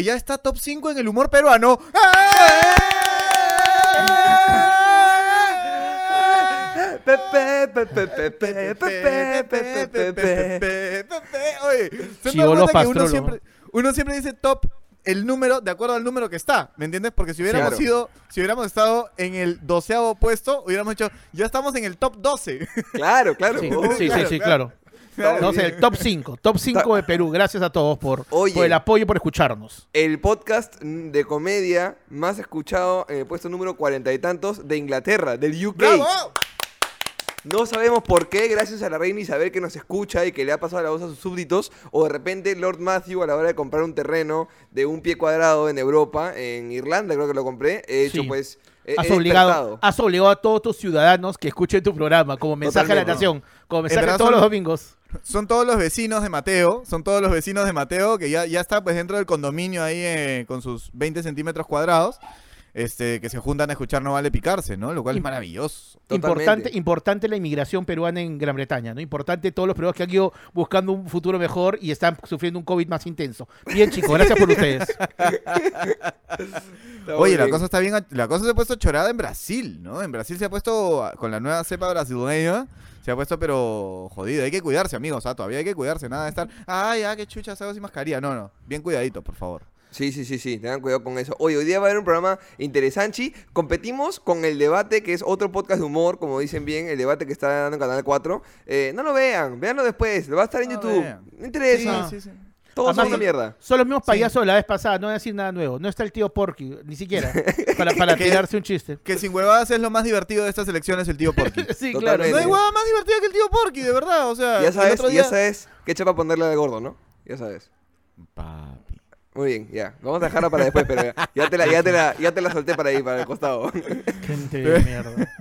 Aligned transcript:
que 0.00 0.04
ya 0.04 0.14
está 0.14 0.38
top 0.38 0.56
5 0.56 0.92
en 0.92 0.98
el 0.98 1.08
humor 1.08 1.28
peruano. 1.28 1.78
Pepe, 7.04 7.68
pepe, 7.74 8.06
pepe, 8.06 8.30
pepe, 8.30 8.74
pepe, 8.74 9.88
pepe, 9.88 10.12
pepe. 10.14 11.06
Oye, 11.66 11.90
¿se 12.22 12.30
Chivolo 12.30 12.54
dado 12.54 12.68
cuenta 12.68 12.82
que 12.82 12.88
uno 12.88 13.08
siempre, 13.08 13.42
uno 13.72 13.92
siempre 13.92 14.16
dice 14.16 14.32
top 14.32 14.66
el 15.04 15.26
número 15.26 15.60
de 15.60 15.70
acuerdo 15.70 15.96
al 15.96 16.04
número 16.04 16.28
que 16.30 16.36
está, 16.36 16.72
¿me 16.76 16.84
entiendes? 16.86 17.12
Porque 17.14 17.34
si 17.34 17.42
hubiéramos 17.42 17.68
Claro. 17.70 17.76
sido, 17.82 18.10
si 18.28 18.40
hubiéramos 18.40 18.66
estado 18.66 19.10
en 19.18 19.34
el 19.34 19.66
doceavo 19.66 20.14
puesto, 20.14 20.62
hubiéramos 20.66 20.92
dicho, 20.96 21.10
ya 21.32 21.46
estamos 21.46 21.74
en 21.74 21.84
el 21.84 21.96
top 21.98 22.16
12. 22.18 22.66
Claro, 22.92 23.34
claro. 23.34 23.60
Sí, 23.60 23.68
sí, 23.70 23.96
sí, 23.98 24.06
claro, 24.08 24.28
sí, 24.28 24.40
claro. 24.40 24.72
Claro. 25.20 25.40
No 25.40 25.52
sé, 25.52 25.66
el 25.66 25.76
top 25.80 25.94
5, 25.96 26.36
top 26.40 26.58
5 26.58 26.96
de 26.96 27.02
Perú. 27.02 27.30
Gracias 27.30 27.62
a 27.62 27.70
todos 27.70 27.98
por, 27.98 28.24
Oye. 28.30 28.54
por 28.54 28.64
el 28.66 28.72
apoyo 28.72 29.06
por 29.06 29.16
escucharnos. 29.16 29.88
El 29.92 30.20
podcast 30.20 30.80
de 30.80 31.24
comedia 31.24 31.96
más 32.08 32.38
escuchado 32.38 33.06
en 33.08 33.18
el 33.18 33.26
puesto 33.26 33.48
número 33.48 33.76
cuarenta 33.76 34.12
y 34.12 34.18
tantos 34.18 34.66
de 34.68 34.76
Inglaterra, 34.76 35.36
del 35.36 35.66
UK. 35.66 35.76
¡Bravo! 35.76 36.06
No 37.42 37.64
sabemos 37.64 38.02
por 38.02 38.28
qué, 38.28 38.48
gracias 38.48 38.82
a 38.82 38.90
la 38.90 38.98
reina 38.98 39.18
Isabel 39.20 39.50
que 39.50 39.62
nos 39.62 39.74
escucha 39.74 40.26
y 40.26 40.32
que 40.32 40.44
le 40.44 40.52
ha 40.52 40.60
pasado 40.60 40.82
la 40.82 40.90
voz 40.90 41.00
a 41.00 41.06
sus 41.06 41.18
súbditos, 41.18 41.72
o 41.90 42.02
de 42.04 42.10
repente 42.10 42.54
Lord 42.54 42.80
Matthew 42.80 43.22
a 43.22 43.26
la 43.26 43.34
hora 43.34 43.48
de 43.48 43.54
comprar 43.54 43.82
un 43.82 43.94
terreno 43.94 44.46
de 44.70 44.84
un 44.84 45.00
pie 45.00 45.16
cuadrado 45.16 45.70
en 45.70 45.78
Europa, 45.78 46.34
en 46.36 46.70
Irlanda 46.70 47.14
creo 47.14 47.26
que 47.26 47.32
lo 47.32 47.42
compré, 47.42 47.82
he 47.88 48.04
hecho 48.04 48.20
Sí. 48.20 48.28
pues... 48.28 48.58
he- 48.84 48.94
Has 48.98 49.06
he 49.06 49.14
obligado, 49.14 49.78
has 49.80 49.98
obligado 50.00 50.28
a 50.28 50.36
todos 50.36 50.60
tus 50.60 50.76
ciudadanos 50.76 51.38
que 51.38 51.48
escuchen 51.48 51.82
tu 51.82 51.94
programa 51.94 52.36
como 52.36 52.56
mensaje 52.56 52.92
a 52.92 52.96
la 52.96 53.04
nación, 53.04 53.42
como 53.68 53.84
mensaje 53.84 54.04
todos 54.06 54.18
son- 54.20 54.32
los 54.32 54.40
domingos. 54.42 54.96
Son 55.22 55.46
todos 55.46 55.66
los 55.66 55.76
vecinos 55.76 56.22
de 56.22 56.28
Mateo, 56.28 56.82
son 56.86 57.02
todos 57.02 57.20
los 57.20 57.30
vecinos 57.30 57.66
de 57.66 57.72
Mateo 57.72 58.18
que 58.18 58.30
ya, 58.30 58.46
ya 58.46 58.60
está 58.60 58.82
pues 58.82 58.96
dentro 58.96 59.16
del 59.16 59.26
condominio 59.26 59.82
ahí 59.82 59.98
eh, 59.98 60.44
con 60.46 60.62
sus 60.62 60.90
20 60.92 61.22
centímetros 61.22 61.66
cuadrados, 61.66 62.18
este, 62.74 63.20
que 63.20 63.28
se 63.28 63.38
juntan 63.38 63.70
a 63.70 63.72
escuchar 63.72 64.02
No 64.02 64.12
Vale 64.12 64.30
Picarse, 64.30 64.76
¿no? 64.76 64.92
Lo 64.94 65.02
cual 65.02 65.16
es 65.16 65.22
maravilloso. 65.22 65.98
Totalmente. 66.06 66.14
Importante, 66.14 66.70
importante 66.76 67.28
la 67.28 67.36
inmigración 67.36 67.84
peruana 67.84 68.20
en 68.20 68.38
Gran 68.38 68.54
Bretaña, 68.54 68.94
¿no? 68.94 69.00
Importante 69.00 69.52
todos 69.52 69.66
los 69.66 69.74
peruanos 69.74 69.96
que 69.96 70.02
han 70.02 70.10
ido 70.10 70.32
buscando 70.52 70.92
un 70.92 71.08
futuro 71.08 71.38
mejor 71.38 71.78
y 71.80 71.90
están 71.90 72.16
sufriendo 72.24 72.58
un 72.58 72.64
COVID 72.64 72.88
más 72.88 73.06
intenso. 73.06 73.48
Bien, 73.66 73.90
chicos, 73.92 74.12
gracias 74.12 74.38
por 74.38 74.50
ustedes. 74.50 74.88
Oye, 77.16 77.36
la 77.36 77.48
cosa 77.48 77.64
está 77.64 77.80
bien, 77.80 77.94
la 78.10 78.28
cosa 78.28 78.44
se 78.44 78.50
ha 78.50 78.54
puesto 78.54 78.76
chorada 78.76 79.10
en 79.10 79.16
Brasil, 79.16 79.82
¿no? 79.82 80.02
En 80.02 80.12
Brasil 80.12 80.38
se 80.38 80.44
ha 80.44 80.50
puesto, 80.50 81.10
con 81.16 81.30
la 81.30 81.40
nueva 81.40 81.64
cepa 81.64 81.88
brasileña, 81.88 82.66
se 83.10 83.12
ha 83.12 83.16
puesto 83.16 83.38
pero 83.38 84.08
jodido. 84.14 84.44
Hay 84.44 84.50
que 84.50 84.62
cuidarse, 84.62 84.94
amigos, 84.96 85.26
ah, 85.26 85.34
todavía 85.34 85.58
hay 85.58 85.64
que 85.64 85.74
cuidarse, 85.74 86.08
nada 86.08 86.24
de 86.24 86.28
estar, 86.30 86.48
ay, 86.66 87.00
ya, 87.00 87.16
qué 87.16 87.26
chucha, 87.26 87.52
hago 87.58 87.72
sin 87.72 87.82
mascarilla. 87.82 88.20
No, 88.20 88.34
no, 88.34 88.50
bien 88.66 88.82
cuidadito, 88.82 89.22
por 89.22 89.34
favor. 89.34 89.62
Sí, 89.90 90.12
sí, 90.12 90.24
sí, 90.24 90.38
sí, 90.38 90.58
tengan 90.58 90.80
cuidado 90.80 91.02
con 91.02 91.18
eso. 91.18 91.34
Hoy, 91.40 91.56
hoy 91.56 91.64
día 91.64 91.80
va 91.80 91.86
a 91.86 91.88
haber 91.88 91.98
un 91.98 92.04
programa 92.04 92.38
interesante. 92.58 93.34
Competimos 93.52 94.20
con 94.20 94.44
el 94.44 94.56
debate, 94.56 95.02
que 95.02 95.12
es 95.12 95.24
otro 95.26 95.50
podcast 95.50 95.80
de 95.80 95.86
humor, 95.86 96.20
como 96.20 96.38
dicen 96.38 96.64
bien, 96.64 96.86
el 96.88 96.96
debate 96.96 97.26
que 97.26 97.32
está 97.32 97.48
dando 97.48 97.74
en 97.74 97.80
Canal 97.80 98.04
4. 98.04 98.40
Eh, 98.66 98.92
no 98.94 99.02
lo 99.02 99.12
vean, 99.12 99.58
véanlo 99.58 99.82
después, 99.82 100.28
lo 100.28 100.36
va 100.36 100.42
a 100.42 100.44
estar 100.44 100.62
en 100.62 100.68
No 100.68 100.74
YouTube. 100.76 101.02
vean. 101.02 101.24
No 101.36 101.44
interesa. 101.46 102.08
Sí, 102.08 102.20
sí, 102.20 102.30
sí. 102.30 102.36
Todos 102.74 102.94
son 102.96 103.06
una 103.08 103.16
mierda. 103.16 103.56
Son 103.58 103.78
los 103.78 103.86
mismos 103.86 104.02
payasos 104.04 104.42
de 104.42 104.46
la 104.46 104.54
vez 104.54 104.64
pasada, 104.64 104.98
no 104.98 105.06
voy 105.08 105.12
a 105.12 105.14
decir 105.14 105.34
nada 105.34 105.52
nuevo. 105.52 105.78
No 105.78 105.88
está 105.88 106.02
el 106.02 106.12
tío 106.12 106.28
Porky, 106.32 106.76
ni 106.84 106.96
siquiera, 106.96 107.32
para, 107.76 107.92
para 107.94 108.16
tirarse 108.16 108.56
un 108.56 108.62
chiste. 108.62 108.98
Que 109.02 109.18
sin 109.18 109.34
huevadas 109.34 109.70
es 109.70 109.80
lo 109.80 109.90
más 109.90 110.04
divertido 110.04 110.44
de 110.44 110.50
estas 110.50 110.66
elecciones, 110.68 111.06
el 111.08 111.16
tío 111.16 111.32
Porky. 111.32 111.60
Sí, 111.76 111.92
Totalmente. 111.92 112.00
claro. 112.00 112.24
No 112.30 112.36
hay 112.36 112.46
huevada 112.46 112.72
más 112.72 112.84
divertida 112.86 113.16
que 113.20 113.26
el 113.26 113.32
tío 113.32 113.48
Porky, 113.50 113.80
de 113.82 113.92
verdad, 113.92 114.30
o 114.30 114.36
sea, 114.36 114.60
Ya 114.62 114.68
el 114.68 114.72
sabes, 114.74 114.94
otro 114.94 115.06
ya 115.08 115.12
día- 115.12 115.24
sabes 115.24 115.68
qué 115.84 115.94
chapa 115.94 116.14
ponerle 116.14 116.44
al 116.46 116.56
gordo, 116.56 116.80
¿no? 116.80 116.96
Ya 117.24 117.36
sabes. 117.36 117.70
Papi. 118.34 118.89
Muy 119.32 119.46
bien, 119.48 119.68
ya. 119.70 119.94
Vamos 120.02 120.20
a 120.22 120.24
dejarla 120.26 120.50
para 120.50 120.64
después, 120.64 120.84
pero 120.88 121.04
ya, 121.04 121.14
ya 121.36 121.48
te, 121.48 121.56
la, 121.56 121.66
ya, 121.66 121.82
te 121.84 121.92
la, 121.92 122.16
ya 122.18 122.32
te 122.34 122.40
la 122.40 122.50
solté 122.52 122.74
para 122.74 122.88
ahí, 122.90 123.00
para 123.00 123.20
el 123.20 123.26
costado. 123.26 123.70
Gente 124.26 124.58
de 124.58 124.80
mierda. 124.80 125.12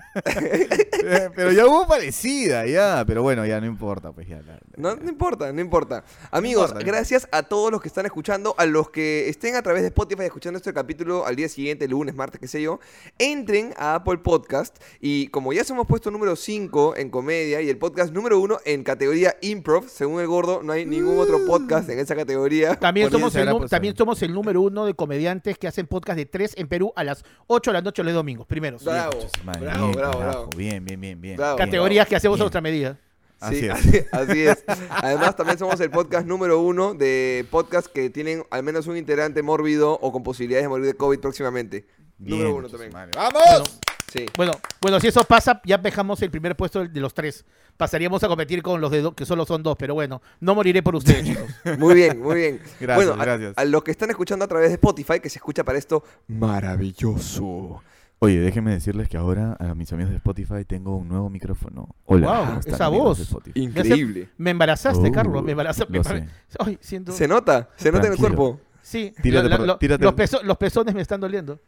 Eh, 1.01 1.29
pero 1.33 1.51
ya 1.51 1.65
hubo 1.65 1.87
parecida, 1.87 2.65
ya, 2.65 3.03
pero 3.07 3.21
bueno, 3.23 3.45
ya 3.45 3.61
no 3.61 3.67
importa, 3.67 4.11
pues 4.11 4.27
ya. 4.27 4.37
la- 4.41 4.53
la- 4.55 4.59
No, 4.75 4.95
no 4.95 5.09
importa, 5.09 5.51
no 5.53 5.61
importa. 5.61 6.03
Amigos, 6.29 6.69
importa, 6.69 6.85
no 6.85 6.91
gracias 6.91 7.27
a 7.31 7.43
todos 7.43 7.71
los 7.71 7.81
que 7.81 7.87
están 7.87 8.05
escuchando, 8.05 8.53
a 8.57 8.65
los 8.65 8.89
que 8.89 9.29
estén 9.29 9.55
a 9.55 9.61
través 9.61 9.81
de 9.83 9.87
Spotify 9.89 10.23
escuchando 10.23 10.57
este 10.57 10.73
capítulo 10.73 11.25
al 11.25 11.35
día 11.37 11.47
siguiente, 11.47 11.87
lunes, 11.87 12.15
martes, 12.15 12.39
qué 12.41 12.47
sé 12.47 12.61
yo, 12.61 12.79
entren 13.17 13.73
a 13.77 13.95
Apple 13.95 14.17
Podcast 14.17 14.77
y 14.99 15.27
como 15.29 15.53
ya 15.53 15.63
somos 15.63 15.87
puesto 15.87 16.11
número 16.11 16.35
5 16.35 16.97
en 16.97 17.09
comedia 17.09 17.61
y 17.61 17.69
el 17.69 17.77
podcast 17.77 18.11
número 18.11 18.39
1 18.39 18.59
en 18.65 18.83
categoría 18.83 19.35
improv, 19.41 19.87
según 19.87 20.19
el 20.19 20.27
gordo, 20.27 20.61
no 20.63 20.73
hay 20.73 20.85
ningún 20.85 21.17
otro 21.19 21.45
podcast 21.45 21.87
en 21.89 21.99
esa 21.99 22.15
categoría. 22.15 22.75
También 22.75 23.09
somos, 23.09 23.33
el, 23.35 23.69
también 23.79 23.95
somos 23.97 24.21
el 24.21 24.33
número 24.33 24.61
uno 24.61 24.85
de 24.85 24.93
comediantes 24.93 25.57
que 25.57 25.67
hacen 25.67 25.87
podcast 25.87 26.17
de 26.17 26.25
tres 26.25 26.53
en 26.57 26.67
Perú 26.67 26.91
a 26.95 27.03
las 27.03 27.23
8 27.47 27.71
de 27.71 27.73
la 27.73 27.81
noche 27.81 28.03
los 28.03 28.13
domingos, 28.13 28.45
primeros. 28.47 28.83
Bravo, 28.83 29.17
madre, 29.43 29.61
bravo, 29.61 29.85
bien, 29.87 29.97
bravo, 29.97 30.19
bravo. 30.19 30.49
Bien, 30.55 30.85
bien, 30.85 31.01
bien, 31.01 31.21
bien. 31.21 31.37
Bravo. 31.37 31.55
bien. 31.57 31.65
Categorías 31.67 32.07
que 32.07 32.15
hacemos 32.15 32.35
a 32.35 32.37
Bien. 32.37 32.43
nuestra 32.45 32.61
medida. 32.61 32.97
Así 33.41 33.59
Sí, 33.61 33.65
es. 33.67 33.71
así, 33.71 34.01
así 34.11 34.41
es. 34.41 34.63
Además, 34.89 35.35
también 35.35 35.57
somos 35.57 35.79
el 35.79 35.89
podcast 35.91 36.27
número 36.27 36.59
uno 36.59 36.93
de 36.93 37.45
podcasts 37.49 37.89
que 37.93 38.09
tienen 38.09 38.43
al 38.51 38.63
menos 38.63 38.87
un 38.87 38.97
integrante 38.97 39.41
mórbido 39.41 39.93
o 39.93 40.11
con 40.11 40.23
posibilidades 40.23 40.65
de 40.65 40.69
morir 40.69 40.85
de 40.87 40.93
COVID 40.95 41.19
próximamente. 41.19 41.85
Bien, 42.17 42.37
número 42.39 42.55
uno 42.57 42.67
también. 42.69 42.91
madre. 42.91 43.11
¡Vamos! 43.15 43.79
Sí. 44.11 44.25
Bueno, 44.35 44.53
bueno, 44.81 44.99
si 44.99 45.07
eso 45.07 45.23
pasa, 45.23 45.61
ya 45.65 45.77
dejamos 45.77 46.21
el 46.21 46.31
primer 46.31 46.55
puesto 46.55 46.87
de 46.87 46.99
los 46.99 47.13
tres. 47.13 47.45
Pasaríamos 47.77 48.23
a 48.23 48.27
competir 48.27 48.61
con 48.63 48.81
los 48.81 48.89
de 48.91 49.01
do- 49.01 49.13
que 49.15 49.25
solo 49.25 49.45
son 49.45 49.61
dos, 49.63 49.75
pero 49.77 49.93
bueno, 49.93 50.21
no 50.39 50.55
moriré 50.55 50.81
por 50.83 50.95
ustedes, 50.95 51.23
chicos. 51.25 51.43
Muy 51.77 51.93
bien, 51.95 52.19
muy 52.21 52.35
bien. 52.35 52.59
Gracias, 52.79 52.95
bueno, 53.07 53.21
a- 53.21 53.25
gracias. 53.25 53.53
A, 53.57 53.65
los 53.65 53.83
que 53.83 53.91
están 53.91 54.09
escuchando 54.09 54.45
a 54.45 54.47
través 54.47 54.69
de 54.69 54.73
Spotify, 54.75 55.19
que 55.19 55.29
se 55.29 55.37
escucha 55.37 55.63
para 55.63 55.77
esto 55.77 56.03
maravilloso. 56.27 57.81
Oye, 58.21 58.39
déjenme 58.41 58.71
decirles 58.71 59.07
que 59.07 59.15
ahora 59.15 59.55
a 59.59 59.73
mis 59.75 59.93
amigos 59.93 60.09
de 60.11 60.17
Spotify 60.17 60.65
tengo 60.67 60.97
un 60.97 61.07
nuevo 61.07 61.29
micrófono. 61.29 61.95
Hola. 62.05 62.27
Wow, 62.27 62.45
¿cómo 62.47 62.59
están, 62.59 62.73
esa 62.73 62.87
voz. 62.89 63.35
Increíble. 63.53 64.29
Me 64.37 64.49
embarazaste, 64.51 65.07
Oh, 65.07 65.11
Carlos, 65.11 65.41
me 65.43 65.51
embarazaste. 65.51 65.93
lo 65.93 66.03
sé. 66.03 66.27
Ay, 66.59 66.77
siento... 66.81 67.13
Se 67.13 67.27
nota, 67.29 67.69
se 67.77 67.91
nota 67.91 68.07
en 68.07 68.13
el 68.13 68.19
cuerpo. 68.19 68.59
Sí, 68.81 69.13
Tírate 69.21 69.47
la- 69.47 69.57
por- 69.57 69.67
la- 69.67 69.73
lo- 69.73 69.77
tírate. 69.79 70.03
los, 70.03 70.13
pezo- 70.15 70.41
los 70.43 70.57
pezones 70.57 70.93
me 70.95 71.01
están 71.01 71.21
doliendo. 71.21 71.59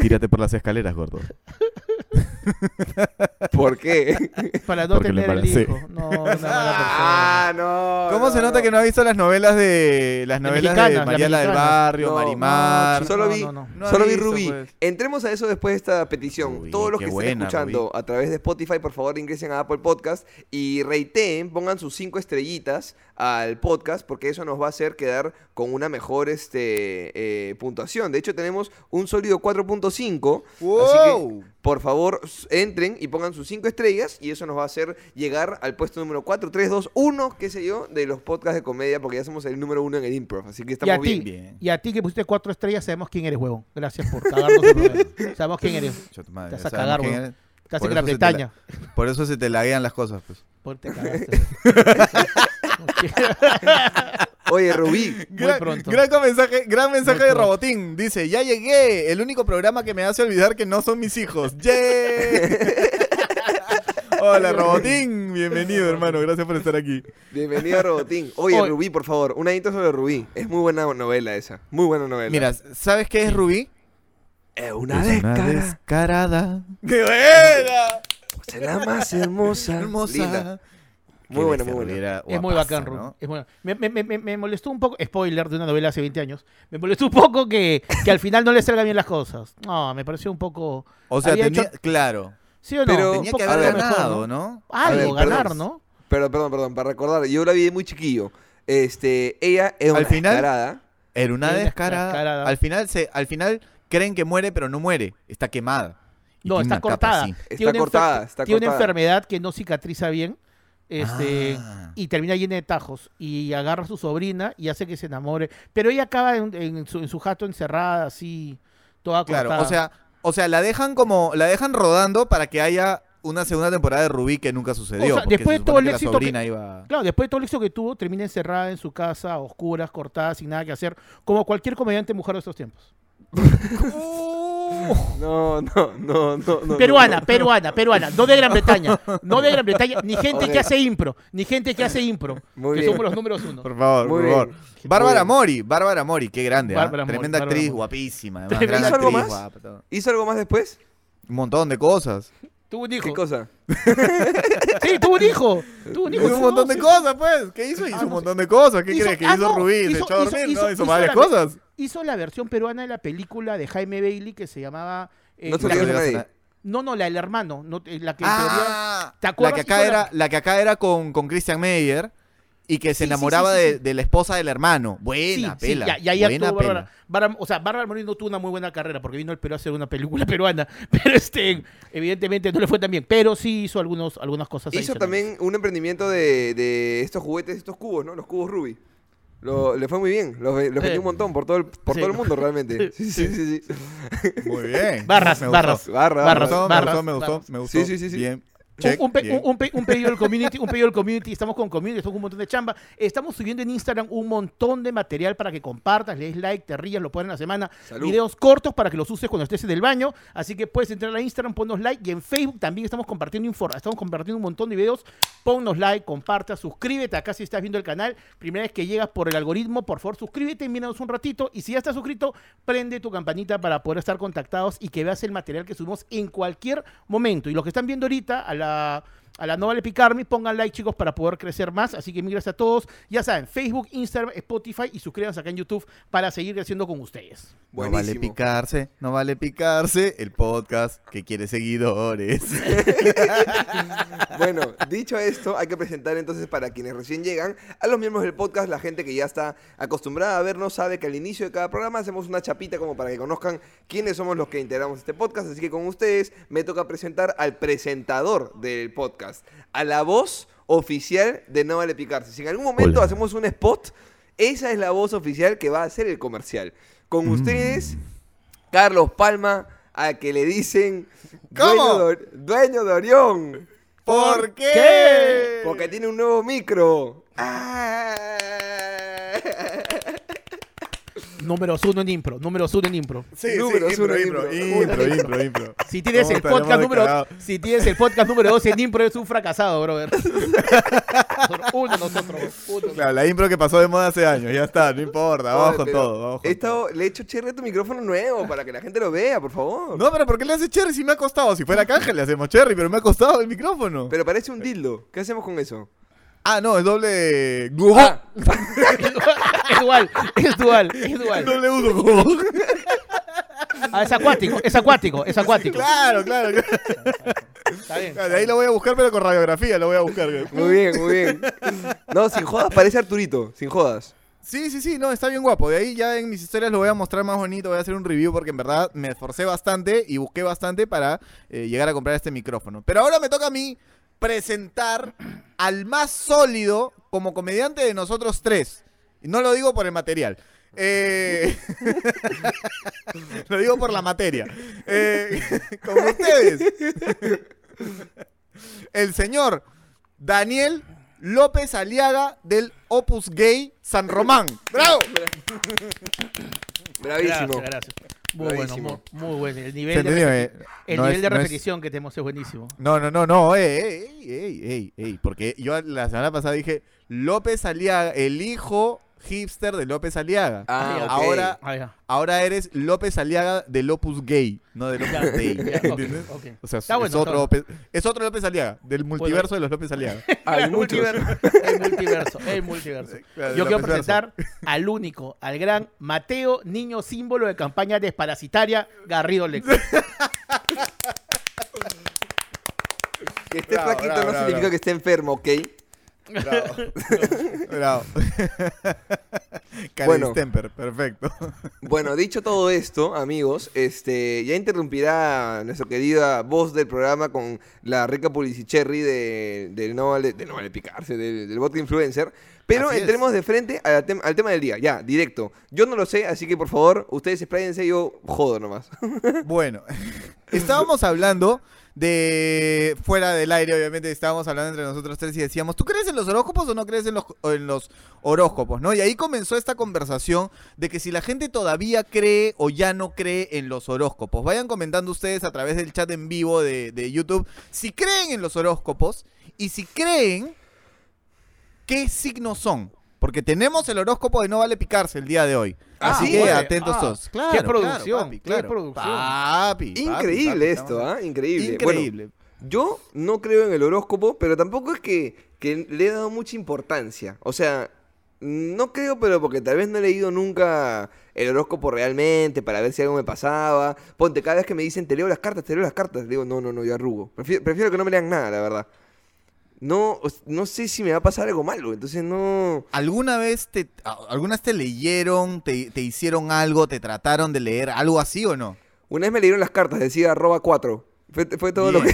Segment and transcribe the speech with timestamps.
[0.00, 1.20] Tírate por las escaleras, gordo.
[3.52, 4.16] ¿Por qué?
[4.66, 5.62] Para no Porque tener el embaracé.
[5.62, 5.78] hijo.
[5.88, 8.08] No, una mala ah, no.
[8.12, 11.40] ¿Cómo se nota que no ha visto las novelas de las novelas de, las Mariela
[11.40, 11.48] del.
[11.52, 13.02] Barrio, No, Marimar?
[13.02, 13.68] no, Solo vi, no, no.
[13.74, 14.48] No ha solo vi Rubí.
[14.48, 14.70] pues.
[14.80, 16.56] Entremos a eso después de esta petición.
[16.58, 19.60] Rubí, Todos los que estén buena, escuchando a través de Spotify, por favor ingresen a
[19.60, 24.68] Apple Podcast y reiteen, pongan sus cinco estrellitas al podcast, porque eso nos va a
[24.68, 27.10] hacer quedar con una mejor este,
[27.50, 28.12] eh, puntuación.
[28.12, 30.42] De hecho, tenemos un sólido 4.5.
[30.54, 31.40] Así ¡Wow!
[31.40, 34.66] que, por favor, s- entren y pongan sus cinco estrellas y eso nos va a
[34.66, 38.56] hacer llegar al puesto número 4, 3, 2, 1, qué sé yo, de los podcasts
[38.56, 40.48] de comedia, porque ya somos el número uno en el improv.
[40.48, 41.24] Así que Y a estamos bien.
[41.24, 41.56] bien.
[41.60, 43.64] y a ti que pusiste cuatro estrellas, sabemos quién eres, huevón.
[43.74, 44.62] Gracias por cagarnos.
[45.36, 45.94] Sabemos quién eres.
[46.10, 47.32] Te vas a cagar, eres.
[47.68, 48.52] Casi Por que la te la- Bretaña.
[48.96, 50.42] Por eso se te laguean las cosas, pues.
[50.62, 51.38] Por te cagaste.
[54.50, 55.90] Oye, Rubí, Gran, pronto.
[55.90, 57.34] gran mensaje, gran mensaje de.
[57.34, 57.96] Robotín.
[57.96, 59.10] Dice, ya llegué.
[59.12, 61.56] El único programa que me hace olvidar que no son mis hijos.
[61.58, 61.72] ¡Yeah!
[64.20, 65.32] Hola, Robotín.
[65.32, 66.20] Bienvenido, hermano.
[66.20, 67.02] Gracias por estar aquí.
[67.30, 68.32] Bienvenido a Robotín.
[68.36, 68.70] Oye, Oye.
[68.70, 70.26] Rubí, por favor, una intro sobre Rubí.
[70.34, 71.60] Es muy buena novela esa.
[71.70, 72.30] Muy buena novela.
[72.30, 73.68] Mira, ¿sabes qué es Rubí?
[74.56, 75.46] es una es una descara.
[75.46, 76.62] descarada.
[76.86, 78.00] ¡Qué buena!
[78.48, 79.78] Es la más hermosa.
[79.78, 80.12] Hermosa.
[80.16, 80.60] Linda.
[81.28, 82.22] Muy buena, bestia, muy buena.
[82.26, 82.94] Es muy bacán, Ru.
[82.96, 83.16] ¿no?
[83.20, 83.46] Es bueno.
[83.62, 86.78] me, me- me- me- molestó un poco, spoiler de una novela hace 20 años, me
[86.78, 89.54] molestó un poco que, que al final no le salgan bien las cosas.
[89.66, 90.86] No, me pareció un poco...
[91.08, 92.32] O sea, tenía, hecho- claro.
[92.60, 92.86] ¿Sí o no?
[92.86, 94.62] Pero- Tenía que haber mejor, ganado, ¿no?
[94.70, 95.58] Algo, ver, ganar, perdón.
[95.58, 95.82] ¿no?
[96.08, 98.32] Pero, perdón, perdón, para recordar, yo la vi de muy chiquillo.
[98.66, 100.80] este, ella es una Al final- descarada.
[101.14, 102.06] Era una descarada.
[102.06, 102.46] descarada.
[102.48, 105.14] Al final se, al final creen que muere, pero no muere.
[105.26, 105.96] Está quemada.
[106.44, 107.26] No, está cortada.
[107.26, 110.38] Está Tiene una enfer- cortada, Tiene una enfermedad que no cicatriza bien.
[110.88, 111.92] Este, Ah.
[111.94, 115.50] y termina llena de tajos y agarra a su sobrina y hace que se enamore
[115.74, 118.58] pero ella acaba en, en su, en su jato encerrada así
[119.02, 119.66] toda Claro, cortada.
[119.66, 119.90] o sea,
[120.22, 124.08] o sea, la dejan como, la dejan rodando para que haya una segunda temporada de
[124.08, 125.16] Rubí que nunca sucedió.
[125.16, 126.84] O sea, después de todo el éxito que- iba.
[126.88, 129.90] Claro, después de todo el éxito que tuvo, termina encerrada en su casa, a oscuras,
[129.90, 132.94] cortada, sin nada que hacer, como cualquier comediante mujer de estos tiempos.
[135.18, 136.60] No, no, no, no.
[136.64, 137.26] no, Peruana, no.
[137.26, 140.52] peruana, peruana, no de Gran Bretaña, no de Gran Bretaña, ni gente Ok.
[140.52, 142.92] que hace impro, ni gente que hace impro, Muy que bien.
[142.92, 143.62] somos los números uno.
[143.62, 144.50] Por favor, Muy por favor.
[144.84, 145.24] Bárbara.
[145.24, 146.80] Mori, Bárbara Mori, qué grande, ¿ah?
[146.84, 147.76] Bárbara Mori, Tremenda Bárbara actriz, Mori.
[147.76, 149.26] guapísima, además, gran ¿Hizo algo actriz, más?
[149.52, 149.82] guapa.
[149.90, 150.78] ¿Hizo algo más después?
[151.28, 152.32] Un montón de cosas.
[152.68, 153.06] Tuvo un hijo.
[153.08, 153.48] ¿Qué cosa?
[154.82, 155.62] Sí, tuvo un hijo.
[155.92, 156.24] Tuvo un hijo.
[156.26, 157.50] Hizo un montón de cosas, pues.
[157.54, 157.86] ¿Qué hizo?
[157.86, 158.82] Hizo Ah, un no montón de cosas.
[158.84, 159.72] ¿Qué Hizo- crees que ah, hizo no, Rubí?
[159.72, 160.70] Se hizo- echó a hizo- dormir, hizo- ¿no?
[160.70, 161.58] Hizo hizo varias la- cosas.
[161.78, 165.10] Hizo la versión peruana de la película de Jaime Bailey que se llamaba...
[165.38, 166.26] eh, No te la que- nadie.
[166.64, 167.62] no, no, la del hermano.
[167.64, 168.64] No, eh, la que en teoría...
[168.66, 169.54] Ah, ¿te la acuerdas?
[169.54, 172.10] que Hizo acá la- era, la que acá era con, con Christian Meyer
[172.70, 173.78] y que se Sí, enamoraba sí, sí, de, sí.
[173.78, 174.98] de la esposa del hermano.
[175.00, 175.86] Buena sí, pela.
[175.86, 176.72] Sí, ya, ya, ya buena actuó pela.
[176.74, 176.92] Bárbara.
[177.08, 179.54] Bárbara- o sea, Bárbara Mori no tuvo una muy buena carrera porque vino al Perú
[179.54, 180.66] a hacer una película peruana.
[180.90, 183.06] Pero este, evidentemente no le fue tan bien.
[183.08, 187.76] Pero sí hizo algunos, algunas cosas Hizo también un emprendimiento de, de estos juguetes, estos
[187.76, 188.14] cubos, ¿no?
[188.16, 188.76] Los cubos Ruby.
[189.40, 192.00] Lo, le fue muy bien, los, los vendió un montón por todo el, por Sí.
[192.00, 192.90] todo el mundo realmente.
[192.96, 193.60] Sí, sí, sí.
[193.62, 194.48] sí.
[194.48, 195.06] Muy bien.
[195.06, 195.52] Barras, Me gustó.
[195.52, 195.88] barras.
[195.88, 197.50] Barra, Me Barras, gustó, me barras, gustó, me gustó, barras.
[197.50, 197.78] me gustó.
[197.78, 198.16] Sí, sí, sí, sí.
[198.16, 198.42] Bien.
[198.78, 199.40] Un- Check, un, pe- bien.
[199.42, 202.12] un- un pe- un pedido del community, un pedido del community, estamos con community, estamos
[202.12, 202.76] con un montón de chamba.
[202.96, 206.76] Estamos subiendo en Instagram un montón de material para que compartas, le des like, te
[206.76, 207.70] rías, lo pones en la semana.
[207.88, 208.06] Salud.
[208.06, 210.14] Videos cortos para que los uses cuando estés en el baño.
[210.32, 213.96] Así que puedes entrar a Instagram, ponnos like y en Facebook también estamos compartiendo estamos
[213.96, 215.04] compartiendo un montón de videos.
[215.42, 218.14] Ponnos like, comparta, suscríbete acá si estás viendo el canal.
[218.38, 221.50] Primera vez que llegas por el algoritmo, por favor suscríbete, míranos un ratito.
[221.52, 222.32] Y si ya estás suscrito,
[222.64, 226.28] prende tu campanita para poder estar contactados y que veas el material que subimos en
[226.28, 227.50] cualquier momento.
[227.50, 229.00] Y los que están viendo ahorita a la uh,
[229.38, 232.32] a la No Vale Picarme, pongan like chicos para poder crecer más, así que mil
[232.32, 236.54] gracias a todos, ya saben, Facebook, Instagram, Spotify y suscríbanse acá en YouTube para seguir
[236.54, 237.54] creciendo con ustedes.
[237.72, 242.42] No vale picarse, no vale picarse, el podcast que quiere seguidores.
[244.38, 248.34] Bueno, dicho esto, hay que presentar entonces para quienes recién llegan a los miembros del
[248.34, 251.70] podcast, la gente que ya está acostumbrada a vernos sabe que al inicio de cada
[251.70, 255.48] programa hacemos una chapita como para que conozcan quiénes somos los que integramos este podcast,
[255.48, 259.27] así que con ustedes me toca presentar al presentador del podcast,
[259.72, 262.32] a la voz oficial de No Vale Picarse.
[262.32, 263.06] Si en algún momento Hola.
[263.06, 263.92] hacemos un spot,
[264.36, 266.72] esa es la voz oficial que va a hacer el comercial.
[267.08, 267.96] Con ustedes,
[268.70, 271.08] Carlos Palma, a que le dicen
[271.56, 271.94] ¿Cómo?
[271.94, 273.68] dueño de, dueño de Orión.
[274.04, 274.70] ¿Por qué?
[274.72, 275.60] qué?
[275.64, 277.24] Porque tiene un nuevo micro.
[281.48, 283.24] Números uno en impro, números uno en impro.
[283.34, 285.04] Sí, Números sí, uno, impro, impro, impro.
[285.06, 285.74] impro, impro, impro.
[285.88, 287.28] Si tienes ¿Cómo el podcast número descarados?
[287.38, 290.10] si tienes el podcast número 2 en impro, eres un fracasado, brother.
[291.72, 292.88] uno nosotros, uno.
[292.94, 295.90] Claro, la impro que pasó de moda hace años, ya está, no importa, vamos con
[295.90, 298.72] todo, vamos con he estado- le he hecho cherry a tu micrófono nuevo para que
[298.72, 299.98] la gente lo vea, por favor.
[299.98, 301.54] No, pero ¿por qué le hace cherry si me ha costado?
[301.56, 304.08] Si fuera canje le hacemos cherry, pero me ha costado el micrófono.
[304.10, 305.06] Pero parece un dildo.
[305.12, 305.88] ¿Qué hacemos con eso?
[306.44, 307.68] Ah, no, es doble...
[307.70, 307.98] Gujo.
[307.98, 308.22] Ah,
[309.68, 311.44] es dual, es dual, es dual.
[311.44, 312.42] Doble uno.
[313.92, 315.76] Ah, es acuático, es acuático, es acuático.
[315.76, 316.78] claro, claro, claro.
[317.70, 318.14] Está bien.
[318.14, 320.28] De ahí lo voy a buscar, pero con radiografía lo voy a buscar.
[320.52, 321.40] muy bien, muy bien.
[322.14, 323.52] No, sin jodas, parece Arturito.
[323.54, 324.14] Sin jodas.
[324.42, 325.68] Sí, sí, sí, no, está bien guapo.
[325.68, 327.94] De ahí ya en mis historias lo voy a mostrar más bonito, voy a hacer
[327.94, 331.92] un review porque en verdad me esforcé bastante y busqué bastante para eh, llegar a
[331.92, 332.82] comprar este micrófono.
[332.82, 333.76] Pero ahora me toca a mí
[334.18, 335.14] presentar
[335.58, 338.84] al más sólido como comediante de nosotros tres.
[339.20, 340.38] Y no lo digo por el material.
[340.76, 341.56] Eh,
[343.48, 344.46] lo digo por la materia.
[344.86, 345.40] Eh,
[345.84, 346.74] con ustedes,
[348.92, 349.64] el señor
[350.18, 350.82] Daniel
[351.20, 354.46] López Aliaga del Opus Gay San Román.
[354.72, 355.00] ¡Bravo!
[357.00, 357.60] Bravísimo.
[357.60, 357.94] Gracias, gracias.
[358.34, 359.02] Muy bueno, Bravísimo.
[359.12, 359.58] muy, muy bueno.
[359.60, 360.50] El ¿Se nivel de, eh?
[360.86, 362.68] el No nivel es- de no es- repetición que tenemos es buenísimo.
[362.78, 366.82] No, no, no, no, ey, ey, ey, ey, ey, porque yo la semana pasada dije
[367.08, 370.64] López Aliaga, el hijo hipster de López Aliaga.
[370.68, 371.06] Ah.
[371.08, 376.24] Ahora, Ah, ahora eres López Aliaga del Opus Gay, no del Opus ¿entiendes?
[376.30, 376.44] ok.
[376.62, 377.32] O sea, Está es, bueno, otro.
[377.34, 380.22] López, es otro López Aliaga, del multiverso de los López Aliaga.
[380.44, 381.26] Hay el multiverso,
[381.64, 383.16] el multiverso, el multiverso.
[383.34, 384.32] Claro, Yo quiero presentar
[384.66, 389.66] al único, al gran Mateo, niño símbolo de campaña desparasitaria Garrido Lex.
[393.50, 394.70] Que esté Bravo, flaquito bravo, no bravo, significa bravo.
[394.70, 395.48] que esté enfermo, ¿ok?
[396.28, 396.74] Bravo.
[397.70, 398.04] Bravo.
[400.06, 400.32] Bueno.
[400.32, 401.30] Temper, perfecto.
[401.82, 408.06] Bueno, dicho todo esto, amigos, este, ya interrumpirá nuestra querida voz del programa con la
[408.08, 412.32] rica publicicherry de, del no vale, de no vale picarse, del, del vodka influencer.
[412.66, 413.02] Pero Así es.
[413.02, 415.52] entremos de frente tem- al tema del día, ya, directo.
[415.70, 418.90] Yo no lo sé, así que por favor, ustedes expláyense, yo jodo nomás.
[419.44, 419.82] Bueno,
[420.50, 421.60] estábamos hablando
[421.98, 426.14] de fuera del aire, obviamente estábamos hablando entre nosotros tres y decíamos, ¿tú crees en
[426.14, 427.90] los horóscopos o no crees en los, en los
[428.22, 428.80] horóscopos?
[428.80, 428.94] ¿no?
[428.94, 433.10] Y ahí comenzó esta conversación de que si la gente todavía cree o ya no
[433.10, 434.44] cree en los horóscopos.
[434.44, 438.42] Vayan comentando ustedes a través del chat en vivo de, de YouTube si creen en
[438.42, 439.26] los horóscopos
[439.56, 440.54] y si creen,
[441.84, 442.92] ¿qué signos son?
[443.28, 445.76] Porque tenemos el horóscopo de No Vale Picarse el día de hoy.
[446.00, 447.24] Ah, Así sí, que oye, atentos ah, todos.
[447.24, 448.68] qué Claro, producción, claro, papi, qué claro.
[448.70, 449.04] producción.
[449.04, 451.20] Papi, papi, Increíble esto, ¿ah?
[451.20, 451.76] Increíble.
[451.84, 452.30] Bueno, Increíble.
[452.66, 456.56] Yo no creo en el horóscopo, pero tampoco es que, que le he dado mucha
[456.56, 457.36] importancia.
[457.40, 457.90] O sea,
[458.40, 462.94] no creo, pero porque tal vez no he leído nunca el horóscopo realmente para ver
[462.94, 463.94] si algo me pasaba.
[464.16, 466.46] Ponte, cada vez que me dicen te leo las cartas, te leo las cartas, digo,
[466.46, 467.30] no, no, no, yo arrugo.
[467.34, 468.86] Prefiero, prefiero que no me lean nada, la verdad.
[469.80, 472.84] No, no sé si me va a pasar algo malo, entonces no...
[472.90, 473.88] ¿Alguna vez te,
[474.28, 478.76] algunas te leyeron, te, te hicieron algo, te trataron de leer algo así o no?
[479.08, 481.04] Una vez me leyeron las cartas, decía arroba 4.
[481.30, 482.12] Fue, fue todo lo que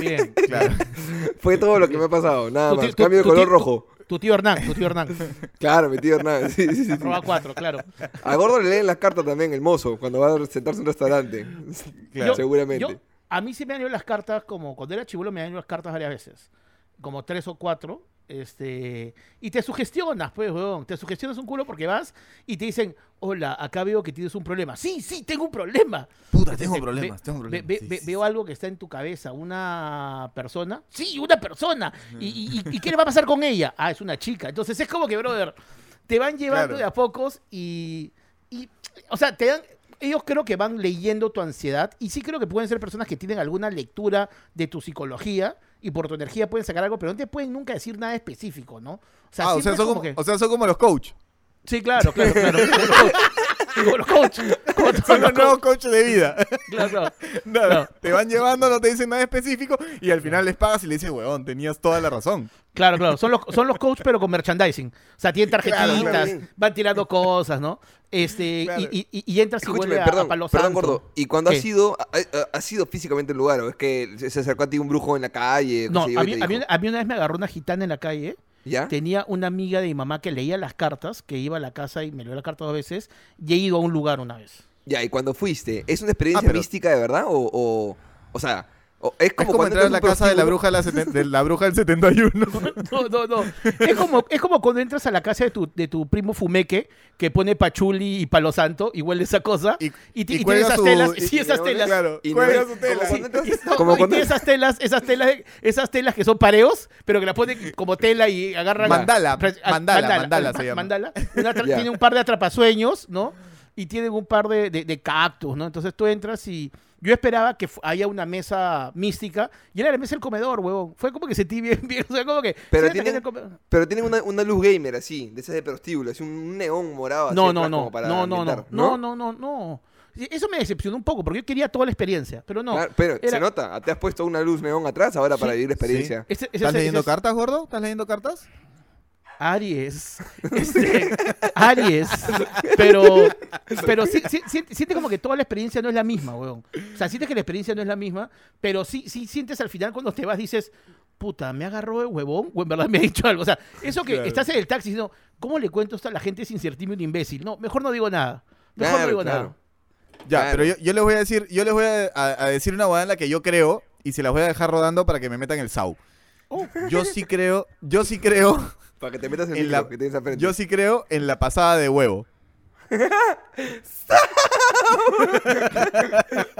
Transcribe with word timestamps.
Bien. 0.00 0.34
Claro. 0.46 0.74
fue 1.40 1.56
todo 1.56 1.78
lo 1.78 1.88
que 1.88 1.96
me 1.96 2.04
ha 2.04 2.08
pasado, 2.08 2.50
nada 2.50 2.70
Tu 2.70 2.76
más. 2.76 2.86
tío- 2.86 2.94
Cambio 2.96 3.18
de 3.18 3.24
color 3.24 3.38
tío- 3.38 3.46
rojo. 3.48 3.86
Tu 4.06 4.18
tío 4.18 4.34
Hernán, 4.34 4.64
tu 4.66 4.74
tío 4.74 4.86
Hernán. 4.86 5.08
Claro, 5.58 5.88
mi 5.90 5.98
tío 5.98 6.16
Hernán. 6.16 6.50
Sí, 6.50 6.66
sí. 6.74 6.90
Arroba 6.92 7.20
4, 7.22 7.54
claro. 7.54 7.78
A 8.22 8.36
Gordo 8.36 8.60
le 8.60 8.70
leen 8.70 8.86
las 8.86 8.96
cartas 8.96 9.24
también 9.24 9.52
el 9.52 9.60
mozo 9.60 9.98
cuando 9.98 10.20
va 10.20 10.34
a 10.34 10.46
sentarse 10.46 10.78
en 10.78 10.80
un 10.82 10.86
restaurante. 10.86 11.46
Claro. 12.12 12.34
Seguramente. 12.34 12.80
Yo- 12.86 12.98
a 13.30 13.40
mí 13.42 13.52
sí 13.54 13.66
me 13.66 13.74
han 13.74 13.80
ido 13.82 13.90
las 13.90 14.04
cartas, 14.04 14.44
como 14.44 14.74
cuando 14.74 14.94
era 14.94 15.04
chivolo 15.04 15.30
me 15.30 15.42
han 15.42 15.48
ido 15.48 15.56
las 15.56 15.66
cartas 15.66 15.92
varias 15.92 16.10
veces. 16.10 16.50
Como 17.00 17.24
tres 17.24 17.46
o 17.48 17.54
cuatro. 17.54 18.02
Este, 18.28 19.14
y 19.40 19.50
te 19.50 19.62
sugestionas, 19.62 20.30
pues, 20.32 20.50
weón. 20.50 20.84
Te 20.84 20.96
sugestionas 20.98 21.38
un 21.38 21.46
culo 21.46 21.64
porque 21.64 21.86
vas 21.86 22.12
y 22.46 22.58
te 22.58 22.66
dicen, 22.66 22.94
hola, 23.20 23.56
acá 23.58 23.84
veo 23.84 24.02
que 24.02 24.12
tienes 24.12 24.34
un 24.34 24.44
problema. 24.44 24.76
Sí, 24.76 25.00
sí, 25.00 25.22
tengo 25.22 25.44
un 25.44 25.50
problema. 25.50 26.06
Puta, 26.30 26.54
tengo 26.54 26.76
problemas, 26.76 27.20
ve- 27.20 27.24
tengo 27.24 27.38
ve- 27.38 27.42
problemas. 27.62 27.66
ve- 27.66 27.78
Sí, 27.80 27.86
ve- 27.88 27.98
sí, 28.00 28.06
veo 28.06 28.20
sí. 28.20 28.26
algo 28.26 28.44
que 28.44 28.52
está 28.52 28.66
en 28.66 28.76
tu 28.76 28.86
cabeza, 28.86 29.32
una 29.32 30.30
persona. 30.34 30.82
Sí, 30.90 31.18
una 31.18 31.40
persona. 31.40 31.90
¿Y, 32.20 32.26
y- 32.26 32.58
y- 32.70 32.76
y 32.76 32.80
qué 32.80 32.90
le 32.90 32.96
va 32.96 33.04
a 33.04 33.06
pasar 33.06 33.24
con 33.24 33.42
ella? 33.42 33.72
Ah, 33.78 33.90
es 33.90 34.00
una 34.02 34.18
chica. 34.18 34.50
Entonces 34.50 34.78
es 34.78 34.88
como 34.88 35.06
que, 35.08 35.16
brother, 35.16 35.54
te 36.06 36.18
van 36.18 36.36
llevando 36.36 36.66
Claro. 36.68 36.78
de 36.78 36.84
a 36.84 36.92
pocos 36.92 37.40
y, 37.50 38.12
y, 38.50 38.68
o 39.08 39.16
sea, 39.16 39.34
te 39.34 39.46
dan, 39.46 39.62
ellos 40.00 40.22
creo 40.24 40.44
que 40.44 40.56
van 40.56 40.78
leyendo 40.78 41.30
tu 41.30 41.40
ansiedad 41.40 41.90
y 41.98 42.10
sí 42.10 42.22
creo 42.22 42.38
que 42.40 42.46
pueden 42.46 42.68
ser 42.68 42.78
personas 42.80 43.06
que 43.08 43.16
tienen 43.16 43.38
alguna 43.38 43.70
lectura 43.70 44.28
de 44.54 44.66
tu 44.66 44.80
psicología 44.80 45.56
y 45.80 45.90
por 45.90 46.08
tu 46.08 46.14
energía 46.14 46.48
pueden 46.50 46.64
sacar 46.64 46.84
algo, 46.84 46.98
pero 46.98 47.12
no 47.12 47.16
te 47.18 47.26
pueden 47.26 47.52
nunca 47.52 47.72
decir 47.74 47.98
nada 47.98 48.14
específico, 48.14 48.80
¿no? 48.80 48.92
O 48.92 49.00
sea, 49.30 49.46
Ah, 49.46 49.54
o 49.54 49.62
sea, 49.62 49.76
son 49.76 49.86
como 49.86 49.88
como, 50.00 50.02
que- 50.02 50.14
o 50.16 50.24
sea, 50.24 50.38
son 50.38 50.48
como 50.48 50.66
los 50.66 50.76
coach. 50.76 51.10
Sí, 51.64 51.82
claro, 51.82 52.12
claro, 52.12 52.32
claro. 52.32 52.58
Como 53.84 53.96
los 53.98 54.06
coach. 54.06 54.38
Son 55.06 55.20
los 55.20 55.34
nuevos 55.34 55.58
coach 55.58 55.84
de 55.86 56.02
vida. 56.04 56.36
Claro, 56.70 56.90
claro. 56.90 57.12
No, 57.44 57.68
no. 57.68 57.86
Te 58.00 58.12
van 58.12 58.28
llevando, 58.28 58.68
no 58.68 58.80
te 58.80 58.90
dicen 58.90 59.08
nada 59.08 59.22
específico 59.22 59.76
y 60.00 60.10
al 60.10 60.20
final 60.20 60.44
les 60.44 60.56
pagas 60.56 60.84
y 60.84 60.86
le 60.86 60.94
dices, 60.94 61.10
huevón, 61.10 61.44
tenías 61.44 61.78
toda 61.80 62.00
la 62.00 62.10
razón. 62.10 62.50
Claro, 62.74 62.96
claro. 62.98 63.16
Son 63.16 63.30
los, 63.30 63.40
son 63.52 63.66
los 63.66 63.78
coach, 63.78 64.00
pero 64.04 64.20
con 64.20 64.30
merchandising. 64.30 64.88
O 64.88 64.92
sea, 65.20 65.32
tienen 65.32 65.50
tarjetitas, 65.50 65.86
Claro, 66.00 66.10
claro. 66.10 66.40
van 66.56 66.74
tirando 66.74 67.06
cosas, 67.08 67.60
¿no? 67.60 67.80
Este, 68.10 68.64
Claro. 68.66 68.82
y, 68.90 69.06
y- 69.10 69.24
y 69.26 69.40
entras 69.40 69.62
y 69.66 69.70
huele 69.70 70.00
a, 70.00 70.04
perdón, 70.04 70.26
a 70.26 70.28
palo 70.28 70.48
perdón, 70.48 70.72
gordo. 70.72 71.02
¿Y 71.14 71.26
cuando 71.26 71.50
¿Qué? 71.50 71.56
has 71.58 71.64
ido, 71.64 71.96
ha- 71.98 72.56
has 72.56 72.72
ido 72.72 72.86
físicamente 72.86 73.32
a 73.32 73.34
un 73.34 73.38
lugar 73.38 73.60
o 73.60 73.68
es 73.70 73.76
que 73.76 74.14
se 74.18 74.40
acercó 74.40 74.62
a 74.64 74.70
ti 74.70 74.78
un 74.78 74.88
brujo 74.88 75.16
en 75.16 75.22
la 75.22 75.28
calle? 75.30 75.88
No, 75.90 76.04
a 76.04 76.06
mí, 76.06 76.16
a, 76.16 76.22
mí, 76.22 76.34
dijo? 76.34 76.66
a 76.68 76.78
mí 76.78 76.88
una 76.88 76.98
vez 76.98 77.06
me 77.06 77.14
agarró 77.14 77.36
una 77.36 77.48
gitana 77.48 77.84
en 77.84 77.90
la 77.90 77.98
calle. 77.98 78.36
¿Ya? 78.64 78.86
Tenía 78.88 79.24
una 79.28 79.46
amiga 79.46 79.80
de 79.80 79.86
mi 79.86 79.94
mamá 79.94 80.20
que 80.20 80.30
leía 80.30 80.58
las 80.58 80.74
cartas, 80.74 81.22
que 81.22 81.38
iba 81.38 81.56
a 81.56 81.60
la 81.60 81.72
casa 81.72 82.04
y 82.04 82.12
me 82.12 82.22
leyó 82.24 82.34
la 82.36 82.42
carta 82.42 82.64
dos 82.64 82.74
veces. 82.74 83.08
Y 83.44 83.54
he 83.54 83.56
ido 83.56 83.76
a 83.76 83.80
un 83.80 83.92
lugar 83.92 84.20
una 84.20 84.36
vez. 84.36 84.67
Ya, 84.88 85.02
y 85.02 85.08
cuando 85.08 85.34
fuiste, 85.34 85.84
¿es 85.86 86.00
una 86.02 86.12
experiencia 86.12 86.40
Ah, 86.46 86.48
pero- 86.48 86.58
mística 86.58 86.90
de 86.90 87.00
verdad? 87.00 87.24
O, 87.26 87.48
o, 87.52 87.96
o 88.32 88.40
sea, 88.40 88.66
o- 89.00 89.14
es 89.20 89.26
Es 89.28 89.32
como, 89.34 89.46
como 89.48 89.58
cuando 89.58 89.74
entrar 89.76 89.86
a 89.86 89.90
la 89.90 90.00
casa 90.00 90.26
de 90.28 90.34
la 90.34 90.42
bruja, 90.44 90.66
de 90.68 90.70
la, 90.72 90.82
seten- 90.82 91.12
de 91.12 91.24
la 91.24 91.42
bruja 91.42 91.66
del 91.66 91.74
71. 91.76 92.30
No, 92.90 93.02
no, 93.08 93.26
no. 93.28 93.44
Es 93.78 93.94
como, 93.94 94.24
es 94.28 94.40
como 94.40 94.60
cuando 94.60 94.80
entras 94.80 95.06
a 95.06 95.10
la 95.12 95.22
casa 95.22 95.44
de 95.44 95.50
tu, 95.52 95.70
de 95.72 95.86
tu 95.86 96.08
primo 96.08 96.34
Fumeque, 96.34 96.88
que 97.16 97.30
pone 97.30 97.54
pachuli 97.54 98.16
y 98.20 98.26
palo 98.26 98.50
santo, 98.50 98.90
y 98.92 99.02
huele 99.02 99.22
esa 99.22 99.38
cosa. 99.40 99.76
Y- 99.78 99.86
Y, 99.86 99.90
y 100.14 100.22
y 100.22 100.24
tiene 100.44 100.60
esas 100.62 100.74
su- 100.76 100.82
telas. 100.84 101.10
y- 101.16 101.20
sí, 101.20 101.38
esas 101.38 101.62
telas. 101.62 101.86
Claro, 101.86 102.20
Y 102.24 102.32
cuelga 102.32 102.62
es- 102.62 102.68
su 102.68 102.76
tela. 102.76 103.00
como 103.06 103.28
no, 103.66 103.76
como 103.76 103.96
cuando- 103.96 104.08
tiene 104.16 104.22
esas 104.24 104.42
telas, 104.42 104.76
esas 104.80 105.02
telas, 105.02 105.30
esas 105.62 105.90
telas 105.92 106.14
que 106.16 106.24
son 106.24 106.38
pareos, 106.38 106.88
pero 107.04 107.20
que 107.20 107.26
las 107.26 107.34
ponen 107.36 107.72
como 107.76 107.96
tela 107.96 108.28
y 108.28 108.54
agarran. 108.56 108.88
Mandala, 108.88 109.38
Pre- 109.38 109.54
ah, 109.62 109.70
mandala, 109.70 110.16
mandala 110.18 110.52
se 110.54 110.64
llama. 110.64 110.74
mandala. 110.82 111.12
Una. 111.36 111.54
Tiene 111.54 111.90
un 111.90 111.98
par 111.98 112.14
de 112.14 112.20
atrapasueños, 112.20 113.08
¿no? 113.08 113.32
Y 113.80 113.86
tienen 113.86 114.12
un 114.12 114.26
par 114.26 114.48
de, 114.48 114.70
de- 114.70 114.84
de 114.84 115.00
cactus, 115.00 115.56
¿no? 115.56 115.66
Entonces 115.66 115.94
tú 115.94 116.06
entras 116.06 116.46
y. 116.48 116.70
Yo 117.00 117.12
esperaba 117.12 117.56
que 117.56 117.68
haya 117.84 118.08
una 118.08 118.26
mesa 118.26 118.90
mística 118.92 119.48
y 119.72 119.80
era 119.80 119.92
la 119.92 119.98
mesa 119.98 120.16
del 120.16 120.20
comedor, 120.20 120.58
huevón. 120.58 120.94
Fue 120.96 121.12
como 121.12 121.28
que 121.28 121.34
sentí 121.36 121.60
bien, 121.60 121.80
bien. 121.86 122.04
O 122.08 122.12
sea, 122.12 122.24
como 122.24 122.42
que. 122.42 122.56
Pero 122.70 122.90
tienen-. 122.90 123.22
Pero 123.68 123.86
tienen 123.86 124.04
una, 124.04 124.20
una 124.24 124.42
luz 124.42 124.62
gamer 124.64 124.96
así, 124.96 125.30
de 125.32 125.40
esas 125.40 125.54
de 125.54 125.62
prostíbulo, 125.62 126.10
así 126.10 126.24
un 126.24 126.58
neón 126.58 126.94
morado. 126.94 127.28
así 127.28 127.36
No, 127.36 127.50
atrás 127.50 127.54
no, 127.54 127.76
como 127.76 127.84
no. 127.84 127.90
para 127.92 128.08
No, 128.08 128.26
no, 128.26 128.44
no. 128.44 128.66
No, 128.70 128.98
no, 128.98 129.14
no, 129.14 129.32
no. 129.32 129.80
Eso 130.28 130.48
me 130.48 130.58
decepcionó 130.58 130.96
un 130.96 131.04
poco 131.04 131.22
porque 131.22 131.38
yo 131.38 131.46
quería 131.46 131.68
toda 131.68 131.84
la 131.84 131.92
experiencia, 131.92 132.42
pero 132.44 132.64
no. 132.64 132.72
Claro, 132.72 132.92
pero 132.96 133.14
era- 133.22 133.30
se 133.30 133.38
nota, 133.38 133.80
te 133.80 133.92
has 133.92 133.98
puesto 133.98 134.24
una 134.24 134.40
luz 134.40 134.60
neón 134.60 134.84
atrás 134.84 135.14
ahora 135.14 135.36
para 135.36 135.52
Sí, 135.52 135.58
vivir 135.58 135.68
la 135.68 135.74
experiencia. 135.74 136.26
Ese- 136.28 136.46
ese- 136.46 136.56
¿Estás 136.56 136.70
ese- 136.70 136.78
leyendo 136.78 136.98
ese- 137.00 137.06
cartas, 137.06 137.32
gordo? 137.32 137.62
¿Estás 137.62 137.80
leyendo 137.80 138.04
cartas? 138.08 138.48
Aries. 139.38 140.18
Este, 140.52 141.10
Aries. 141.54 142.08
Pero, 142.76 143.28
pero 143.86 144.06
sí, 144.06 144.22
sí- 144.28 144.42
sí- 144.46 144.64
siente 144.70 144.94
como 144.94 145.08
que 145.08 145.18
toda 145.18 145.36
la 145.36 145.42
experiencia 145.42 145.80
no 145.82 145.88
es 145.88 145.94
la 145.94 146.04
misma, 146.04 146.34
weón. 146.36 146.64
O 146.94 146.96
sea, 146.96 147.08
sientes 147.08 147.28
que 147.28 147.34
la 147.34 147.40
experiencia 147.40 147.74
no 147.74 147.82
es 147.82 147.88
la 147.88 147.96
misma, 147.96 148.30
pero 148.60 148.84
sí, 148.84 149.04
sí 149.08 149.26
sientes 149.26 149.60
al 149.60 149.68
final 149.68 149.92
cuando 149.92 150.12
te 150.12 150.24
vas, 150.26 150.38
dices, 150.38 150.72
puta, 151.18 151.52
¿me 151.52 151.64
agarró 151.64 152.00
el 152.02 152.06
huevón? 152.08 152.50
O 152.54 152.62
en 152.62 152.68
verdad 152.68 152.88
me 152.88 152.98
ha 152.98 153.00
dicho 153.02 153.26
algo. 153.26 153.42
O 153.42 153.44
sea, 153.44 153.58
eso 153.82 154.04
que 154.04 154.14
Claro. 154.14 154.28
estás 154.28 154.48
en 154.48 154.56
el 154.56 154.66
taxi 154.66 154.90
diciendo, 154.90 155.10
¿cómo 155.40 155.58
le 155.58 155.68
cuento 155.68 155.96
esto 155.96 156.08
a 156.08 156.12
la 156.12 156.20
gente 156.20 156.44
sin 156.44 156.58
sentirme 156.58 156.94
un 156.94 157.00
imbécil? 157.00 157.44
No, 157.44 157.56
mejor 157.58 157.82
no 157.82 157.90
digo 157.90 158.08
nada. 158.10 158.44
Mejor 158.76 158.94
Claro, 158.94 158.98
no 159.02 159.08
digo 159.08 159.22
claro. 159.22 159.42
nada. 159.42 159.54
Ya, 160.28 160.40
Claro. 160.40 160.50
pero 160.52 160.64
yo, 160.64 160.76
yo 160.82 160.92
les 160.92 161.02
voy 161.02 161.14
a 161.14 161.18
decir, 161.18 161.46
yo 161.50 161.64
les 161.64 161.72
voy 161.72 161.84
a, 161.84 162.10
a- 162.14 162.44
a 162.44 162.48
decir 162.48 162.74
una 162.74 162.86
hueá 162.86 163.02
en 163.02 163.08
la 163.08 163.16
que 163.16 163.28
yo 163.28 163.42
creo 163.42 163.82
y 164.04 164.12
se 164.12 164.22
las 164.22 164.32
voy 164.32 164.42
a 164.42 164.46
dejar 164.48 164.70
rodando 164.70 165.06
para 165.06 165.20
que 165.20 165.28
me 165.30 165.38
metan 165.38 165.58
el 165.58 165.70
SAU. 165.70 165.96
Oh, 166.48 166.66
Yo 166.88 167.04
sí 167.04 167.24
creo, 167.24 167.66
yo 167.80 168.04
sí 168.04 168.18
creo, 168.18 168.72
Para 168.98 169.12
que 169.12 169.18
te 169.18 169.28
metas 169.28 169.48
el 169.48 169.56
En 169.56 169.62
micro 169.64 169.82
la- 169.82 169.88
que 169.88 169.98
tienes 169.98 170.14
al 170.14 170.22
frente. 170.22 170.42
yo 170.42 170.52
sí 170.52 170.66
creo 170.66 171.04
en 171.10 171.26
la 171.26 171.38
pasada 171.38 171.76
de 171.76 171.88
huevo. 171.88 172.26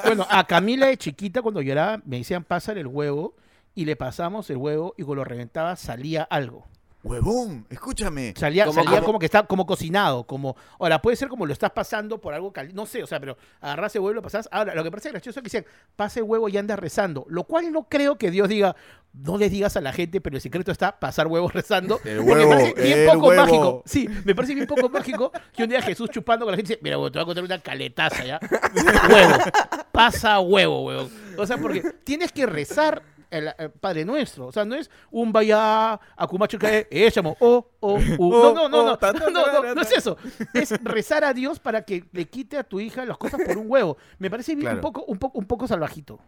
Bueno, 0.04 0.26
a 0.30 0.46
Camila 0.46 0.86
de 0.86 0.96
chiquita 0.96 1.42
cuando 1.42 1.60
lloraba 1.62 2.00
me 2.04 2.18
decían, 2.18 2.44
pásale 2.44 2.80
el 2.80 2.86
huevo, 2.86 3.34
y 3.74 3.84
le 3.84 3.96
pasamos 3.96 4.48
el 4.50 4.56
huevo 4.56 4.94
y 4.96 5.02
cuando 5.04 5.22
lo 5.22 5.24
reventaba 5.24 5.76
salía 5.76 6.22
algo. 6.24 6.66
Huevón, 7.04 7.64
escúchame. 7.70 8.34
Salía, 8.36 8.64
Como- 8.66 8.74
salía 8.82 8.96
como- 8.98 9.06
como 9.06 9.18
que 9.20 9.26
está 9.26 9.44
como 9.44 9.66
cocinado, 9.66 10.24
como 10.24 10.56
ahora 10.80 11.00
puede 11.00 11.16
ser 11.16 11.28
como 11.28 11.46
lo 11.46 11.52
estás 11.52 11.70
pasando 11.70 12.20
por 12.20 12.34
algo 12.34 12.52
caliente, 12.52 12.74
no 12.76 12.86
sé, 12.86 13.02
o 13.02 13.06
sea, 13.06 13.20
pero 13.20 13.38
agarras 13.60 13.94
el 13.94 14.00
huevo 14.00 14.10
y 14.12 14.14
lo 14.16 14.22
pasas. 14.22 14.48
Ahora, 14.50 14.74
lo 14.74 14.82
que 14.82 14.90
parece 14.90 15.10
gracioso 15.10 15.38
es 15.38 15.42
que 15.42 15.46
dicen, 15.46 15.66
pasa 15.94 16.18
el 16.18 16.24
huevo 16.24 16.48
y 16.48 16.56
anda 16.58 16.74
rezando, 16.74 17.24
lo 17.28 17.44
cual 17.44 17.70
no 17.72 17.84
creo 17.88 18.18
que 18.18 18.32
Dios 18.32 18.48
diga, 18.48 18.74
no 19.12 19.38
les 19.38 19.50
digas 19.52 19.76
a 19.76 19.80
la 19.80 19.92
gente, 19.92 20.20
pero 20.20 20.36
el 20.36 20.42
secreto 20.42 20.72
está 20.72 20.98
pasar 20.98 21.28
huevos 21.28 21.52
rezando. 21.54 22.00
El 22.04 22.18
porque 22.18 22.32
huevo, 22.32 22.50
me 22.50 22.56
parece 22.56 22.82
bien 22.82 22.98
el 22.98 23.06
poco 23.06 23.26
huevo. 23.28 23.42
mágico. 23.42 23.82
Sí, 23.86 24.08
me 24.24 24.34
parece 24.34 24.54
bien 24.54 24.66
poco 24.66 24.88
mágico 24.88 25.32
que 25.54 25.62
un 25.62 25.68
día 25.70 25.80
Jesús 25.82 26.10
chupando 26.10 26.44
con 26.44 26.52
la 26.52 26.56
gente 26.56 26.72
dice, 26.74 26.80
mira, 26.82 26.98
huevo, 26.98 27.12
te 27.12 27.18
voy 27.18 27.22
a 27.22 27.26
contar 27.26 27.44
una 27.44 27.58
caletaza 27.60 28.24
ya. 28.24 28.40
huevo, 29.08 29.34
pasa 29.92 30.40
huevo, 30.40 30.84
huevo. 30.84 31.08
O 31.38 31.46
sea, 31.46 31.56
porque 31.58 31.80
tienes 32.04 32.32
que 32.32 32.44
rezar 32.44 33.02
el, 33.30 33.50
el 33.58 33.70
Padre 33.70 34.04
Nuestro. 34.04 34.46
O 34.46 34.52
sea, 34.52 34.64
no 34.64 34.74
es 34.74 34.90
un 35.10 35.32
vaya 35.32 35.92
a 35.94 36.26
Kumacho 36.28 36.58
que 36.58 36.86
echamos 36.90 37.36
o 37.40 37.70
o 37.80 37.94
u. 38.18 38.30
No, 38.30 38.54
no, 38.54 38.68
no, 38.68 38.84
no, 38.84 38.92
Oh, 39.00 39.12
no, 39.12 39.30
no, 39.30 39.62
no, 39.62 39.74
no 39.74 39.82
es 39.82 39.92
eso. 39.92 40.16
Es 40.54 40.70
rezar 40.82 41.24
a 41.24 41.32
Dios 41.32 41.58
para 41.60 41.82
que 41.82 42.04
le 42.12 42.26
quite 42.26 42.56
a 42.58 42.64
tu 42.64 42.80
hija 42.80 43.04
las 43.04 43.18
cosas 43.18 43.40
por 43.46 43.56
un 43.58 43.70
huevo. 43.70 43.96
Me 44.18 44.30
parece 44.30 44.54
bien, 44.54 44.62
Claro. 44.66 44.76
un 44.76 44.82
poco, 44.82 45.04
un 45.04 45.18
poco, 45.18 45.38
un 45.38 45.46
poco 45.46 45.66
salvajito. 45.68 46.18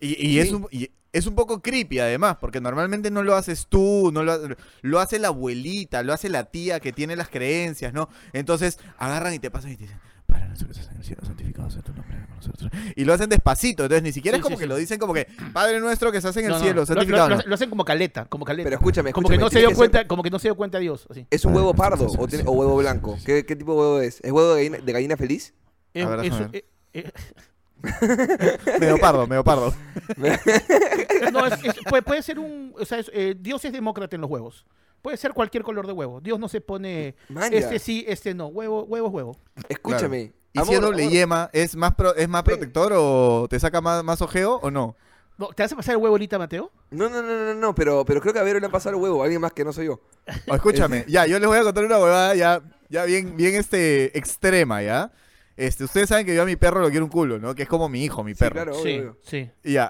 Y, 0.00 0.26
y 0.26 0.38
es 0.40 0.52
un, 0.52 0.66
y 0.70 0.90
es 1.12 1.26
un 1.26 1.34
poco 1.34 1.62
creepy 1.62 1.98
además, 2.00 2.36
porque 2.38 2.60
normalmente 2.60 3.10
no 3.10 3.22
lo 3.22 3.34
haces 3.34 3.66
tú, 3.68 4.10
no 4.12 4.22
lo, 4.22 4.38
lo 4.82 5.00
hace 5.00 5.18
la 5.18 5.28
abuelita, 5.28 6.02
lo 6.02 6.12
hace 6.12 6.28
la 6.28 6.44
tía 6.44 6.80
que 6.80 6.92
tiene 6.92 7.16
las 7.16 7.30
creencias, 7.30 7.94
¿no? 7.94 8.10
Entonces 8.34 8.78
agarran 8.98 9.32
y 9.32 9.38
te 9.38 9.50
pasan 9.50 9.72
y 9.72 9.76
te 9.76 9.84
dicen, 9.84 9.98
Padre 10.56 10.64
nuestro 10.64 10.66
que 10.68 10.72
estás 10.72 10.90
en 10.92 10.96
el 10.98 11.04
cielo, 11.04 11.22
santificado 11.24 11.70
sea 11.70 11.82
tu 11.82 11.92
nombre 11.92 12.16
con 12.26 12.36
nosotros. 12.36 12.70
Y 12.94 13.04
lo 13.04 13.12
hacen 13.12 13.28
despacito, 13.28 13.82
entonces 13.84 14.02
ni 14.02 14.12
siquiera 14.12 14.36
Sí, 14.36 14.40
es 14.40 14.42
como 14.42 14.56
sí, 14.56 14.60
que 14.60 14.64
sí. 14.64 14.68
lo 14.68 14.76
dicen 14.76 14.98
como 14.98 15.12
que, 15.14 15.26
Padre 15.52 15.80
nuestro 15.80 16.10
que 16.10 16.18
estás 16.18 16.36
en 16.36 16.46
el 16.46 16.50
No, 16.52 16.58
cielo, 16.60 16.80
lo- 16.80 16.86
santificado. 16.86 17.28
Lo, 17.28 17.36
lo- 17.36 17.42
lo 17.46 17.54
hacen 17.54 17.68
como 17.70 17.84
caleta, 17.84 18.24
como 18.26 18.44
caleta. 18.44 18.66
Pero 18.66 18.76
escúchame, 18.76 19.12
como 19.12 19.28
que 19.28 19.34
escúchame, 19.34 19.44
no 19.46 19.50
se 19.50 19.58
dio 19.60 19.68
que 19.68 19.74
ser- 19.74 19.78
cuenta, 19.78 20.06
como 20.08 20.22
que 20.22 20.30
no 20.30 20.38
se 20.38 20.48
dio 20.48 20.54
cuenta 20.56 20.78
Dios. 20.78 21.06
Así. 21.10 21.26
¿Es 21.30 21.44
un 21.44 21.54
huevo 21.54 21.74
pardo 21.74 22.06
o, 22.18 22.26
tiene- 22.26 22.44
huevo 22.44 22.76
blanco? 22.76 23.16
¿Qué, 23.24 23.44
qué 23.44 23.56
tipo 23.56 23.72
de 23.72 23.78
huevo 23.78 24.00
es? 24.00 24.20
¿Es 24.22 24.32
huevo 24.32 24.54
de 24.54 24.62
gallina, 24.64 24.78
de 24.84 24.92
gallina 24.92 25.16
feliz? 25.16 25.54
Es- 25.94 26.04
A 26.04 26.08
ver, 26.08 26.30
ver. 26.30 26.64
eh, 26.92 27.10
Medio 28.80 28.98
pardo, 28.98 29.26
medio 29.26 29.44
pardo. 29.44 29.74
eh, 30.22 30.38
no, 31.32 31.46
es- 31.46 31.62
es- 31.64 31.74
puede, 31.88 32.02
puede 32.02 32.22
ser 32.22 32.38
un. 32.38 32.74
O 32.78 32.84
sea, 32.84 32.98
es- 32.98 33.10
eh, 33.12 33.34
Dios 33.38 33.64
es 33.64 33.72
demócrata 33.72 34.16
en 34.16 34.22
los 34.22 34.30
huevos. 34.30 34.66
Puede 35.02 35.16
ser 35.18 35.32
cualquier 35.34 35.62
color 35.62 35.86
de 35.86 35.92
huevo. 35.92 36.20
Dios 36.20 36.38
no 36.40 36.48
se 36.48 36.60
pone. 36.60 37.14
Manja. 37.28 37.48
Este 37.56 37.78
sí, 37.78 38.04
este 38.08 38.34
no. 38.34 38.46
Huevo, 38.48 38.84
huevo 38.84 39.06
es 39.08 39.14
huevo. 39.14 39.36
Escúchame. 39.68 40.32
¿Y 40.62 40.64
si 40.66 40.72
es 40.72 40.78
amor, 40.78 40.90
doble 40.90 41.02
amor, 41.04 41.12
yema, 41.12 41.50
es 41.52 41.76
más, 41.76 41.94
pro- 41.94 42.14
es 42.14 42.28
más 42.28 42.42
protector 42.42 42.92
o 42.96 43.46
te 43.48 43.58
saca 43.60 43.80
más, 43.80 44.02
más 44.04 44.20
ojeo 44.22 44.56
o 44.62 44.70
no? 44.70 44.96
¿Te 45.54 45.62
hace 45.62 45.76
pasar 45.76 45.92
el 45.92 45.98
huevo 45.98 46.14
ahorita, 46.14 46.38
Mateo? 46.38 46.70
No, 46.90 47.10
no, 47.10 47.20
no, 47.22 47.44
no, 47.44 47.54
no, 47.54 47.74
pero, 47.74 48.04
pero 48.06 48.20
creo 48.22 48.32
que 48.32 48.38
a 48.38 48.42
Vero 48.42 48.58
le 48.58 48.66
han 48.66 48.72
pasado 48.72 48.96
el 48.96 49.02
huevo, 49.02 49.22
alguien 49.22 49.40
más 49.40 49.52
que 49.52 49.64
no 49.64 49.72
soy 49.72 49.86
yo. 49.86 50.00
O 50.48 50.54
escúchame, 50.54 51.04
ya, 51.08 51.26
yo 51.26 51.38
les 51.38 51.46
voy 51.46 51.58
a 51.58 51.62
contar 51.62 51.84
una 51.84 51.98
huevada 51.98 52.34
ya, 52.34 52.62
ya 52.88 53.04
bien, 53.04 53.36
bien 53.36 53.54
este, 53.54 54.16
extrema, 54.18 54.82
¿ya? 54.82 55.12
Este, 55.58 55.84
ustedes 55.84 56.08
saben 56.08 56.24
que 56.24 56.34
yo 56.34 56.42
a 56.42 56.46
mi 56.46 56.56
perro 56.56 56.80
lo 56.80 56.88
quiero 56.90 57.04
un 57.04 57.10
culo, 57.10 57.38
¿no? 57.38 57.54
Que 57.54 57.64
es 57.64 57.68
como 57.68 57.88
mi 57.88 58.02
hijo, 58.04 58.24
mi 58.24 58.32
Sí, 58.34 58.38
perro. 58.40 58.54
claro, 58.54 58.72
obvio, 58.72 58.82
sí, 58.82 58.98
obvio. 58.98 59.16
sí. 59.22 59.50
Y 59.64 59.72
ya. 59.74 59.88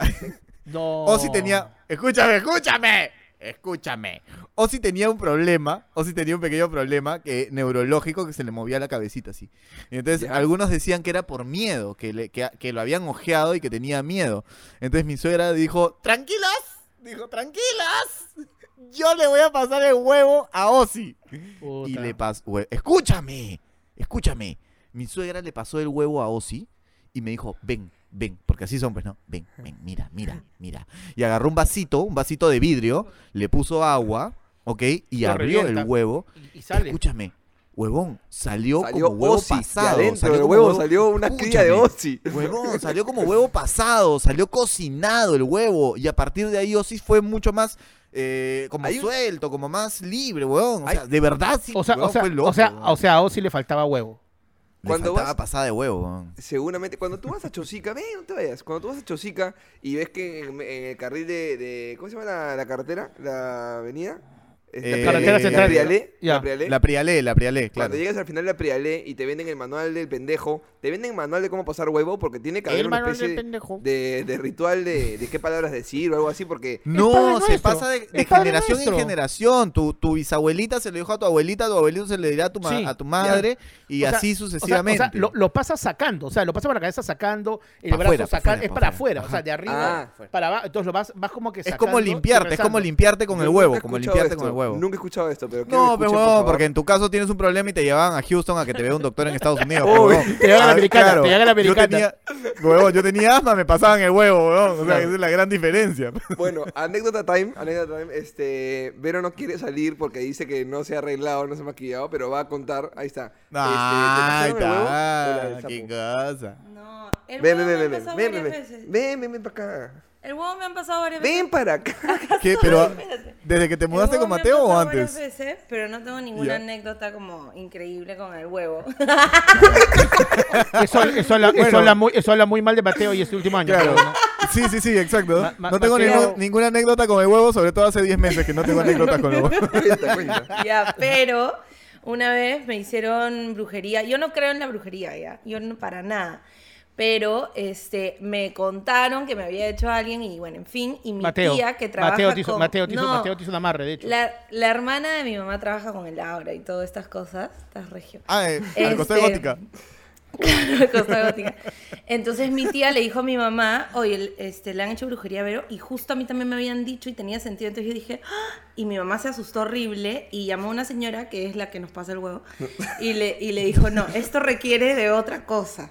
No. 0.65 1.05
O 1.05 1.17
si 1.19 1.31
tenía. 1.31 1.77
Escúchame, 1.89 2.37
escúchame. 2.39 3.11
Escúchame. 3.49 4.23
O 4.55 4.69
si 4.69 4.81
tenía 4.81 5.09
un 5.11 5.19
problema, 5.19 5.87
o 5.95 6.05
si 6.05 6.13
tenía 6.13 6.35
un 6.35 6.41
pequeño 6.41 6.71
problema 6.71 7.23
que, 7.23 7.49
neurológico 7.53 8.27
que 8.27 8.33
se 8.33 8.45
le 8.45 8.51
movía 8.51 8.79
la 8.81 8.89
cabecita 8.89 9.31
así. 9.31 9.51
Y 9.91 9.99
entonces 9.99 10.23
Ya. 10.29 10.35
algunos 10.37 10.71
decían 10.71 11.03
que 11.03 11.11
era 11.11 11.27
por 11.27 11.45
miedo, 11.45 11.95
que, 11.97 12.13
le- 12.13 12.29
que, 12.31 12.49
que 12.59 12.73
lo 12.73 12.81
habían 12.81 13.07
ojeado 13.09 13.55
y 13.55 13.61
que 13.61 13.71
tenía 13.71 14.03
miedo. 14.03 14.45
Entonces 14.81 15.05
mi 15.05 15.17
suegra 15.17 15.53
dijo, 15.53 15.99
tranquilas, 16.03 16.59
dijo, 17.01 17.29
tranquilas. 17.29 18.35
Yo 18.93 19.15
le 19.15 19.27
voy 19.27 19.41
a 19.41 19.51
pasar 19.51 19.83
el 19.83 19.95
huevo 19.95 20.49
a 20.53 20.69
Ozzy. 20.71 21.17
Puta. 21.61 21.89
Y 21.91 21.95
le 21.95 22.15
pasó. 22.15 22.43
Escúchame, 22.71 23.61
escúchame. 23.97 24.59
Mi 24.93 25.07
suegra 25.07 25.41
le 25.43 25.53
pasó 25.53 25.81
el 25.81 25.89
huevo 25.89 26.23
a 26.23 26.29
Ozzy 26.29 26.69
y 27.13 27.21
me 27.21 27.31
dijo, 27.31 27.57
ven, 27.63 27.91
ven, 28.19 28.39
porque 28.47 28.65
así 28.65 28.79
son, 28.79 28.93
pues, 28.95 29.05
¿no? 29.05 29.17
Ven, 29.27 29.47
ven, 29.59 29.77
mira, 29.83 30.09
mira, 30.13 30.43
mira. 30.59 30.87
Y 31.15 31.23
agarró 31.23 31.49
un 31.49 31.55
vasito, 31.55 32.01
un 32.01 32.15
vasito 32.15 32.49
de 32.49 32.59
vidrio, 32.61 33.07
le 33.35 33.49
puso 33.51 33.85
agua, 33.85 34.33
¿ok? 34.65 34.83
Y 35.11 35.21
Lo 35.21 35.33
abrió 35.33 35.59
revienta. 35.61 35.83
el 35.83 35.87
huevo. 35.87 36.25
Y, 36.55 36.59
y 36.59 36.63
sale. 36.63 36.89
Escúchame, 36.89 37.33
huevón, 37.75 38.19
salió, 38.31 38.81
Salió 38.81 39.07
como 39.09 39.21
huevo 39.21 39.35
Ozzy, 39.35 39.55
pasado. 39.55 39.89
adentro 39.89 40.17
salió 40.17 40.33
del 40.35 40.43
como 40.43 40.53
huevo 40.55 40.75
salió 40.77 41.09
una 41.11 41.31
cría 41.37 41.63
de 41.63 41.73
Ozzy. 41.73 42.21
Huevón, 42.33 42.81
salió 42.81 43.05
como 43.05 43.21
huevo 43.23 43.49
pasado, 43.49 44.19
salió 44.19 44.47
cocinado 44.47 45.35
el 45.35 45.43
huevo. 45.43 45.97
Y 45.99 46.09
a 46.09 46.17
partir 46.17 46.49
de 46.49 46.57
ahí 46.59 46.75
Ozzy 46.75 46.99
fue 46.99 47.21
mucho 47.21 47.53
más 47.53 47.79
eh, 48.13 48.67
como 48.71 48.89
un- 48.89 48.95
suelto, 49.01 49.51
como 49.51 49.69
más 49.69 50.01
libre, 50.01 50.47
huevón. 50.47 50.85
O 50.85 50.91
sea, 50.91 51.07
de 51.07 51.21
verdad 51.21 51.61
sí. 51.63 51.73
O 51.77 51.85
sea, 51.85 51.97
o 51.97 52.09
sea, 52.11 52.23
fue 52.23 52.31
loco, 52.31 52.49
o 52.49 52.53
sea, 52.55 52.71
huevón. 52.71 52.83
o 52.89 52.97
sea, 52.97 53.15
a 53.17 53.21
Ozzy 53.21 53.43
le 53.43 53.51
faltaba 53.51 53.85
huevo. 53.85 54.19
Cuando 54.85 55.15
vas- 55.15 55.35
pasada 55.35 55.65
de 55.65 55.71
huevo. 55.73 56.27
Seguramente, 56.39 56.97
cuando 56.97 57.19
tú 57.19 57.29
vas 57.31 57.45
a 57.45 57.51
Chosica, 57.51 57.93
ven, 57.95 58.05
no 58.17 58.23
te 58.23 58.33
vayas. 58.35 58.63
Cuando 58.63 58.83
tú 58.83 58.89
vas 58.89 58.99
a 59.03 59.05
Chosica 59.05 59.55
y 59.83 59.97
ves 59.97 60.11
que 60.11 60.41
en, 60.41 60.61
en 60.61 60.85
el 60.85 60.97
carril 60.97 61.27
de, 61.27 61.57
de- 61.57 61.97
¿Cómo 61.99 62.09
se 62.09 62.15
llama 62.17 62.27
la, 62.31 62.57
la 62.57 62.67
carretera? 62.67 63.13
La 63.19 63.79
avenida. 63.79 64.21
Es 64.77 64.83
la 64.83 64.97
Eh, 64.99 65.05
Carretera 65.05 65.33
la 65.33 65.41
central. 65.41 65.67
Prialé, 65.69 66.15
la 66.21 66.41
Prialé. 66.41 66.69
La 66.69 66.81
Prialé, 66.81 67.23
la 67.23 67.35
Prialé, 67.35 67.71
claro. 67.71 67.89
Cuando 67.91 67.97
llegas 67.97 68.17
al 68.17 68.27
final 68.27 68.45
de 68.45 68.53
la 68.53 68.57
Prialé 68.57 69.03
y 69.07 69.15
te 69.15 69.27
venden 69.27 69.49
el 69.49 69.57
manual 69.57 69.95
del 69.95 70.09
pendejo, 70.09 70.63
te 70.81 70.91
venden 70.91 71.13
el 71.13 71.17
manual 71.17 71.43
de 71.43 71.51
cómo 71.51 71.65
pasar 71.65 71.89
huevo 71.89 72.19
porque 72.19 72.39
tiene 72.41 72.63
que 72.63 72.69
haber 72.71 72.81
El 72.81 72.87
una 72.89 72.97
manual 72.97 73.13
especie 73.13 73.29
del 73.29 73.37
de- 73.37 73.43
pendejo. 73.43 73.81
de, 73.83 74.39
ritual 74.41 74.85
de, 74.85 75.19
de 75.19 75.27
qué 75.29 75.39
palabras 75.41 75.73
decir 75.73 76.13
o 76.13 76.17
algo 76.17 76.29
así 76.29 76.45
porque... 76.45 76.81
No, 76.85 77.41
se 77.41 77.59
pasa 77.59 77.89
de, 77.89 78.09
Es 78.13 78.27
generación 78.29 78.77
Nuestro. 78.79 78.95
en 78.95 79.01
generación. 79.01 79.73
Tu, 79.73 79.95
tu 79.95 80.15
bisabuelita 80.15 80.81
se 80.81 80.91
lo 80.91 80.99
dijo 80.99 81.13
a 81.13 81.19
tu 81.19 81.25
abuelita, 81.27 81.67
tu 81.67 81.77
abuelito 81.77 82.07
se 82.07 82.19
le 82.19 82.31
dirá 82.31 82.47
a 82.47 82.53
tu, 82.53 82.61
ma- 82.61 82.71
Sí, 82.71 82.85
a 82.87 82.95
tu 82.95 83.05
madre 83.05 83.59
y 83.89 84.05
O 84.05 84.09
sea, 84.09 84.19
así 84.19 84.33
o 84.33 84.37
sea, 84.37 84.47
sucesivamente. 84.47 85.03
O 85.03 85.11
sea, 85.11 85.21
lo, 85.21 85.31
lo 85.35 85.53
pasas 85.53 85.81
sacando, 85.81 86.27
o 86.27 86.31
sea, 86.31 86.45
lo 86.45 86.53
pasas 86.53 86.67
por 86.69 86.75
la 86.75 86.81
cabeza 86.81 87.03
sacando, 87.03 87.61
el 87.83 87.91
Pa' 87.91 87.97
brazo 87.97 88.27
sacando, 88.27 88.63
es 88.65 88.69
pa' 88.69 88.75
para 88.75 88.89
afuera. 88.89 89.23
o 89.23 89.31
sea, 89.31 89.43
de 89.43 89.51
arriba 89.53 90.11
Ah. 90.19 90.27
para 90.31 90.49
abajo, 90.49 90.67
entonces 90.67 90.87
lo 90.87 90.93
vas, 90.93 91.13
vas 91.15 91.31
como 91.31 91.53
que 91.53 91.61
es 91.61 91.67
sacando 91.67 91.87
como 91.87 92.01
y 92.01 92.05
limpiarte, 92.05 92.55
es 92.55 92.61
como 92.61 92.81
limpiarte 92.81 93.27
con 93.27 93.41
el 93.41 93.49
huevo, 93.49 93.81
como 93.81 93.99
limpiarte 93.99 94.37
con 94.37 94.47
el 94.49 94.53
huevo. 94.53 94.66
Nunca 94.75 94.95
he 94.95 94.97
escuchado 94.97 95.31
esto, 95.31 95.49
pero 95.49 95.65
quiero 95.65 95.79
que 95.85 95.87
No, 95.91 95.99
pero 95.99 96.11
escuchen, 96.11 96.35
por 96.37 96.45
porque 96.47 96.65
en 96.65 96.75
tu 96.75 96.85
caso 96.85 97.11
tienes 97.11 97.31
un 97.31 97.37
problema 97.37 97.71
y 97.71 97.73
te 97.73 97.85
llevaban 97.85 98.19
a 98.19 98.23
Houston 98.27 98.59
a 98.59 98.65
que 98.67 98.75
te 98.75 98.83
vea 98.83 98.95
un 98.97 99.03
doctor 99.03 99.29
en 99.29 99.35
Estados 99.35 99.61
Unidos. 99.61 99.85
Uy, 99.93 99.99
huevón. 100.15 100.39
te 100.39 100.47
llevan 100.47 100.63
a 100.63 100.65
la 100.65 100.71
Ah, 100.71 100.73
americana, 100.73 101.23
te 101.23 101.29
llevan 101.29 101.43
a 101.43 101.45
la 101.45 101.51
americana. 101.53 101.83
Yo 101.87 101.89
tenía, 101.89 102.15
huevón, 102.63 102.93
yo 102.93 103.03
tenía 103.03 103.37
asma, 103.37 103.55
me 103.55 103.65
pasaban 103.65 104.01
el 104.01 104.11
huevo, 104.11 104.49
huevón. 104.49 104.71
O 104.71 104.77
sea, 104.77 104.85
Claro. 104.85 105.01
esa 105.03 105.13
es 105.15 105.21
la 105.21 105.31
gran 105.31 105.49
diferencia. 105.49 106.13
Bueno, 106.37 106.65
anécdota 106.75 107.25
time, 107.25 107.53
anécdota 107.57 107.99
time, 107.99 108.15
este, 108.17 108.95
Vero 108.99 109.23
no 109.23 109.33
quiere 109.33 109.59
salir 109.59 109.97
porque 109.97 110.19
dice 110.21 110.47
que 110.47 110.65
no 110.65 110.83
se 110.85 110.95
ha 110.97 110.99
arreglado, 110.99 111.47
no 111.47 111.55
se 111.55 111.63
ha 111.63 111.65
maquillado, 111.65 112.11
pero 112.11 112.31
va 112.31 112.41
a 112.41 112.49
contar, 112.49 112.91
ahí 112.97 113.07
está. 113.07 113.33
Ay, 113.53 114.49
Este, 114.51 114.57
¿te 114.57 114.63
pasaron 114.63 114.63
el 114.63 114.63
huevo? 114.65 114.83
Hola, 114.87 115.41
el 115.43 115.49
está, 115.49 115.61
sapo. 115.63 115.69
qué 115.69 115.83
cosa. 115.87 116.57
No, 116.73 117.11
el 117.29 117.41
Ven, 117.43 117.57
huevo 117.59 117.59
ven, 117.59 117.67
me 117.67 117.75
ven, 117.75 117.77
ha 117.77 117.89
ven, 117.89 117.91
pasado 118.05 118.17
ven, 118.17 118.33
ven, 118.33 118.43
varias 118.45 118.53
ven, 118.69 118.71
veces. 118.79 118.91
ven, 118.91 119.21
ven, 119.21 119.33
ven 119.33 119.43
para 119.43 119.53
acá. 119.53 120.03
El 120.27 120.33
huevo 120.35 120.57
me 120.57 120.65
han 120.65 120.75
pasado 120.75 121.03
varias 121.03 121.23
veces. 121.23 121.37
Ven 121.37 121.49
para 121.49 121.75
acá. 121.75 121.95
¿Qué? 122.43 122.57
Pero, 122.61 122.83
Espérate. 122.99 123.35
¿desde 123.45 123.69
que 123.69 123.77
te 123.77 123.87
mudaste 123.87 124.19
con 124.19 124.29
Mateo 124.29 124.59
o 124.65 124.67
pasado 124.69 124.85
varias 124.87 125.17
antes? 125.17 125.39
veces, 125.39 125.59
pero 125.69 125.89
no 125.89 126.03
tengo 126.03 126.21
ninguna 126.21 126.57
anécdota 126.57 127.13
como 127.13 127.53
increíble 127.55 128.17
con 128.17 128.35
el 128.35 128.47
huevo. 128.47 128.85
Eso, 130.83 131.03
eso, 131.03 131.35
habla, 131.35 131.51
eso, 131.55 131.79
habla 131.79 131.95
muy, 131.95 132.13
eso 132.15 132.33
habla 132.33 132.47
muy 132.47 132.61
mal 132.63 132.75
de 132.77 132.83
Mateo 132.83 133.13
y 133.15 133.23
este 133.23 133.37
último 133.37 133.57
año. 133.59 133.69
Claro. 133.75 133.95
pero 133.95 134.07
no. 134.09 134.15
Sí, 134.53 134.69
sí, 134.69 134.81
sí, 134.81 134.97
exacto. 134.99 135.41
Ma- 135.43 135.55
ma- 135.59 135.71
no 135.71 135.81
tengo 135.81 135.99
Mateo- 135.99 136.15
ninguna, 136.17 136.35
ninguna 136.37 136.67
anécdota 136.69 137.07
con 137.07 137.21
el 137.21 137.27
huevo, 137.29 137.53
sobre 137.53 137.73
todo 137.73 137.87
hace 137.87 138.03
10 138.03 138.19
meses 138.19 138.45
que 138.47 138.53
no 138.53 138.63
tengo 138.63 138.81
anécdotas 138.81 139.21
con 139.21 139.33
el 139.33 139.43
huevo. 139.43 139.57
Ya, 140.65 140.95
pero 140.99 141.55
una 142.03 142.33
vez 142.33 142.67
me 142.67 142.77
hicieron 142.77 143.55
brujería. 143.55 144.03
Yo 144.03 144.19
no 144.19 144.33
creo 144.33 144.51
en 144.51 144.59
la 144.59 144.67
brujería, 144.67 145.17
ya. 145.17 145.41
Yo 145.45 145.61
no 145.61 145.77
para 145.77 146.03
nada. 146.03 146.43
Pero 146.97 147.53
este 147.55 148.17
me 148.21 148.55
contaron 148.55 149.27
que 149.27 149.37
me 149.37 149.45
había 149.45 149.69
hecho 149.69 149.91
alguien 149.91 150.23
y 150.23 150.39
bueno, 150.39 150.57
en 150.57 150.65
fin, 150.67 150.99
y 151.05 151.13
mi 151.13 151.23
Mateo. 151.23 151.55
tía 151.55 151.77
que 151.77 151.89
trabaja 151.91 152.13
Mateo 152.13 152.33
te 152.35 152.41
hizo, 152.41 152.53
con 152.53 152.59
Mateo 152.59 152.89
te 152.89 152.95
hizo- 152.95 153.03
No, 153.03 153.15
Mateo 153.19 153.37
te 153.37 153.43
hizo 153.43 153.51
un 153.53 153.57
amarre, 153.57 153.85
de 153.85 153.93
hecho. 153.93 154.09
La, 154.09 154.33
la 154.51 154.69
hermana 154.69 155.13
de 155.13 155.25
mi 155.25 155.37
mamá 155.37 155.61
trabaja 155.61 155.93
con 155.93 156.07
el 156.07 156.19
Aura 156.19 156.55
y 156.55 156.61
todas 156.61 156.85
estas 156.87 157.07
cosas. 157.07 157.51
Estás 157.59 157.91
regio. 157.91 158.21
Ah, 158.29 158.51
eh, 158.51 158.63
al 158.87 158.97
costado 158.97 159.21
de 159.21 159.27
Este, 159.35 159.49
gótica. 159.49 159.59
Claro, 160.39 160.91
Costa 160.93 161.23
Gótica. 161.25 161.55
Entonces 162.07 162.51
mi 162.51 162.67
tía 162.67 162.91
le 162.91 163.01
dijo 163.01 163.21
a 163.21 163.23
mi 163.23 163.39
mamá, 163.39 163.89
oye, 163.95 164.15
el- 164.17 164.35
este, 164.37 164.75
le 164.75 164.83
han 164.83 164.91
hecho 164.91 165.07
brujería 165.07 165.41
a 165.41 165.45
Vero, 165.45 165.65
y 165.71 165.79
justo 165.79 166.13
a 166.13 166.17
mí 166.17 166.27
también 166.27 166.49
me 166.51 166.57
habían 166.57 166.85
dicho 166.85 167.09
y 167.09 167.15
tenía 167.15 167.41
sentido. 167.41 167.69
Entonces 167.69 167.89
yo 167.89 167.95
dije, 167.95 168.21
"Ah", 168.25 168.61
y 168.75 168.85
mi 168.85 168.99
mamá 168.99 169.19
se 169.19 169.29
asustó 169.29 169.63
horrible 169.63 170.29
y 170.31 170.45
llamó 170.45 170.67
a 170.69 170.71
una 170.73 170.85
señora 170.85 171.31
que 171.31 171.47
es 171.47 171.57
la 171.57 171.71
que 171.71 171.81
nos 171.81 171.91
pasa 171.91 172.13
el 172.13 172.19
huevo, 172.19 172.43
y 173.01 173.15
le, 173.15 173.39
y 173.41 173.53
le 173.53 173.65
dijo, 173.65 173.89
no, 173.89 174.07
esto 174.15 174.39
requiere 174.41 174.95
de 174.95 175.11
otra 175.11 175.47
cosa. 175.47 175.91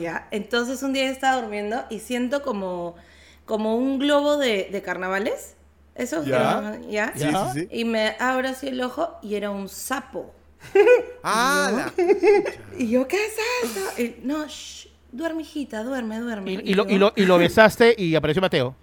¿Ya? 0.00 0.28
Entonces 0.30 0.82
un 0.82 0.92
día 0.92 1.08
estaba 1.10 1.40
durmiendo 1.40 1.84
y 1.90 2.00
siento 2.00 2.42
como, 2.42 2.96
como 3.44 3.76
un 3.76 3.98
globo 3.98 4.36
de, 4.36 4.68
de 4.70 4.82
carnavales. 4.82 5.54
Eso 5.94 6.22
Ya. 6.24 6.78
¿ya? 6.88 7.12
Sí, 7.16 7.24
sí, 7.24 7.60
sí. 7.60 7.68
Y 7.70 7.84
me 7.84 8.16
abro 8.18 8.48
así 8.48 8.68
el 8.68 8.80
ojo 8.82 9.18
y 9.22 9.34
era 9.34 9.50
un 9.50 9.68
sapo. 9.68 10.32
Ah, 11.22 11.90
Y 12.78 12.90
yo, 12.90 13.08
¿qué 13.08 13.16
es 13.26 13.32
esto? 13.64 14.02
Y, 14.02 14.16
no, 14.26 14.46
shh, 14.46 14.88
duerme, 15.10 15.42
hijita, 15.42 15.82
duerme, 15.82 16.20
duerme. 16.20 16.52
Y, 16.52 16.70
y 16.70 16.74
lo, 16.74 16.88
y, 16.88 16.98
lo, 16.98 17.12
y 17.16 17.24
lo 17.24 17.38
besaste 17.38 17.94
y 17.96 18.14
apareció 18.14 18.40
Mateo. 18.42 18.76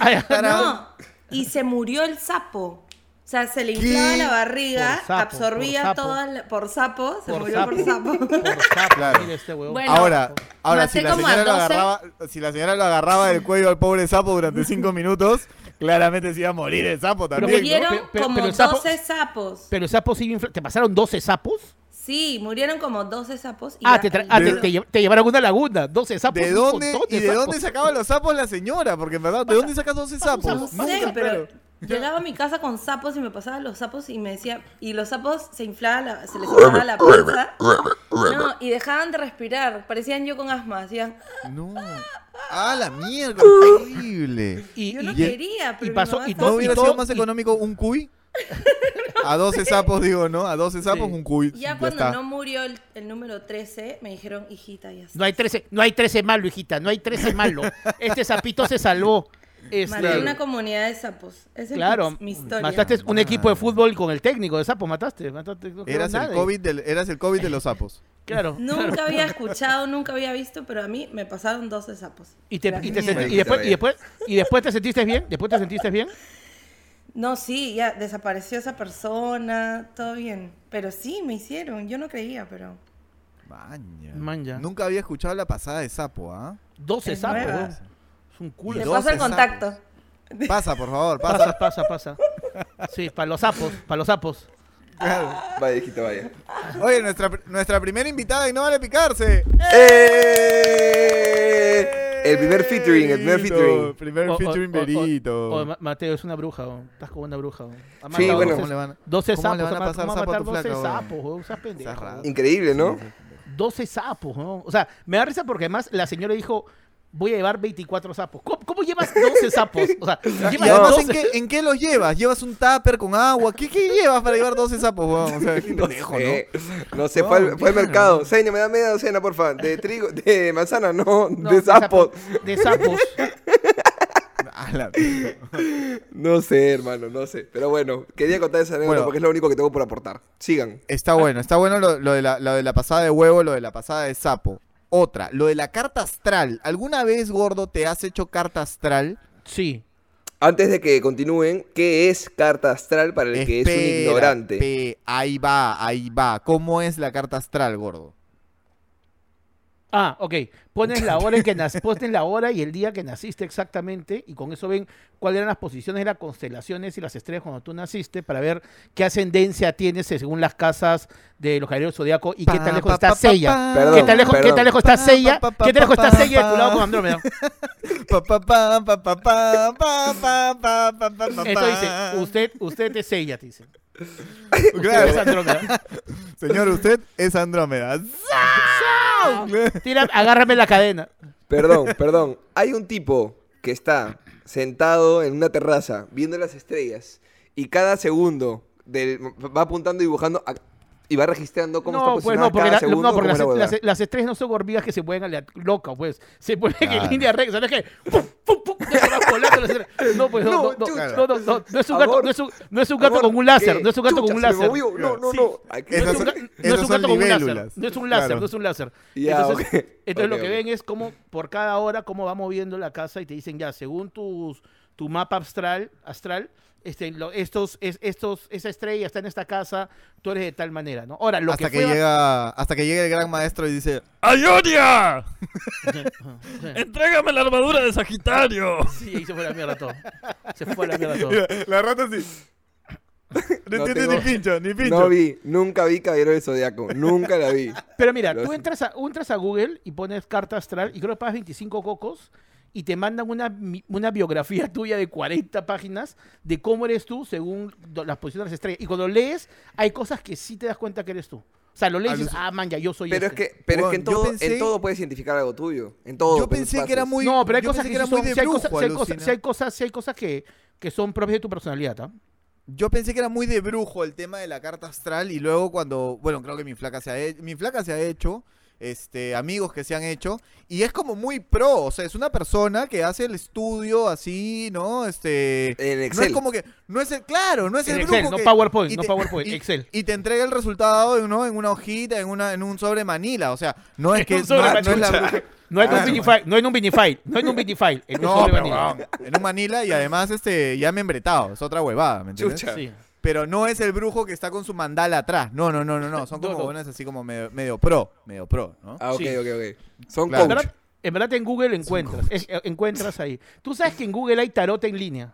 Ay, 0.00 0.18
No, 0.42 0.88
y 1.30 1.44
se 1.44 1.62
murió 1.62 2.02
el 2.04 2.18
sapo. 2.18 2.84
O 3.28 3.30
sea, 3.30 3.46
se 3.46 3.62
le 3.62 3.72
inflaba 3.72 4.12
¿Qué? 4.12 4.16
la 4.16 4.28
barriga, 4.30 4.96
Por 4.96 5.06
sapo, 5.06 5.20
absorbía 5.36 5.80
por 5.82 5.88
sapo. 5.96 6.02
toda 6.08 6.26
la- 6.28 6.48
por 6.48 6.68
sapo, 6.70 7.16
se 7.26 7.30
por 7.30 7.40
murió 7.42 7.54
sapo. 7.58 7.70
por 7.76 7.84
sapo. 7.84 8.18
Por 8.26 8.28
sapo, 8.74 8.94
Claro. 8.96 9.20
mira 9.20 9.34
este 9.34 9.52
huevón. 9.52 9.74
Bueno, 9.74 9.92
ahora, 9.92 10.32
ahora 10.62 10.80
maté 10.86 10.92
si 10.98 11.04
la 11.04 11.10
como 11.10 11.26
a 11.26 11.30
señora 11.32 11.44
lo 11.44 11.52
12. 11.52 11.64
agarraba, 11.74 12.00
si 12.30 12.40
la 12.40 12.52
señora 12.52 12.74
lo 12.76 12.84
agarraba 12.84 13.28
del 13.28 13.42
cuello 13.42 13.68
al 13.68 13.78
pobre 13.78 14.08
sapo 14.08 14.32
durante 14.32 14.64
cinco 14.64 14.94
minutos, 14.94 15.42
claramente 15.78 16.32
se 16.32 16.40
iba 16.40 16.48
a 16.48 16.52
morir 16.54 16.86
el 16.86 16.98
sapo 17.02 17.28
también. 17.28 17.50
¿no? 17.52 17.58
Murieron 17.58 17.90
Pero- 17.90 18.08
pero- 18.14 18.24
como 18.24 18.34
pero 18.36 18.46
el 18.46 18.54
sapo- 18.54 18.76
12 18.76 18.96
sapos. 18.96 19.66
Pero 19.68 19.84
el 19.84 19.90
sapo 19.90 20.14
sigue 20.14 20.34
infla- 20.34 20.50
¿Te 20.50 20.62
pasaron 20.62 20.94
12 20.94 21.20
sapos? 21.20 21.60
Sí, 21.90 22.38
murieron 22.42 22.78
como 22.78 23.04
12 23.04 23.36
sapos. 23.36 23.74
y 23.78 23.84
Ah, 23.84 24.00
te, 24.00 24.10
tra- 24.10 24.24
ah, 24.30 24.38
te, 24.38 24.54
te 24.54 24.68
lle- 24.72 24.86
te 24.90 25.02
llevaron 25.02 25.26
a 25.26 25.28
una 25.28 25.40
laguna, 25.42 25.86
12 25.86 26.18
sapos. 26.18 26.40
¿De 26.42 26.48
un 26.48 26.54
dónde, 26.54 26.92
montón 26.94 27.08
¿Y 27.10 27.20
de 27.20 27.26
sapos. 27.26 27.44
dónde 27.44 27.60
sacaba 27.60 27.92
los 27.92 28.06
sapos 28.06 28.34
la 28.34 28.46
señora? 28.46 28.96
Porque 28.96 29.16
en 29.16 29.22
verdad, 29.22 29.44
¿de 29.44 29.54
dónde 29.54 29.74
sacas 29.74 29.94
12 29.94 30.18
sapos? 30.18 30.72
No 30.72 30.86
sé, 30.86 31.02
Claro. 31.12 31.46
Llegaba 31.80 32.18
a 32.18 32.20
mi 32.20 32.32
casa 32.34 32.58
con 32.60 32.78
sapos 32.78 33.16
y 33.16 33.20
me 33.20 33.30
pasaba 33.30 33.60
los 33.60 33.78
sapos 33.78 34.08
y 34.10 34.18
me 34.18 34.30
decía, 34.32 34.62
y 34.80 34.92
los 34.94 35.08
sapos 35.10 35.48
se 35.52 35.64
inflaban, 35.64 36.06
la- 36.06 36.26
se 36.26 36.38
les 36.38 36.48
inflaba 36.48 36.84
la 36.84 36.96
panza. 36.98 37.54
No, 37.60 38.54
y 38.60 38.70
dejaban 38.70 39.12
de 39.12 39.18
respirar, 39.18 39.86
parecían 39.86 40.26
yo 40.26 40.36
con 40.36 40.50
asma, 40.50 40.80
hacían, 40.80 41.16
No. 41.50 41.74
Ah, 42.50 42.76
la 42.78 42.88
mierda, 42.90 43.42
horrible. 43.42 44.64
Y, 44.76 44.92
yo 44.92 45.02
no 45.02 45.10
y- 45.12 45.16
quería, 45.16 45.76
pero 45.78 45.90
y 45.90 45.94
pasó- 45.94 46.26
y 46.26 46.30
estaba- 46.30 46.50
¿No 46.50 46.56
hubiera 46.56 46.74
todo- 46.74 46.84
sido 46.86 46.96
más 46.96 47.08
y- 47.10 47.12
económico 47.12 47.54
un 47.54 47.74
cuy? 47.74 48.08
A 49.24 49.36
12 49.36 49.64
sapos, 49.64 50.00
digo, 50.00 50.28
¿no? 50.28 50.46
A 50.46 50.54
12 50.56 50.80
sapos, 50.82 51.08
Sí. 51.08 51.12
un 51.12 51.22
cuy. 51.24 51.52
Ya 51.56 51.76
cuando 51.76 51.96
está. 52.04 52.12
no 52.12 52.22
murió 52.22 52.62
el, 52.62 52.78
el 52.94 53.08
número 53.08 53.42
13, 53.42 53.98
me 54.00 54.10
dijeron, 54.10 54.46
hijita, 54.48 54.92
ya 54.92 55.04
está. 55.04 55.18
no 55.18 55.24
hay 55.24 55.32
13, 55.32 55.66
no 55.70 55.82
hay 55.82 55.90
13 55.92 56.22
malo, 56.22 56.46
hijita, 56.46 56.78
no 56.78 56.88
hay 56.88 56.98
13 57.00 57.34
malo. 57.34 57.62
Este 57.98 58.24
sapito 58.24 58.66
se 58.66 58.78
salvó. 58.78 59.28
Este, 59.70 59.86
Maté 59.88 60.18
una 60.18 60.36
comunidad 60.36 60.88
de 60.88 60.94
sapos. 60.94 61.46
Esa 61.54 61.74
claro, 61.74 62.08
es 62.08 62.20
mi, 62.20 62.32
historia. 62.32 62.62
mataste 62.62 62.98
un 63.04 63.18
equipo 63.18 63.48
de 63.48 63.56
fútbol 63.56 63.94
con 63.94 64.10
el 64.10 64.20
técnico 64.20 64.58
de 64.58 64.64
sapo, 64.64 64.86
mataste, 64.86 65.30
mataste 65.30 65.70
no 65.70 65.84
Eras 65.86 66.14
el. 66.14 66.32
COVID 66.32 66.60
del, 66.60 66.78
eras 66.80 67.08
el 67.08 67.18
COVID 67.18 67.40
de 67.40 67.50
los 67.50 67.62
sapos. 67.64 68.02
Claro. 68.28 68.58
Nunca 68.60 69.06
había 69.06 69.24
escuchado, 69.24 69.86
nunca 69.86 70.12
había 70.12 70.34
visto, 70.34 70.66
pero 70.66 70.82
a 70.82 70.86
mí 70.86 71.08
me 71.14 71.24
pasaron 71.24 71.70
12 71.70 71.96
sapos. 71.96 72.36
Y, 72.50 72.58
te, 72.58 72.68
y, 72.82 72.90
te 72.90 73.00
después, 73.00 73.32
y, 73.64 73.70
después, 73.70 73.96
y 74.26 74.36
después 74.36 74.62
te 74.62 74.70
sentiste 74.70 75.02
bien, 75.06 75.24
después 75.30 75.48
te 75.48 75.58
sentiste 75.58 75.90
bien. 75.90 76.08
No, 77.14 77.36
sí, 77.36 77.74
ya 77.74 77.92
desapareció 77.92 78.58
esa 78.58 78.76
persona, 78.76 79.88
todo 79.96 80.14
bien. 80.14 80.52
Pero 80.70 80.90
sí, 80.90 81.22
me 81.24 81.34
hicieron. 81.34 81.88
Yo 81.88 81.98
no 81.98 82.08
creía, 82.08 82.46
pero. 82.48 82.76
Maña. 83.48 84.14
Maña. 84.14 84.58
Nunca 84.58 84.84
había 84.84 85.00
escuchado 85.00 85.34
la 85.34 85.46
pasada 85.46 85.80
de 85.80 85.88
sapo, 85.88 86.32
¿ah? 86.32 86.56
12 86.76 87.12
Es 87.12 87.20
sapos, 87.20 87.42
nueva. 87.42 87.58
weón. 87.58 87.76
Es 88.38 88.40
un 88.40 88.50
culo. 88.50 88.78
Te 88.80 88.84
doce 88.86 88.96
paso 88.96 89.10
el 89.10 89.18
sapos. 89.18 89.28
contacto. 89.36 89.78
Pasa, 90.46 90.76
por 90.76 90.88
favor, 90.90 91.18
pasa. 91.20 91.58
Pasa, 91.58 91.82
pasa, 91.84 91.84
pasa. 91.88 92.16
Sí, 92.94 93.10
para 93.10 93.26
los 93.26 93.40
sapos, 93.40 93.72
para 93.86 93.96
los 93.98 94.06
sapos. 94.06 94.46
Vaya, 95.60 95.76
hijito, 95.76 96.02
vaya. 96.02 96.30
Oye, 96.82 97.02
nuestra, 97.02 97.30
nuestra 97.46 97.80
primera 97.80 98.08
invitada 98.08 98.48
y 98.48 98.52
no 98.52 98.62
vale 98.62 98.78
picarse. 98.80 99.44
¡Eh! 100.58 102.22
El 102.24 102.38
primer 102.38 102.64
featuring, 102.64 103.10
el 103.10 103.18
primer 103.18 103.40
featuring. 103.40 103.94
Primer 103.94 104.28
O- 104.28 104.34
o- 104.34 104.38
featuring 104.38 104.76
o- 104.76 105.30
o- 105.30 105.60
o- 105.62 105.66
Ma- 105.66 105.76
Mateo 105.80 106.14
es 106.14 106.24
una 106.24 106.34
bruja, 106.34 106.66
weón. 106.66 106.90
estás 106.92 107.10
como 107.10 107.24
una 107.24 107.36
bruja. 107.36 107.64
Ha 108.02 108.10
Sí, 108.16 108.28
bueno. 108.30 108.50
12 108.50 108.54
¿Cómo 108.54 108.66
le 108.66 108.74
van 108.74 108.90
a- 108.90 108.96
12 109.06 109.34
cómo 109.34 109.42
sapos, 109.42 109.56
le 109.58 109.62
van 109.64 109.74
a 109.74 109.78
pasar 109.78 109.94
¿cómo 109.94 110.06
va 110.08 110.12
a 110.12 110.16
sapo 110.18 110.30
a 110.30 110.34
matar 110.34 110.44
tu 110.44 110.50
12 110.50 110.68
flaca, 110.68 110.82
sapos, 111.00 111.24
weón? 111.24 111.44
Seas 111.44 111.60
pendejo. 111.60 112.04
Increíble, 112.24 112.74
¿no? 112.74 112.98
12 113.56 113.86
sapos, 113.86 114.36
weón. 114.36 114.62
O 114.66 114.70
sea, 114.70 114.88
me 115.06 115.16
da 115.16 115.24
risa 115.24 115.44
porque 115.44 115.64
además 115.64 115.88
la 115.92 116.06
señora 116.06 116.34
dijo, 116.34 116.66
voy 117.12 117.34
a 117.34 117.36
llevar 117.36 117.58
24 117.58 118.14
sapos. 118.14 118.42
¿Cómo, 118.42 118.60
cómo 118.64 118.82
llevas 118.82 119.12
12 119.14 119.50
sapos? 119.50 119.88
O 120.00 120.04
sea, 120.04 120.20
Y 120.24 120.56
además, 120.56 120.90
12 120.90 121.00
¿en 121.00 121.08
qué, 121.08 121.26
¿en 121.34 121.48
qué 121.48 121.62
los 121.62 121.78
llevas? 121.78 122.16
¿Llevas 122.16 122.42
un 122.42 122.54
tupper 122.54 122.98
con 122.98 123.14
agua? 123.14 123.52
¿Qué, 123.52 123.68
qué 123.68 123.88
llevas 123.88 124.22
para 124.22 124.36
llevar 124.36 124.54
12 124.54 124.78
sapos, 124.78 125.06
weón? 125.06 125.34
O 125.34 125.40
sea, 125.40 125.54
qué 125.60 125.74
pendejo, 125.74 126.12
¿no? 126.14 126.18
sé, 126.18 126.48
no 126.96 127.08
sé, 127.08 127.24
fue, 127.24 127.36
al, 127.38 127.58
fue 127.58 127.70
al 127.70 127.74
mercado. 127.74 128.24
Señor, 128.24 128.52
me 128.52 128.58
da 128.60 128.68
media 128.68 128.90
docena, 128.90 129.20
por 129.20 129.34
favor. 129.34 129.60
De 129.60 129.76
trigo, 129.78 130.08
de 130.08 130.52
manzana, 130.52 130.92
no, 130.92 131.28
No, 131.30 131.50
de 131.50 131.62
sapos. 131.62 132.10
De 132.44 132.56
sapos. 132.56 133.00
A 134.54 134.72
la 134.72 134.90
mierda. 134.96 135.36
No 136.10 136.42
sé, 136.42 136.72
hermano, 136.72 137.08
no 137.08 137.26
sé. 137.26 137.48
Pero 137.52 137.68
bueno, 137.70 138.06
quería 138.16 138.40
contar 138.40 138.60
esa 138.62 138.74
anécdota 138.74 138.88
Bueno. 138.88 139.04
porque 139.04 139.18
es 139.18 139.22
lo 139.22 139.30
único 139.30 139.48
que 139.48 139.54
tengo 139.54 139.70
por 139.70 139.82
aportar. 139.82 140.20
Sigan. 140.40 140.80
Está 140.88 141.14
bueno, 141.14 141.38
está 141.38 141.56
bueno 141.56 141.78
lo, 141.78 142.00
lo 142.00 142.12
de 142.12 142.22
la, 142.22 142.40
lo 142.40 142.54
de 142.54 142.64
la 142.64 142.72
pasada 142.72 143.02
de 143.02 143.10
huevo, 143.10 143.44
lo 143.44 143.52
de 143.52 143.60
la 143.60 143.70
pasada 143.70 144.04
de 144.04 144.14
sapo. 144.14 144.60
Otra, 144.90 145.28
lo 145.32 145.46
de 145.46 145.54
la 145.54 145.68
carta 145.70 146.02
astral. 146.02 146.60
¿Alguna 146.64 147.04
vez, 147.04 147.30
gordo, 147.30 147.66
te 147.66 147.86
has 147.86 148.04
hecho 148.04 148.26
carta 148.26 148.62
astral? 148.62 149.18
Sí. 149.44 149.82
Antes 150.40 150.70
de 150.70 150.80
que 150.80 151.00
continúen, 151.00 151.66
¿qué 151.74 152.10
es 152.10 152.30
carta 152.30 152.70
astral 152.70 153.12
para 153.12 153.30
el 153.30 153.44
que 153.44 153.60
es 153.60 153.66
un 153.66 153.72
ignorante? 153.72 154.98
Ahí 155.04 155.36
va, 155.36 155.84
ahí 155.84 156.10
va. 156.10 156.40
¿Cómo 156.40 156.80
es 156.80 156.96
la 156.96 157.10
carta 157.10 157.36
astral, 157.36 157.76
gordo? 157.76 158.14
Ah, 159.90 160.16
ok. 160.20 160.34
Pones 160.74 161.02
la 161.02 161.18
hora 161.18 161.38
en 161.38 161.42
que 161.42 161.54
nas, 161.54 161.80
pones 161.80 162.10
la 162.10 162.22
hora 162.22 162.52
y 162.52 162.60
el 162.60 162.72
día 162.72 162.92
que 162.92 163.02
naciste 163.02 163.44
exactamente 163.44 164.22
y 164.26 164.34
con 164.34 164.52
eso 164.52 164.68
ven 164.68 164.86
cuáles 165.18 165.38
eran 165.38 165.48
las 165.48 165.56
posiciones 165.56 166.02
de 166.02 166.04
las 166.04 166.18
constelaciones 166.18 166.96
y 166.98 167.00
las 167.00 167.16
estrellas 167.16 167.42
cuando 167.42 167.62
tú 167.62 167.72
naciste 167.72 168.22
para 168.22 168.40
ver 168.40 168.62
qué 168.94 169.04
ascendencia 169.04 169.72
tienes 169.72 170.06
según 170.06 170.40
las 170.42 170.54
casas 170.54 171.08
de 171.38 171.58
los 171.58 171.68
caballeros 171.68 171.94
zodiaco 171.94 172.34
y 172.36 172.44
qué 172.44 172.58
tan 172.58 172.74
lejos 172.74 172.92
está 172.92 173.14
Sella. 173.14 173.92
¿Qué 173.94 174.02
tan 174.02 174.16
lejos, 174.18 174.36
¿qué 174.42 174.52
tan 174.52 174.64
lejos 174.66 174.78
está 174.78 174.96
Sella? 174.98 175.40
¿Qué 175.40 175.72
tan 175.72 175.80
lejos 175.80 175.98
está 175.98 176.10
Sella 176.10 176.44
de 176.44 176.52
tu 176.52 176.58
lado 176.58 176.72
con 176.72 176.82
Andrómeda? 176.82 177.18
Esto 181.46 181.66
dice, 181.66 181.88
usted, 182.18 182.52
usted 182.60 182.96
es 182.96 183.06
Sella, 183.06 183.38
te 183.38 183.46
dice. 183.46 183.64
Usted. 184.74 185.78
Señor, 186.36 186.68
usted 186.68 187.00
es 187.16 187.34
Andrómeda. 187.34 187.98
Agárrame 190.12 190.56
la 190.56 190.66
cadena. 190.66 191.08
Perdón, 191.48 191.86
perdón. 191.98 192.38
Hay 192.54 192.72
un 192.72 192.86
tipo 192.86 193.36
que 193.62 193.70
está 193.70 194.20
sentado 194.44 195.22
en 195.22 195.34
una 195.34 195.50
terraza 195.50 196.06
viendo 196.10 196.38
las 196.38 196.54
estrellas 196.54 197.20
y 197.54 197.68
cada 197.68 197.96
segundo 197.96 198.64
va 198.88 199.62
apuntando 199.62 200.02
y 200.02 200.06
dibujando 200.06 200.42
a- 200.46 200.54
y 201.10 201.16
va 201.16 201.24
registrando 201.26 201.82
cómo 201.82 201.96
está 201.98 202.06
No, 202.08 202.12
pues 202.14 202.24
posicionado 202.24 202.48
no, 202.48 202.52
porque, 202.52 202.68
cada 202.68 202.72
la- 202.72 202.80
segundo. 202.80 203.02
no, 203.08 203.14
porque 203.14 203.28
cómo 203.28 203.32
es 203.32 203.38
las, 203.38 203.38
la 203.38 203.46
huevada. 203.46 203.70
las- 203.72 203.82
las 203.82 204.00
estrellas 204.00 204.26
no 204.26 204.34
son 204.34 204.50
hormigas 204.52 204.84
que 204.84 204.92
se 204.92 205.02
mueven 205.02 205.24
alea- 205.24 205.46
loca, 205.54 205.94
pues. 205.94 206.20
Se 206.38 206.56
mueven 206.56 206.76
Claro. 206.78 207.04
en 207.04 207.10
línea 207.10 207.32
recta. 207.32 207.52
¿Sabes 207.52 207.70
qué? 207.70 207.84
¡Pum, 208.10 208.22
pum, 208.44 208.62
pum! 208.64 208.76
Las. 209.40 210.16
No, 210.16 210.28
pues 210.28 210.44
no, 210.44 210.50
No, 210.50 210.62
no, 210.62 210.76
no, 210.78 211.26
no, 211.26 211.38
no, 211.38 211.64
no, 211.70 211.80
es 211.80 211.90
un 211.90 211.98
gato, 211.98 212.22
no 212.22 212.30
es 212.30 212.38
un, 212.38 212.50
no 212.70 212.82
es 212.82 212.90
un 212.90 212.98
gato 212.98 213.20
con 213.20 213.36
un 213.36 213.46
láser, 213.46 213.82
no 213.82 213.90
es 213.90 213.96
un 213.98 214.04
gato 214.04 214.22
con 214.22 214.32
un 214.34 214.42
láser. 214.42 214.68
No, 214.70 214.76
no, 214.98 215.16
no. 215.16 215.32
No 215.32 215.60
es 215.72 216.80
un, 216.80 216.88
gato 216.88 217.08
con 217.08 217.18
un 217.18 217.28
láser. 217.28 217.70
No 217.76 217.88
es 217.88 217.96
un 217.96 218.10
láser, 218.10 218.38
no 218.40 218.46
es 218.46 218.54
un 218.54 218.62
láser. 218.62 218.92
Entonces, 219.14 219.84
entonces 220.06 220.30
lo 220.30 220.36
que 220.38 220.48
ven 220.48 220.68
es 220.68 220.82
como 220.82 221.12
por 221.30 221.48
cada 221.50 221.76
hora 221.78 222.02
cómo 222.02 222.24
va 222.24 222.34
moviendo 222.34 222.78
la 222.78 222.92
casa 222.92 223.20
y 223.20 223.26
te 223.26 223.34
dicen 223.34 223.58
ya, 223.58 223.72
según 223.72 224.10
tus, 224.10 224.62
tu 224.96 225.08
mapa 225.08 225.36
astral, 225.36 225.90
astral 226.04 226.50
este, 226.84 227.10
lo- 227.10 227.32
estos, 227.32 227.76
es- 227.80 227.98
estos, 228.00 228.46
esa 228.50 228.68
estrella 228.68 229.06
está 229.06 229.18
en 229.18 229.26
esta 229.26 229.44
casa, 229.44 229.88
tú 230.22 230.30
eres 230.30 230.44
de 230.44 230.52
tal 230.52 230.70
manera, 230.70 231.06
¿no? 231.06 231.14
Ahora, 231.20 231.40
lo 231.40 231.52
Hasta 231.52 231.70
que 231.70 231.78
que, 231.78 231.84
fue- 231.84 231.92
llega, 231.94 232.48
hasta 232.50 232.76
que 232.76 232.86
llega 232.86 233.04
el 233.04 233.10
gran 233.10 233.28
maestro 233.30 233.66
y 233.68 233.72
dice, 233.72 234.02
¡Ayonia! 234.20 235.24
Sí. 235.92 236.02
¡Entrégame 236.74 237.32
la 237.32 237.40
armadura 237.42 237.80
de 237.82 237.92
Sagitario! 237.92 238.78
Sí, 238.90 239.14
ahí 239.16 239.24
se 239.24 239.34
fue 239.34 239.42
la 239.44 239.52
mierda 239.52 239.76
todo. 239.76 239.92
Se 240.54 240.66
fue 240.66 240.86
la 240.86 240.98
mierda 240.98 241.18
todo. 241.18 241.30
la 241.66 241.82
rata 241.82 242.04
así. 242.04 242.24
No, 243.30 243.40
No 243.78 243.86
entiende 243.86 243.94
tengo- 243.94 244.12
ni 244.14 244.20
pincho, 244.20 244.60
ni 244.60 244.74
pincho. 244.74 245.00
No 245.00 245.08
vi, 245.08 245.38
nunca 245.44 245.84
vi 245.84 246.00
Caballero 246.00 246.30
del 246.30 246.40
Zodiaco. 246.42 246.88
Nunca 246.94 247.36
la 247.36 247.50
vi. 247.50 247.70
Pero 247.98 248.12
mira, 248.14 248.34
tú 248.34 248.52
entras 248.52 248.80
a, 248.82 248.92
entras 248.96 249.30
a 249.30 249.36
Google 249.36 249.80
y 249.84 249.92
pones 249.92 250.26
carta 250.26 250.56
astral 250.56 250.92
y 250.94 251.00
creo 251.00 251.12
que 251.14 251.18
pagas 251.18 251.34
25 251.34 251.82
cocos 251.82 252.30
y 252.72 252.82
te 252.82 252.96
mandan 252.96 253.28
una, 253.30 253.56
una 253.88 254.10
biografía 254.10 254.66
tuya 254.72 254.96
de 254.96 255.06
40 255.08 255.66
páginas 255.66 256.16
de 256.44 256.60
cómo 256.60 256.84
eres 256.86 257.04
tú 257.06 257.24
según 257.24 257.74
las 257.94 258.18
posiciones 258.18 258.44
de 258.44 258.50
las 258.50 258.52
estrellas. 258.54 258.80
Y 258.80 258.86
cuando 258.86 259.08
lees, 259.08 259.48
hay 259.76 259.90
cosas 259.90 260.20
que 260.20 260.36
sí 260.36 260.56
te 260.56 260.66
das 260.66 260.76
cuenta 260.76 261.04
que 261.04 261.12
eres 261.12 261.28
tú. 261.28 261.36
O 261.36 261.44
sea, 261.78 261.90
lo 261.90 262.00
lees 262.00 262.14
y 262.14 262.22
dices, 262.22 262.34
ah, 262.36 262.50
man, 262.50 262.68
ya 262.68 262.78
yo 262.78 262.92
soy 262.92 263.08
Pero 263.08 263.26
es 263.26 263.32
este. 263.32 263.50
que, 263.50 263.62
pero 263.64 263.84
es 263.84 263.90
que 263.90 263.96
en, 263.96 264.04
todo, 264.04 264.24
pensé- 264.24 264.52
en 264.52 264.58
todo 264.58 264.80
puedes 264.80 264.98
identificar 264.98 265.36
algo 265.36 265.54
tuyo. 265.54 265.94
En 266.04 266.18
todo. 266.18 266.36
Yo 266.38 266.48
pensé 266.48 266.84
que 266.84 266.92
era 266.92 267.04
muy. 267.04 267.24
no, 267.24 267.44
pero 267.44 267.58
hay 267.58 267.62
cosas 267.64 267.86
que, 267.86 267.96
muy 267.98 268.06
son- 268.08 268.22
de 268.24 268.34
sí 268.34 268.40
hay 268.40 268.46
brujo, 268.46 268.68
cosas, 268.68 268.70
sí 268.80 268.84
hay 268.84 268.90
cosas, 268.90 269.22
sí 269.24 269.30
hay 269.30 269.38
cosas, 269.38 269.74
sí 269.74 269.84
hay 269.84 269.90
cosas 269.90 270.16
que, 270.16 270.44
que 270.80 270.90
son 270.90 271.12
propias 271.12 271.34
de 271.36 271.40
tu 271.40 271.48
personalidad, 271.48 272.00
¿ah? 272.00 272.10
Yo 272.66 272.90
pensé 272.90 273.14
que 273.14 273.20
era 273.20 273.28
muy 273.28 273.46
de 273.46 273.60
brujo 273.60 274.02
el 274.04 274.12
tema 274.14 274.38
de 274.38 274.46
la 274.48 274.60
carta 274.60 274.88
astral 274.88 275.30
y 275.30 275.38
luego 275.38 275.70
cuando, 275.70 276.18
bueno, 276.20 276.42
creo 276.42 276.56
que 276.56 276.64
mi 276.64 276.74
flaca 276.74 277.00
se 277.00 277.10
ha 277.10 277.18
hecho, 277.18 277.42
mi 277.44 277.54
flaca 277.54 277.82
se 277.84 277.92
ha 277.92 277.98
hecho, 278.00 278.44
este, 278.80 279.34
amigos 279.34 279.72
que 279.72 279.82
se 279.84 279.94
han 279.94 280.02
hecho 280.04 280.40
y 280.68 280.82
es 280.82 280.92
como 280.92 281.14
muy 281.16 281.40
pro, 281.40 281.84
o 281.84 281.90
sea, 281.90 282.04
es 282.04 282.14
una 282.14 282.30
persona 282.30 282.86
que 282.86 283.02
hace 283.02 283.24
el 283.24 283.34
estudio 283.34 284.08
así, 284.08 284.68
¿no? 284.72 285.06
Este, 285.06 285.68
En 285.78 285.98
no 286.00 286.04
Excel. 286.04 286.26
es 286.26 286.32
como 286.32 286.52
que, 286.52 286.64
no 286.86 287.00
es 287.00 287.10
el, 287.10 287.22
claro, 287.22 287.70
no 287.70 287.78
es 287.78 287.88
En 287.88 287.96
el 287.96 288.00
Excel, 288.02 288.20
brujo 288.20 288.30
no 288.32 288.36
que- 288.36 288.42
PowerPoint, 288.44 288.92
y 288.92 288.96
no 288.96 289.02
te- 289.02 289.08
PowerPoint, 289.08 289.48
y- 289.48 289.54
Excel. 289.54 289.88
Y 289.92 290.02
te 290.04 290.12
entrega 290.12 290.44
el 290.44 290.50
resultado, 290.50 291.26
¿no? 291.26 291.46
En 291.46 291.56
una 291.56 291.70
hojita, 291.70 292.18
en 292.20 292.28
una, 292.28 292.52
en 292.52 292.62
un 292.62 292.78
sobre 292.78 293.04
manila, 293.04 293.52
o 293.52 293.56
sea, 293.56 293.74
no 293.96 294.14
es 294.14 294.20
En 294.20 294.26
que 294.26 294.34
un 294.36 294.46
sobre 294.46 294.62
no, 294.62 294.72
no 294.74 294.78
es 294.78 294.86
la 294.86 295.10
manila. 295.10 295.30
bruja- 295.30 295.42
No 295.70 295.82
en 295.82 295.88
un 295.90 295.94
Claro. 295.96 296.06
Vinify, 296.12 296.42
no 296.46 296.56
en 296.56 296.64
un 296.66 296.72
Vinify, 296.72 297.18
no 297.26 297.38
en 297.40 297.48
un 297.48 297.56
Vinify, 297.56 298.02
en 298.08 298.16
un 298.20 298.22
No, 298.22 298.38
sobre 298.38 298.52
pero, 298.52 298.62
vanilla. 298.70 298.86
weón, 298.94 299.26
en 299.26 299.36
un 299.36 299.42
manila 299.42 299.84
y 299.84 299.92
además 299.92 300.30
este 300.30 300.78
ya 300.78 300.92
membretado, 300.92 301.52
es 301.52 301.60
otra 301.60 301.82
huevada, 301.82 302.24
¿me 302.24 302.30
entiendes? 302.30 302.58
Chucha. 302.58 302.74
Sí. 302.74 302.90
Pero 303.20 303.46
no 303.46 303.66
es 303.66 303.80
el 303.80 303.92
brujo 303.92 304.24
que 304.24 304.32
está 304.32 304.50
con 304.50 304.64
su 304.64 304.74
mandala 304.74 305.18
atrás. 305.18 305.52
No, 305.52 305.72
no, 305.72 305.84
no, 305.84 305.98
no, 305.98 306.08
no. 306.08 306.26
Son 306.26 306.40
como 306.42 306.58
no. 306.58 306.64
buenas 306.64 306.86
así 306.86 307.04
como 307.04 307.24
medio, 307.24 307.50
medio 307.50 307.78
pro. 307.78 308.12
Medio 308.26 308.46
pro, 308.46 308.76
¿no? 308.82 308.96
Ah, 309.00 309.12
ok, 309.12 309.18
Sí. 309.18 309.36
ok, 309.36 309.46
ok. 309.54 310.08
Son 310.08 310.28
Claro. 310.28 310.44
En 310.44 310.48
verdad, 310.48 310.74
en 311.02 311.14
verdad 311.14 311.32
en 311.34 311.44
Google 311.44 311.74
encuentras, 311.76 312.26
es- 312.30 312.46
eh, 312.48 312.60
encuentras 312.64 313.18
ahí. 313.20 313.40
Tú 313.62 313.74
sabes 313.74 313.94
que 313.94 314.04
en 314.04 314.12
Google 314.12 314.40
hay 314.40 314.50
tarot 314.50 314.82
en 314.84 314.96
línea. 314.96 315.32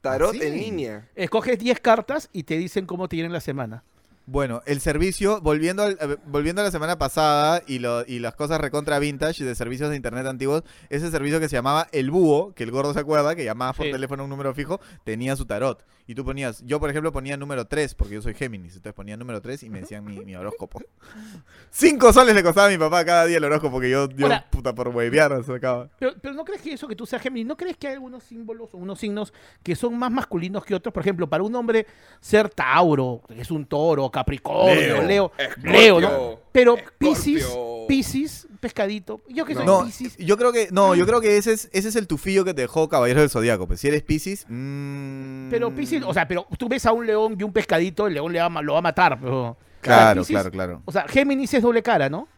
Tarot 0.00 0.30
¿Ah, 0.34 0.38
sí? 0.38 0.46
en 0.46 0.56
línea. 0.56 1.08
Escoges 1.14 1.58
10 1.58 1.78
cartas 1.80 2.28
y 2.32 2.44
te 2.44 2.56
dicen 2.56 2.86
cómo 2.86 3.08
te 3.08 3.16
viene 3.16 3.28
la 3.30 3.40
semana. 3.40 3.82
Bueno, 4.26 4.62
el 4.66 4.80
servicio, 4.80 5.40
volviendo, 5.40 5.82
al- 5.82 5.98
eh, 6.00 6.16
volviendo 6.26 6.60
a 6.60 6.64
la 6.64 6.70
semana 6.70 6.98
pasada 6.98 7.62
y, 7.66 7.80
lo- 7.80 8.04
y 8.06 8.20
las 8.20 8.34
cosas 8.36 8.60
recontra 8.60 8.98
vintage 9.00 9.44
de 9.44 9.54
servicios 9.56 9.90
de 9.90 9.96
internet 9.96 10.26
antiguos, 10.26 10.62
ese 10.88 11.10
servicio 11.10 11.40
que 11.40 11.48
se 11.48 11.56
llamaba 11.56 11.88
El 11.90 12.10
Búho, 12.12 12.54
que 12.54 12.62
el 12.62 12.70
gordo 12.70 12.92
se 12.94 13.00
acuerda, 13.00 13.34
que 13.34 13.44
llamabas 13.44 13.76
por 13.76 13.86
Sí. 13.86 13.92
teléfono 13.92 14.22
a 14.22 14.24
un 14.24 14.30
número 14.30 14.54
fijo, 14.54 14.80
tenía 15.04 15.34
su 15.34 15.46
tarot. 15.46 15.84
Y 16.06 16.14
tú 16.16 16.24
ponías, 16.24 16.62
yo 16.66 16.80
por 16.80 16.90
ejemplo 16.90 17.12
ponía 17.12 17.36
número 17.36 17.66
3, 17.66 17.94
porque 17.94 18.14
yo 18.14 18.22
soy 18.22 18.34
Géminis, 18.34 18.74
entonces 18.74 18.94
ponía 18.94 19.16
número 19.16 19.40
3 19.40 19.62
y 19.62 19.70
me 19.70 19.80
decían 19.80 20.04
mi, 20.04 20.18
mi 20.24 20.34
horóscopo. 20.34 20.80
Cinco 21.70 22.12
soles 22.12 22.34
le 22.34 22.42
costaba 22.42 22.66
a 22.66 22.70
mi 22.70 22.78
papá 22.78 23.04
cada 23.04 23.26
día 23.26 23.36
el 23.38 23.44
horóscopo, 23.44 23.80
que 23.80 23.90
yo, 23.90 24.08
yo 24.10 24.26
Ahora- 24.26 24.44
puta, 24.50 24.74
por 24.74 24.88
huevear 24.88 25.42
sacaba. 25.44 25.88
Pero, 25.98 26.14
pero 26.20 26.34
¿no 26.34 26.44
crees 26.44 26.62
que 26.62 26.72
eso 26.72 26.88
que 26.88 26.96
tú 26.96 27.06
seas 27.06 27.22
Géminis, 27.22 27.46
no 27.46 27.56
crees 27.56 27.76
que 27.76 27.86
hay 27.88 27.94
algunos 27.94 28.24
símbolos 28.24 28.70
o 28.74 28.78
unos 28.78 28.98
signos 28.98 29.32
que 29.62 29.76
son 29.76 29.96
más 29.98 30.10
masculinos 30.10 30.64
que 30.64 30.74
otros? 30.74 30.92
Por 30.92 31.02
ejemplo, 31.02 31.28
para 31.28 31.44
un 31.44 31.54
hombre 31.54 31.86
ser 32.20 32.48
Tauro, 32.50 33.22
que 33.28 33.40
es 33.40 33.50
un 33.52 33.64
toro, 33.66 34.09
Capricornio, 34.10 35.02
Leo, 35.02 35.02
Leo, 35.02 35.32
Leo, 35.62 36.00
¿no? 36.00 36.40
Pero. 36.52 36.76
Piscis, 36.98 37.46
Piscis, 37.88 38.46
pescadito. 38.60 39.20
Yo 39.28 39.44
que 39.44 39.54
soy 39.54 39.64
No, 39.66 39.84
Piscis. 39.84 40.16
yo 40.18 40.36
creo 40.36 40.52
que, 40.52 40.68
no, 40.70 40.94
yo 40.94 41.06
creo 41.06 41.20
que 41.20 41.36
ese 41.36 41.52
es, 41.52 41.68
ese 41.72 41.88
es 41.88 41.96
el 41.96 42.06
tufillo 42.06 42.44
que 42.44 42.54
te 42.54 42.62
dejó 42.62 42.88
Caballero 42.88 43.20
del 43.20 43.30
Zodíaco. 43.30 43.66
Pues 43.66 43.80
si 43.80 43.88
eres 43.88 44.02
Piscis, 44.02 44.44
mmm... 44.48 45.48
Pero 45.50 45.74
Piscis, 45.74 46.02
o 46.04 46.12
sea, 46.14 46.28
pero 46.28 46.46
tú 46.58 46.68
ves 46.68 46.84
a 46.86 46.92
un 46.92 47.06
león 47.06 47.36
y 47.38 47.42
un 47.42 47.52
pescadito, 47.52 48.06
el 48.06 48.14
león 48.14 48.32
le 48.32 48.40
va, 48.40 48.62
lo 48.62 48.74
va 48.74 48.78
a 48.78 48.82
matar. 48.82 49.18
Pero, 49.20 49.56
Claro, 49.80 50.20
Piscis- 50.22 50.28
claro, 50.34 50.50
claro. 50.50 50.82
O 50.84 50.92
sea, 50.92 51.06
Géminis 51.08 51.54
es 51.54 51.62
doble 51.62 51.82
cara, 51.82 52.08
¿no? 52.10 52.28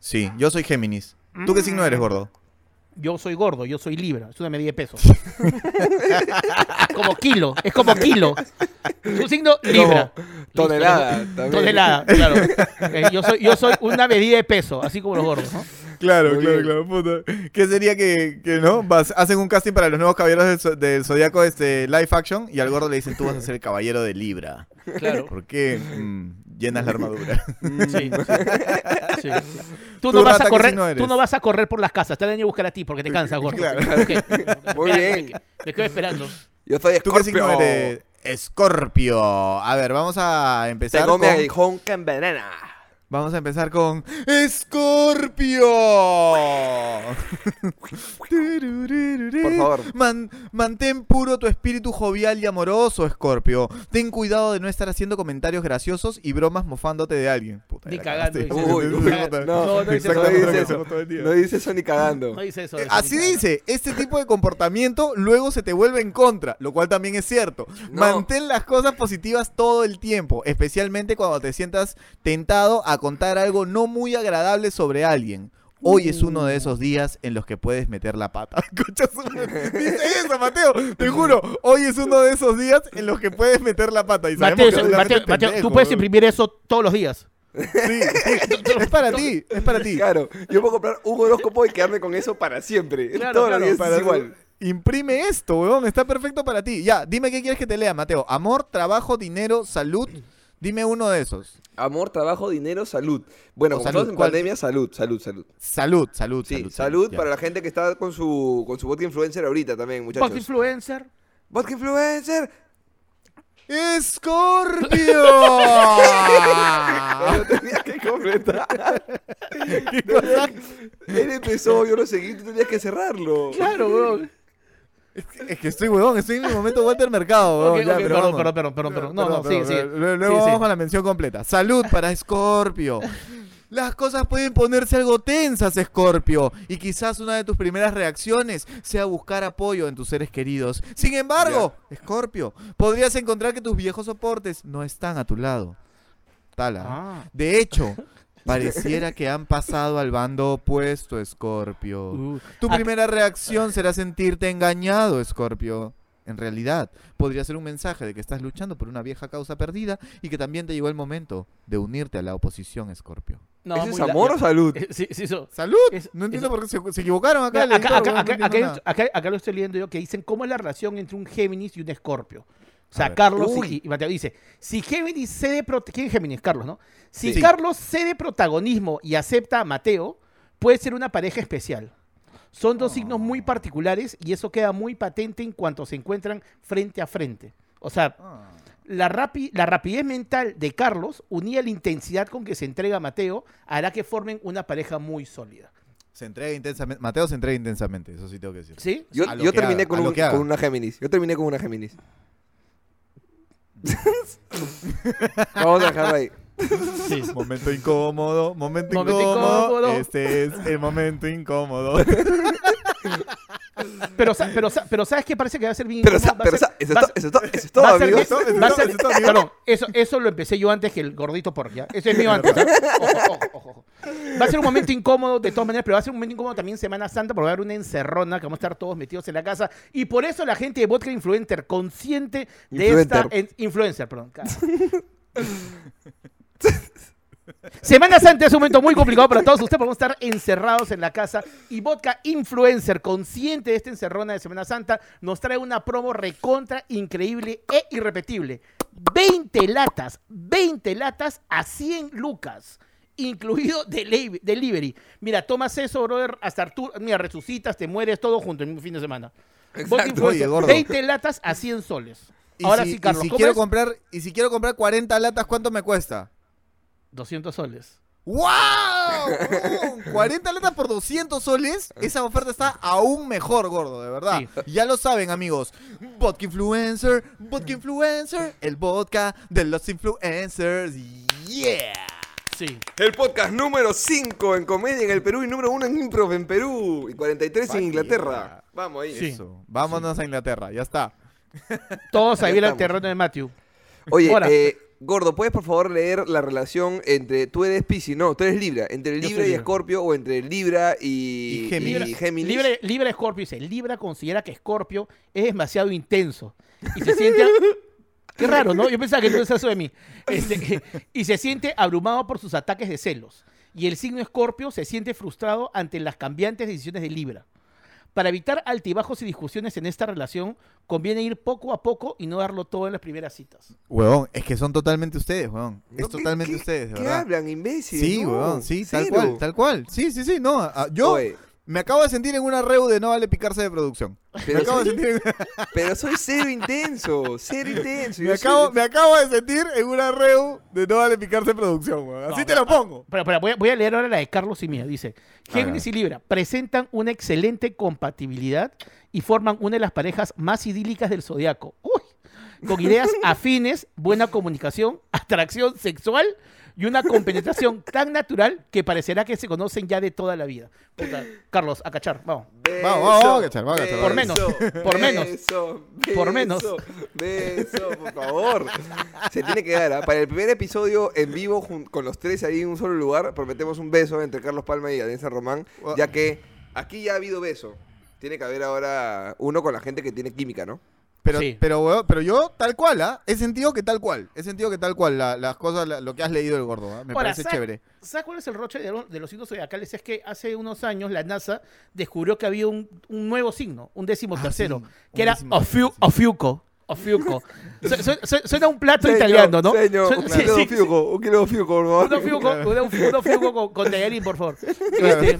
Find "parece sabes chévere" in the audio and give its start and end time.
387.30-387.80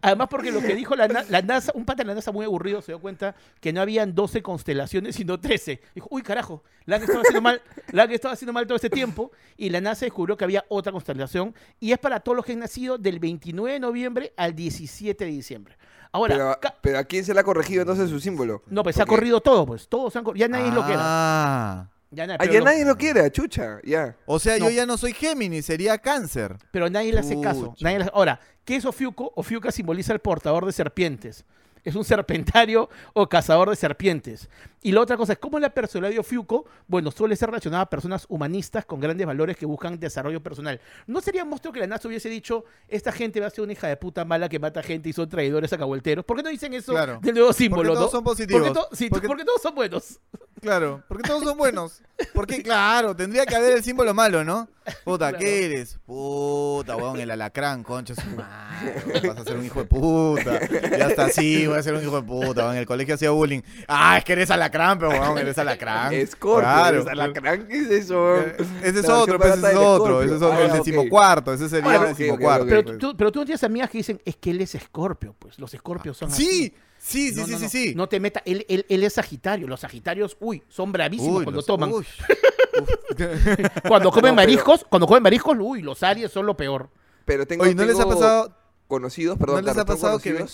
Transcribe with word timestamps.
además, 0.00 0.28
porque 0.30 0.50
lo 0.50 0.60
que 0.60 0.74
dijo 0.74 0.94
la, 0.94 1.06
la 1.08 1.42
NASA, 1.42 1.72
un 1.74 1.84
pata 1.84 2.02
de 2.02 2.08
la 2.08 2.14
NASA 2.14 2.32
muy 2.32 2.44
aburrido 2.44 2.82
se 2.82 2.92
dio 2.92 3.00
cuenta 3.00 3.34
que 3.60 3.72
no 3.72 3.80
habían 3.80 4.14
12 4.14 4.42
constelaciones, 4.42 5.16
sino 5.16 5.38
13. 5.38 5.80
Dijo, 5.94 6.08
uy, 6.10 6.22
carajo, 6.22 6.62
la 6.86 6.96
han 6.96 7.02
estado 7.02 7.20
haciendo 7.20 7.42
mal, 7.42 7.62
la 7.92 8.02
han 8.04 8.10
estado 8.12 8.34
haciendo 8.34 8.52
mal 8.52 8.66
todo 8.66 8.76
este 8.76 8.90
tiempo. 8.90 9.30
Y 9.56 9.70
la 9.70 9.80
NASA 9.80 10.04
descubrió 10.06 10.36
que 10.36 10.44
había 10.44 10.64
otra 10.68 10.92
constelación. 10.92 11.54
Y 11.80 11.92
es 11.92 11.98
para 11.98 12.20
todos 12.20 12.36
los 12.36 12.44
que 12.44 12.52
han 12.52 12.60
nacido 12.60 12.98
del 12.98 13.18
29 13.18 13.72
de 13.72 13.80
noviembre 13.80 14.32
al 14.36 14.54
17 14.54 15.24
de 15.24 15.30
diciembre. 15.30 15.76
Ahora, 16.12 16.58
Pero, 16.80 16.98
¿a 16.98 17.04
quién 17.04 17.24
se 17.24 17.34
le 17.34 17.40
ha 17.40 17.44
corregido 17.44 17.82
entonces 17.82 18.08
su 18.08 18.20
símbolo? 18.20 18.62
no, 18.68 18.84
pues 18.84 18.94
se 18.94 19.02
ha 19.02 19.06
corrido 19.06 19.40
todo, 19.40 19.66
pues. 19.66 19.88
Todos 19.88 20.12
se 20.12 20.20
han 20.20 20.24
Ya 20.34 20.46
nadie 20.46 20.70
lo 20.70 20.84
quiera. 20.84 21.00
Ah. 21.02 21.90
Ya 22.14 22.26
nadie, 22.26 22.36
Ah, 22.36 22.38
pero, 22.40 22.52
ya 22.52 22.58
no- 22.60 22.64
nadie 22.66 22.84
lo 22.84 22.96
quiere, 22.96 23.30
chucha, 23.30 23.78
ya. 23.84 24.16
O 24.26 24.38
sea, 24.38 24.58
No. 24.58 24.66
yo 24.66 24.70
ya 24.70 24.86
no 24.86 24.96
soy 24.96 25.12
Géminis, 25.12 25.66
sería 25.66 25.98
cáncer. 25.98 26.56
pero 26.70 26.88
nadie 26.88 27.12
le 27.12 27.20
hace 27.20 27.40
caso. 27.40 27.70
Pucha. 27.70 27.84
nadie 27.84 27.98
le- 28.00 28.10
Ahora, 28.14 28.40
¿qué 28.64 28.76
es 28.76 28.84
Ofiuco? 28.84 29.32
Ofiuca 29.36 29.70
simboliza 29.72 30.12
el 30.12 30.20
portador 30.20 30.64
de 30.66 30.72
serpientes. 30.72 31.44
Es 31.84 31.94
un 31.96 32.04
serpentario 32.04 32.88
o 33.12 33.28
cazador 33.28 33.68
de 33.68 33.76
serpientes. 33.76 34.48
Y 34.86 34.92
la 34.92 35.00
otra 35.00 35.16
cosa 35.16 35.32
es, 35.32 35.38
¿cómo 35.38 35.58
la 35.58 35.70
personalidad 35.70 36.12
de 36.14 36.18
Ofiuco? 36.20 36.66
Bueno, 36.86 37.10
suele 37.10 37.36
ser 37.36 37.48
relacionada 37.48 37.84
a 37.84 37.90
personas 37.90 38.26
humanistas 38.28 38.84
con 38.84 39.00
grandes 39.00 39.26
valores 39.26 39.56
que 39.56 39.64
buscan 39.64 39.98
desarrollo 39.98 40.42
personal. 40.42 40.78
¿No 41.06 41.22
sería 41.22 41.42
monstruo 41.46 41.72
que 41.72 41.80
la 41.80 41.86
NASA 41.86 42.06
hubiese 42.06 42.28
dicho, 42.28 42.66
esta 42.86 43.10
gente 43.10 43.40
va 43.40 43.46
a 43.46 43.50
ser 43.50 43.64
una 43.64 43.72
hija 43.72 43.88
de 43.88 43.96
puta 43.96 44.26
mala 44.26 44.46
que 44.50 44.58
mata 44.58 44.82
gente 44.82 45.08
y 45.08 45.14
son 45.14 45.26
traidores 45.30 45.72
acahuelteros? 45.72 46.22
¿Por 46.26 46.36
qué 46.36 46.42
no 46.42 46.50
dicen 46.50 46.74
eso 46.74 46.92
Claro. 46.92 47.18
del 47.22 47.34
nuevo 47.34 47.52
símbolo? 47.54 47.94
todos 47.94 48.04
no? 48.04 48.10
son 48.10 48.24
positivos. 48.24 48.60
Porque, 48.68 48.74
to- 48.78 48.88
sí, 48.94 49.08
Porque- 49.08 49.26
porque 49.26 49.44
todos 49.46 49.62
son 49.62 49.74
buenos. 49.74 50.20
Claro, 50.60 51.02
porque 51.08 51.24
todos 51.28 51.44
son 51.44 51.56
buenos. 51.58 52.00
Porque, 52.32 52.62
claro, 52.62 53.14
tendría 53.16 53.44
que 53.44 53.54
haber 53.56 53.72
el 53.76 53.82
símbolo 53.82 54.14
malo, 54.14 54.44
¿no? 54.44 54.68
Puta, 55.04 55.30
Claro. 55.30 55.38
¿qué 55.38 55.64
eres? 55.66 55.98
Puta, 56.06 56.96
weón, 56.96 57.18
el 57.20 57.30
alacrán, 57.30 57.82
concha 57.82 58.14
su 58.14 58.26
madre. 58.36 59.02
Vas 59.28 59.38
a 59.38 59.44
ser 59.44 59.56
un 59.56 59.64
hijo 59.64 59.80
de 59.80 59.86
puta. 59.86 60.60
Ya 60.96 61.08
está 61.08 61.24
así, 61.26 61.66
voy 61.66 61.78
a 61.78 61.82
ser 61.82 61.94
un 61.94 62.02
hijo 62.02 62.16
de 62.16 62.22
puta. 62.26 62.70
En 62.72 62.78
el 62.78 62.86
colegio 62.86 63.14
hacía 63.14 63.30
bullying. 63.30 63.60
Ah, 63.88 64.16
es 64.18 64.24
que 64.24 64.32
eres 64.34 64.50
alacrán, 64.50 64.73
pero 64.98 65.10
weón, 65.10 65.38
eres 65.38 65.56
alacrán. 65.58 66.12
Claro. 66.38 67.00
¿es 67.02 67.06
alacrán? 67.06 67.66
¿qué 67.68 67.78
es 67.78 67.90
eso? 67.90 68.36
Ese 68.82 69.00
es 69.00 69.08
otro, 69.08 69.38
pues, 69.38 69.56
ese 69.56 69.70
es 69.70 69.76
otro. 69.76 70.22
Ese 70.22 70.34
es 70.36 70.42
otro, 70.42 70.52
Ah, 70.58 70.64
el 70.64 70.70
ok. 70.70 70.76
decimocuarto. 70.78 71.52
Ese 71.52 71.68
sería 71.68 71.84
Bueno, 71.84 72.02
el 72.04 72.08
decimocuarto. 72.16 72.64
ok. 72.64 72.68
Pero 72.70 72.82
pues. 72.84 72.98
tú, 72.98 73.16
pero 73.16 73.32
tú 73.32 73.38
no 73.40 73.44
tienes 73.44 73.64
amigas 73.64 73.90
que 73.90 73.98
dicen, 73.98 74.20
es 74.24 74.36
que 74.36 74.50
él 74.50 74.60
es 74.60 74.74
escorpio, 74.74 75.34
pues. 75.38 75.58
Los 75.58 75.72
escorpios 75.74 76.16
son 76.16 76.30
así. 76.30 76.44
Sí, 76.44 76.74
sí, 76.98 77.30
sí, 77.32 77.40
No, 77.40 77.46
sí, 77.46 77.52
no, 77.52 77.58
sí, 77.58 77.64
no. 77.64 77.70
sí. 77.70 77.94
No 77.94 78.08
te 78.08 78.20
metas, 78.20 78.42
él, 78.46 78.64
él- 78.68 78.86
él 78.88 79.04
es 79.04 79.12
Sagitario. 79.14 79.66
Los 79.68 79.80
Sagitarios, 79.80 80.36
uy, 80.40 80.62
son 80.68 80.90
bravísimos 80.92 81.38
Uy, 81.38 81.44
cuando 81.44 81.58
los- 81.58 81.66
toman. 81.66 81.92
uy. 81.92 82.06
Cuando 83.88 84.10
comen 84.10 84.10
No, 84.10 84.12
pero- 84.12 84.34
mariscos, 84.34 84.84
cuando 84.88 85.06
comen 85.06 85.22
mariscos, 85.22 85.56
uy, 85.60 85.80
los 85.82 86.02
Aries 86.02 86.30
son 86.32 86.46
lo 86.46 86.56
peor. 86.56 86.90
Pero 87.24 87.46
tengo, 87.46 87.62
Oye, 87.64 87.74
¿no 87.74 87.84
les 87.84 87.98
ha 88.00 88.06
pasado 88.08 88.56
conocidos, 88.88 89.38
perdón, 89.38 89.56
¿no 89.64 89.70
les 89.70 89.78
ha 89.78 89.84
pasado 89.84 90.18
que? 90.18 90.44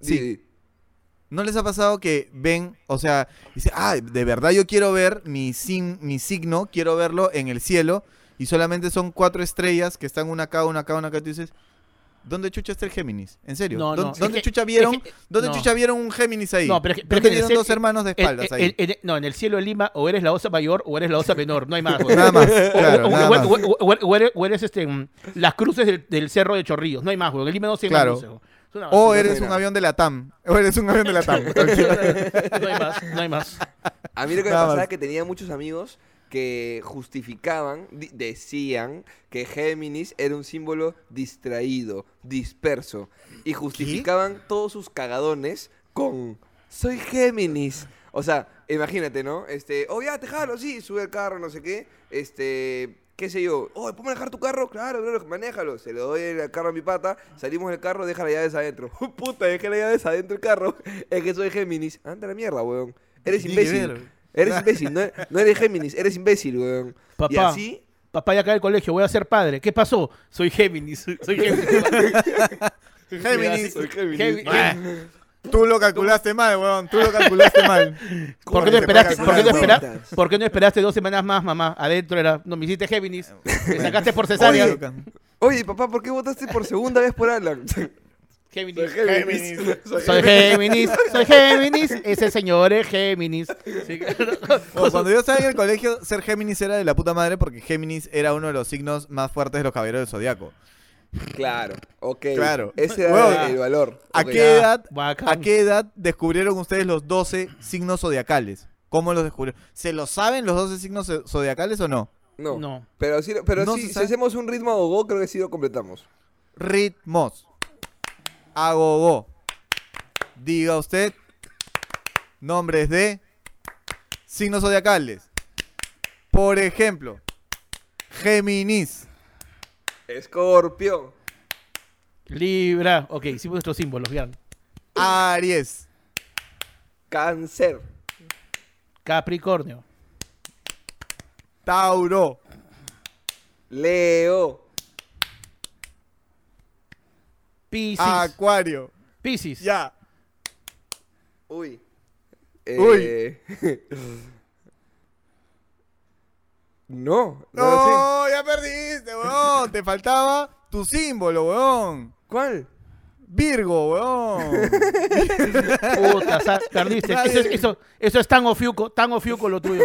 Sí. 0.00 0.44
¿No 1.30 1.44
les 1.44 1.56
ha 1.56 1.62
pasado 1.62 1.98
que 1.98 2.30
ven, 2.32 2.76
o 2.86 2.98
sea, 2.98 3.28
dice, 3.54 3.70
ah, 3.74 3.96
de 3.96 4.24
verdad 4.24 4.50
yo 4.50 4.66
quiero 4.66 4.92
ver 4.92 5.20
mi, 5.26 5.52
sin, 5.52 5.98
mi 6.00 6.18
signo, 6.18 6.68
quiero 6.72 6.96
verlo 6.96 7.30
en 7.34 7.48
el 7.48 7.60
cielo, 7.60 8.02
y 8.38 8.46
solamente 8.46 8.90
son 8.90 9.12
cuatro 9.12 9.42
estrellas 9.42 9.98
que 9.98 10.06
están 10.06 10.28
una 10.30 10.44
acá, 10.44 10.64
una 10.64 10.80
acá, 10.80 10.94
una 10.94 11.08
acá, 11.08 11.18
y 11.18 11.20
tú 11.20 11.26
dices, 11.28 11.52
¿dónde 12.24 12.50
chucha 12.50 12.72
está 12.72 12.86
el 12.86 12.92
Géminis? 12.92 13.38
¿En 13.44 13.56
serio? 13.56 13.78
No, 13.78 13.94
¿Dó- 13.94 14.04
no, 14.04 14.12
¿Dónde 14.18 14.38
que- 14.38 14.42
chucha 14.42 14.64
vieron, 14.64 14.94
es 14.94 15.02
que- 15.02 15.12
dónde 15.28 15.48
no. 15.48 15.54
chucha 15.54 15.74
vieron 15.74 15.98
un 15.98 16.10
Géminis 16.10 16.54
ahí? 16.54 16.66
No, 16.66 16.80
pero 16.80 16.94
es 16.94 17.00
que- 17.00 17.06
pero 17.06 17.20
¿Dónde 17.20 17.30
vieron 17.30 17.52
dos 17.54 17.68
hermanos 17.68 18.04
de 18.04 18.10
espaldas 18.16 18.50
ahí? 18.52 18.74
no, 19.02 19.16
en 19.18 19.24
el 19.24 19.34
cielo 19.34 19.56
de 19.58 19.62
Lima, 19.64 19.90
o 19.94 20.08
eres 20.08 20.22
la 20.22 20.32
osa 20.32 20.48
mayor 20.50 20.82
o 20.86 20.96
eres 20.96 21.10
la 21.10 21.18
osa 21.18 21.34
menor, 21.34 21.68
no 21.68 21.76
hay 21.76 21.82
más. 21.82 22.00
Nada 22.08 22.32
más, 22.32 22.48
O- 24.32 24.46
eres, 24.46 24.62
este, 24.62 24.86
mm, 24.86 25.08
las 25.34 25.54
cruces 25.54 25.86
del, 25.86 26.06
del 26.08 26.30
cerro 26.30 26.54
de 26.54 26.64
Chorrillos, 26.64 27.02
no 27.02 27.10
hay 27.10 27.16
más, 27.16 27.32
güey. 27.32 27.46
En 27.48 27.52
Lima 27.54 27.66
no 27.68 27.76
se 27.76 27.88
Claro. 27.88 28.18
cruces, 28.18 28.30
O 28.90 29.14
eres 29.14 29.40
un 29.40 29.50
avión 29.52 29.72
de 29.74 29.80
la 29.80 29.94
TAM. 29.94 30.30
O 30.46 30.56
eres 30.56 30.76
un 30.76 30.88
avión 30.90 31.06
de 31.06 31.12
la 31.12 31.22
TAM. 31.22 31.44
no 31.44 32.68
hay 32.68 32.78
más, 32.78 33.02
no 33.14 33.20
hay 33.22 33.28
más. 33.28 33.58
A 34.14 34.26
mí 34.26 34.34
lo 34.34 34.42
que 34.42 34.48
me 34.48 34.54
Nada 34.54 34.62
pasaba 34.64 34.74
más. 34.76 34.82
es 34.84 34.88
que 34.88 34.98
tenía 34.98 35.24
muchos 35.24 35.50
amigos 35.50 35.98
que 36.28 36.82
justificaban, 36.84 37.86
di- 37.90 38.10
decían 38.12 39.04
que 39.30 39.46
Géminis 39.46 40.14
era 40.18 40.36
un 40.36 40.44
símbolo 40.44 40.94
distraído, 41.08 42.04
disperso, 42.22 43.08
y 43.44 43.54
justificaban 43.54 44.42
todos 44.46 44.72
sus 44.72 44.90
cagadones 44.90 45.70
con 45.94 46.38
soy 46.68 46.98
Géminis. 46.98 47.86
O 48.12 48.22
sea, 48.22 48.48
imagínate, 48.68 49.22
¿no? 49.24 49.46
Este, 49.46 49.86
oh, 49.88 50.02
ya, 50.02 50.18
te 50.18 50.26
jalo, 50.26 50.58
sí, 50.58 50.80
sube 50.82 51.02
el 51.02 51.10
carro, 51.10 51.38
no 51.38 51.48
sé 51.48 51.62
qué. 51.62 51.86
Este, 52.10 52.98
qué 53.18 53.28
sé 53.28 53.42
yo. 53.42 53.68
Oh, 53.74 53.92
¿puedo 53.92 54.04
manejar 54.04 54.30
tu 54.30 54.38
carro? 54.38 54.70
Claro, 54.70 55.02
claro, 55.02 55.26
manéjalo. 55.26 55.76
Se 55.76 55.92
le 55.92 55.98
doy 55.98 56.20
el 56.20 56.50
carro 56.52 56.68
a 56.68 56.72
mi 56.72 56.82
pata, 56.82 57.18
salimos 57.36 57.68
del 57.68 57.80
carro, 57.80 58.06
deja 58.06 58.22
las 58.22 58.32
llaves 58.32 58.54
adentro. 58.54 58.90
Puta, 59.16 59.46
dejé 59.46 59.68
las 59.68 59.78
llaves 59.80 60.06
adentro 60.06 60.36
del 60.36 60.40
carro. 60.40 60.76
Es 61.10 61.22
que 61.24 61.34
soy 61.34 61.50
Géminis. 61.50 61.98
Anda 62.04 62.26
a 62.26 62.28
la 62.28 62.34
mierda, 62.34 62.62
weón. 62.62 62.94
Eres 63.24 63.44
imbécil. 63.44 64.08
Eres 64.32 64.56
imbécil, 64.56 64.92
no, 64.92 65.00
no 65.30 65.40
eres 65.40 65.58
Géminis, 65.58 65.94
eres 65.94 66.14
imbécil, 66.14 66.58
weón. 66.58 66.88
Y 66.90 67.16
Papá. 67.16 67.48
así, 67.48 67.82
Papá, 68.12 68.34
ya 68.34 68.40
acá 68.40 68.52
del 68.52 68.60
colegio, 68.60 68.92
voy 68.92 69.02
a 69.02 69.08
ser 69.08 69.26
padre. 69.26 69.60
¿Qué 69.60 69.72
pasó? 69.72 70.10
Soy 70.30 70.48
Géminis. 70.48 71.00
Soy 71.00 71.18
soy 71.22 71.36
Géminis. 71.36 71.66
Géminis. 73.10 73.72
soy 73.72 73.88
Géminis. 73.88 74.18
Géminis. 74.18 75.17
Tú 75.50 75.66
lo 75.66 75.78
calculaste 75.78 76.34
mal, 76.34 76.56
weón. 76.58 76.88
Tú 76.88 76.98
lo 76.98 77.12
calculaste 77.12 77.66
mal. 77.66 77.96
¿Por 78.44 78.64
qué 78.64 78.70
no 78.70 78.76
Te 78.76 78.78
esperaste, 78.78 79.16
por 79.16 79.34
qué 79.34 79.42
no 79.42 80.16
por 80.16 80.28
qué 80.28 80.44
esperaste 80.44 80.80
dos 80.80 80.94
semanas 80.94 81.24
más, 81.24 81.42
mamá? 81.42 81.74
Adentro 81.78 82.18
era, 82.18 82.40
no 82.44 82.56
me 82.56 82.64
hiciste 82.66 82.86
Géminis, 82.88 83.32
me 83.68 83.80
sacaste 83.80 84.12
por 84.12 84.26
cesárea. 84.26 84.64
Oye, 84.64 84.78
Oye, 85.40 85.64
papá, 85.64 85.88
¿por 85.88 86.02
qué 86.02 86.10
votaste 86.10 86.46
por 86.48 86.64
segunda 86.64 87.00
vez 87.00 87.14
por 87.14 87.30
Alan? 87.30 87.64
Géminis. 88.50 88.90
Soy 88.90 89.06
Géminis. 89.06 89.60
Soy 90.04 90.22
Géminis, 90.22 90.90
soy 91.12 91.24
Géminis, 91.26 91.90
ese 92.02 92.30
señor 92.30 92.72
es 92.72 92.86
Géminis. 92.88 93.46
Sí. 93.86 94.00
Cuando 94.72 95.10
yo 95.10 95.20
estaba 95.20 95.38
en 95.38 95.44
el 95.44 95.54
colegio, 95.54 96.02
ser 96.04 96.22
Géminis 96.22 96.60
era 96.62 96.76
de 96.76 96.84
la 96.84 96.96
puta 96.96 97.12
madre 97.14 97.36
porque 97.36 97.60
Géminis 97.60 98.08
era 98.10 98.32
uno 98.32 98.46
de 98.46 98.54
los 98.54 98.66
signos 98.66 99.10
más 99.10 99.30
fuertes 99.30 99.60
de 99.60 99.64
los 99.64 99.72
caballeros 99.72 100.00
del 100.00 100.08
zodiaco. 100.08 100.52
Claro, 101.34 101.74
ok. 102.00 102.26
Claro. 102.34 102.72
Ese 102.76 103.04
era 103.04 103.14
Huevón, 103.14 103.50
el 103.50 103.56
valor. 103.58 104.02
¿A 104.12 104.24
qué 104.24 104.56
edad, 104.58 104.84
Bacán. 104.90 105.28
¿A 105.28 105.36
qué 105.40 105.60
edad 105.60 105.86
descubrieron 105.94 106.58
ustedes 106.58 106.86
los 106.86 107.08
12 107.08 107.48
signos 107.60 108.00
zodiacales? 108.00 108.68
¿Cómo 108.90 109.14
los 109.14 109.24
descubrieron? 109.24 109.60
¿Se 109.72 109.92
lo 109.92 110.06
saben 110.06 110.44
los 110.46 110.54
12 110.56 110.78
signos 110.78 111.08
zo- 111.08 111.26
zodiacales 111.26 111.80
o 111.80 111.88
no? 111.88 112.10
No. 112.36 112.58
No. 112.58 112.86
Pero, 112.98 113.20
sí, 113.22 113.34
pero 113.44 113.64
No 113.64 113.76
si 113.76 113.90
hacemos 113.98 114.34
un 114.34 114.46
ritmo 114.48 114.70
a 114.70 114.74
gogo, 114.74 115.06
creo 115.06 115.20
que 115.20 115.26
sí 115.28 115.38
lo 115.38 115.50
completamos. 115.50 116.06
Ritmos. 116.56 117.46
Agogo. 118.54 119.26
Diga 120.36 120.78
usted 120.78 121.12
nombres 122.40 122.88
de 122.88 123.20
signos 124.26 124.62
zodiacales. 124.62 125.22
Por 126.30 126.58
ejemplo, 126.58 127.20
Géminis. 128.10 129.07
Escorpio. 130.08 131.12
Libra. 132.26 133.06
Ok, 133.10 133.26
hicimos 133.26 133.56
nuestros 133.56 133.76
símbolos, 133.76 134.10
bien. 134.10 134.34
Aries. 134.94 135.86
Cáncer. 137.10 137.80
Capricornio. 139.04 139.84
Tauro. 141.62 142.40
Leo. 143.68 144.66
Piscis. 147.68 148.00
Acuario. 148.00 148.90
Piscis. 149.20 149.60
Ya. 149.60 149.92
Uy. 151.48 151.80
Uy. 152.66 153.38
No. 156.88 157.44
No, 157.52 158.28
ya 158.28 158.42
perdiste, 158.42 159.14
weón. 159.14 159.70
Te 159.70 159.82
faltaba 159.82 160.50
tu 160.70 160.84
símbolo, 160.84 161.48
weón. 161.48 162.14
¿Cuál? 162.28 162.66
Virgo, 163.30 163.92
weón. 163.92 164.42
Puta, 166.12 166.40
sa- 166.40 166.60
perdiste. 166.72 167.12
Eso, 167.12 167.40
es- 167.40 167.46
eso, 167.46 167.78
eso 168.00 168.20
es 168.20 168.26
tan 168.28 168.46
ofiuco, 168.46 168.90
tan 168.90 169.12
ofiuco 169.12 169.48
lo 169.48 169.60
tuyo. 169.60 169.84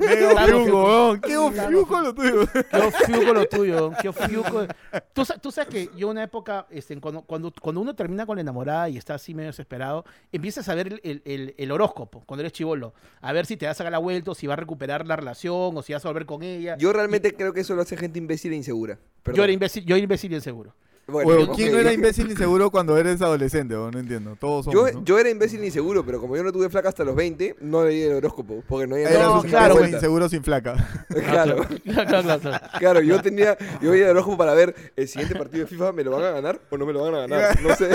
Mega 0.00 0.32
ofiuco, 0.32 0.42
ofiuco. 0.42 0.84
weón. 0.84 1.20
Qué 1.20 1.36
ofiuco 1.36 2.00
lo 2.00 2.14
tuyo. 2.14 2.46
Qué 2.70 2.76
ofiuco 2.78 3.32
lo 3.34 3.46
tuyo, 3.48 3.92
qué 4.02 4.08
ofiuco. 4.08 4.66
Tú, 5.12 5.24
sa- 5.24 5.38
tú 5.38 5.52
sabes 5.52 5.70
que 5.72 5.90
yo 5.96 6.08
una 6.08 6.24
época, 6.24 6.66
este, 6.70 6.98
cuando, 7.00 7.22
cuando, 7.22 7.52
cuando 7.60 7.80
uno 7.80 7.94
termina 7.94 8.26
con 8.26 8.36
la 8.36 8.42
enamorada 8.42 8.88
y 8.88 8.96
está 8.96 9.14
así 9.14 9.32
medio 9.34 9.50
desesperado, 9.50 10.04
empiezas 10.32 10.68
a 10.68 10.74
ver 10.74 10.88
el, 10.88 11.00
el- 11.04 11.22
el- 11.24 11.54
el 11.56 11.70
horóscopo 11.72 12.22
cuando 12.26 12.40
eres 12.42 12.52
chivolo. 12.52 12.94
A 13.20 13.32
ver 13.32 13.46
si 13.46 13.56
te 13.56 13.66
vas 13.66 13.76
a 13.76 13.78
sacar 13.78 13.92
la 13.92 13.98
vuelta, 13.98 14.32
o 14.32 14.34
si 14.34 14.46
va 14.46 14.54
a 14.54 14.56
recuperar 14.56 15.06
la 15.06 15.14
relación, 15.16 15.76
o 15.76 15.82
si 15.82 15.92
vas 15.92 16.04
a 16.04 16.08
volver 16.08 16.26
con 16.26 16.42
ella. 16.42 16.76
Yo 16.78 16.92
realmente 16.92 17.34
creo 17.34 17.52
que 17.52 17.60
eso 17.60 17.74
lo 17.74 17.82
hace 17.82 17.96
gente 17.96 18.18
imbécil 18.18 18.52
e 18.52 18.56
insegura. 18.56 18.98
Perdón. 19.22 19.36
Yo 19.36 19.44
era 19.44 19.52
imbécil, 19.52 19.84
yo 19.84 19.94
era 19.94 20.02
imbécil 20.02 20.32
y 20.32 20.34
inseguro. 20.34 20.74
Bueno, 21.06 21.44
ok. 21.44 21.56
¿quién 21.56 21.72
no 21.72 21.78
era 21.78 21.92
imbécil 21.92 22.30
inseguro 22.30 22.70
cuando 22.70 22.96
eres 22.96 23.20
adolescente? 23.20 23.74
No 23.74 23.90
entiendo. 23.98 24.36
Todos 24.38 24.66
somos, 24.66 24.92
Yo, 24.92 24.98
¿no? 24.98 25.04
yo 25.04 25.18
era 25.18 25.30
imbécil 25.30 25.60
e 25.62 25.66
inseguro, 25.66 26.06
pero 26.06 26.20
como 26.20 26.36
yo 26.36 26.44
no 26.44 26.52
tuve 26.52 26.70
flaca 26.70 26.88
hasta 26.90 27.04
los 27.04 27.16
20, 27.16 27.56
no 27.60 27.84
leí 27.84 28.02
el 28.02 28.14
horóscopo. 28.14 28.62
Porque 28.68 28.86
no 28.86 28.94
había 28.94 29.08
Eras 29.08 29.20
nada 29.22 29.40
un 29.40 29.48
claro, 29.48 29.84
inseguro 29.84 30.28
sin 30.28 30.42
flaca. 30.44 30.74
Claro, 31.12 31.66
Claro, 31.84 32.06
claro, 32.08 32.40
claro. 32.40 32.60
claro, 32.78 33.00
yo 33.00 33.20
tenía, 33.20 33.58
yo 33.80 33.90
veía 33.90 34.04
el 34.04 34.10
horóscopo 34.12 34.38
para 34.38 34.54
ver 34.54 34.74
el 34.96 35.08
siguiente 35.08 35.34
partido 35.34 35.64
de 35.64 35.66
FIFA, 35.68 35.92
¿me 35.92 36.04
lo 36.04 36.12
van 36.12 36.24
a 36.24 36.30
ganar 36.30 36.60
o 36.70 36.76
no 36.78 36.86
me 36.86 36.92
lo 36.92 37.02
van 37.02 37.14
a 37.14 37.18
ganar? 37.26 37.60
No 37.62 37.74
sé. 37.74 37.90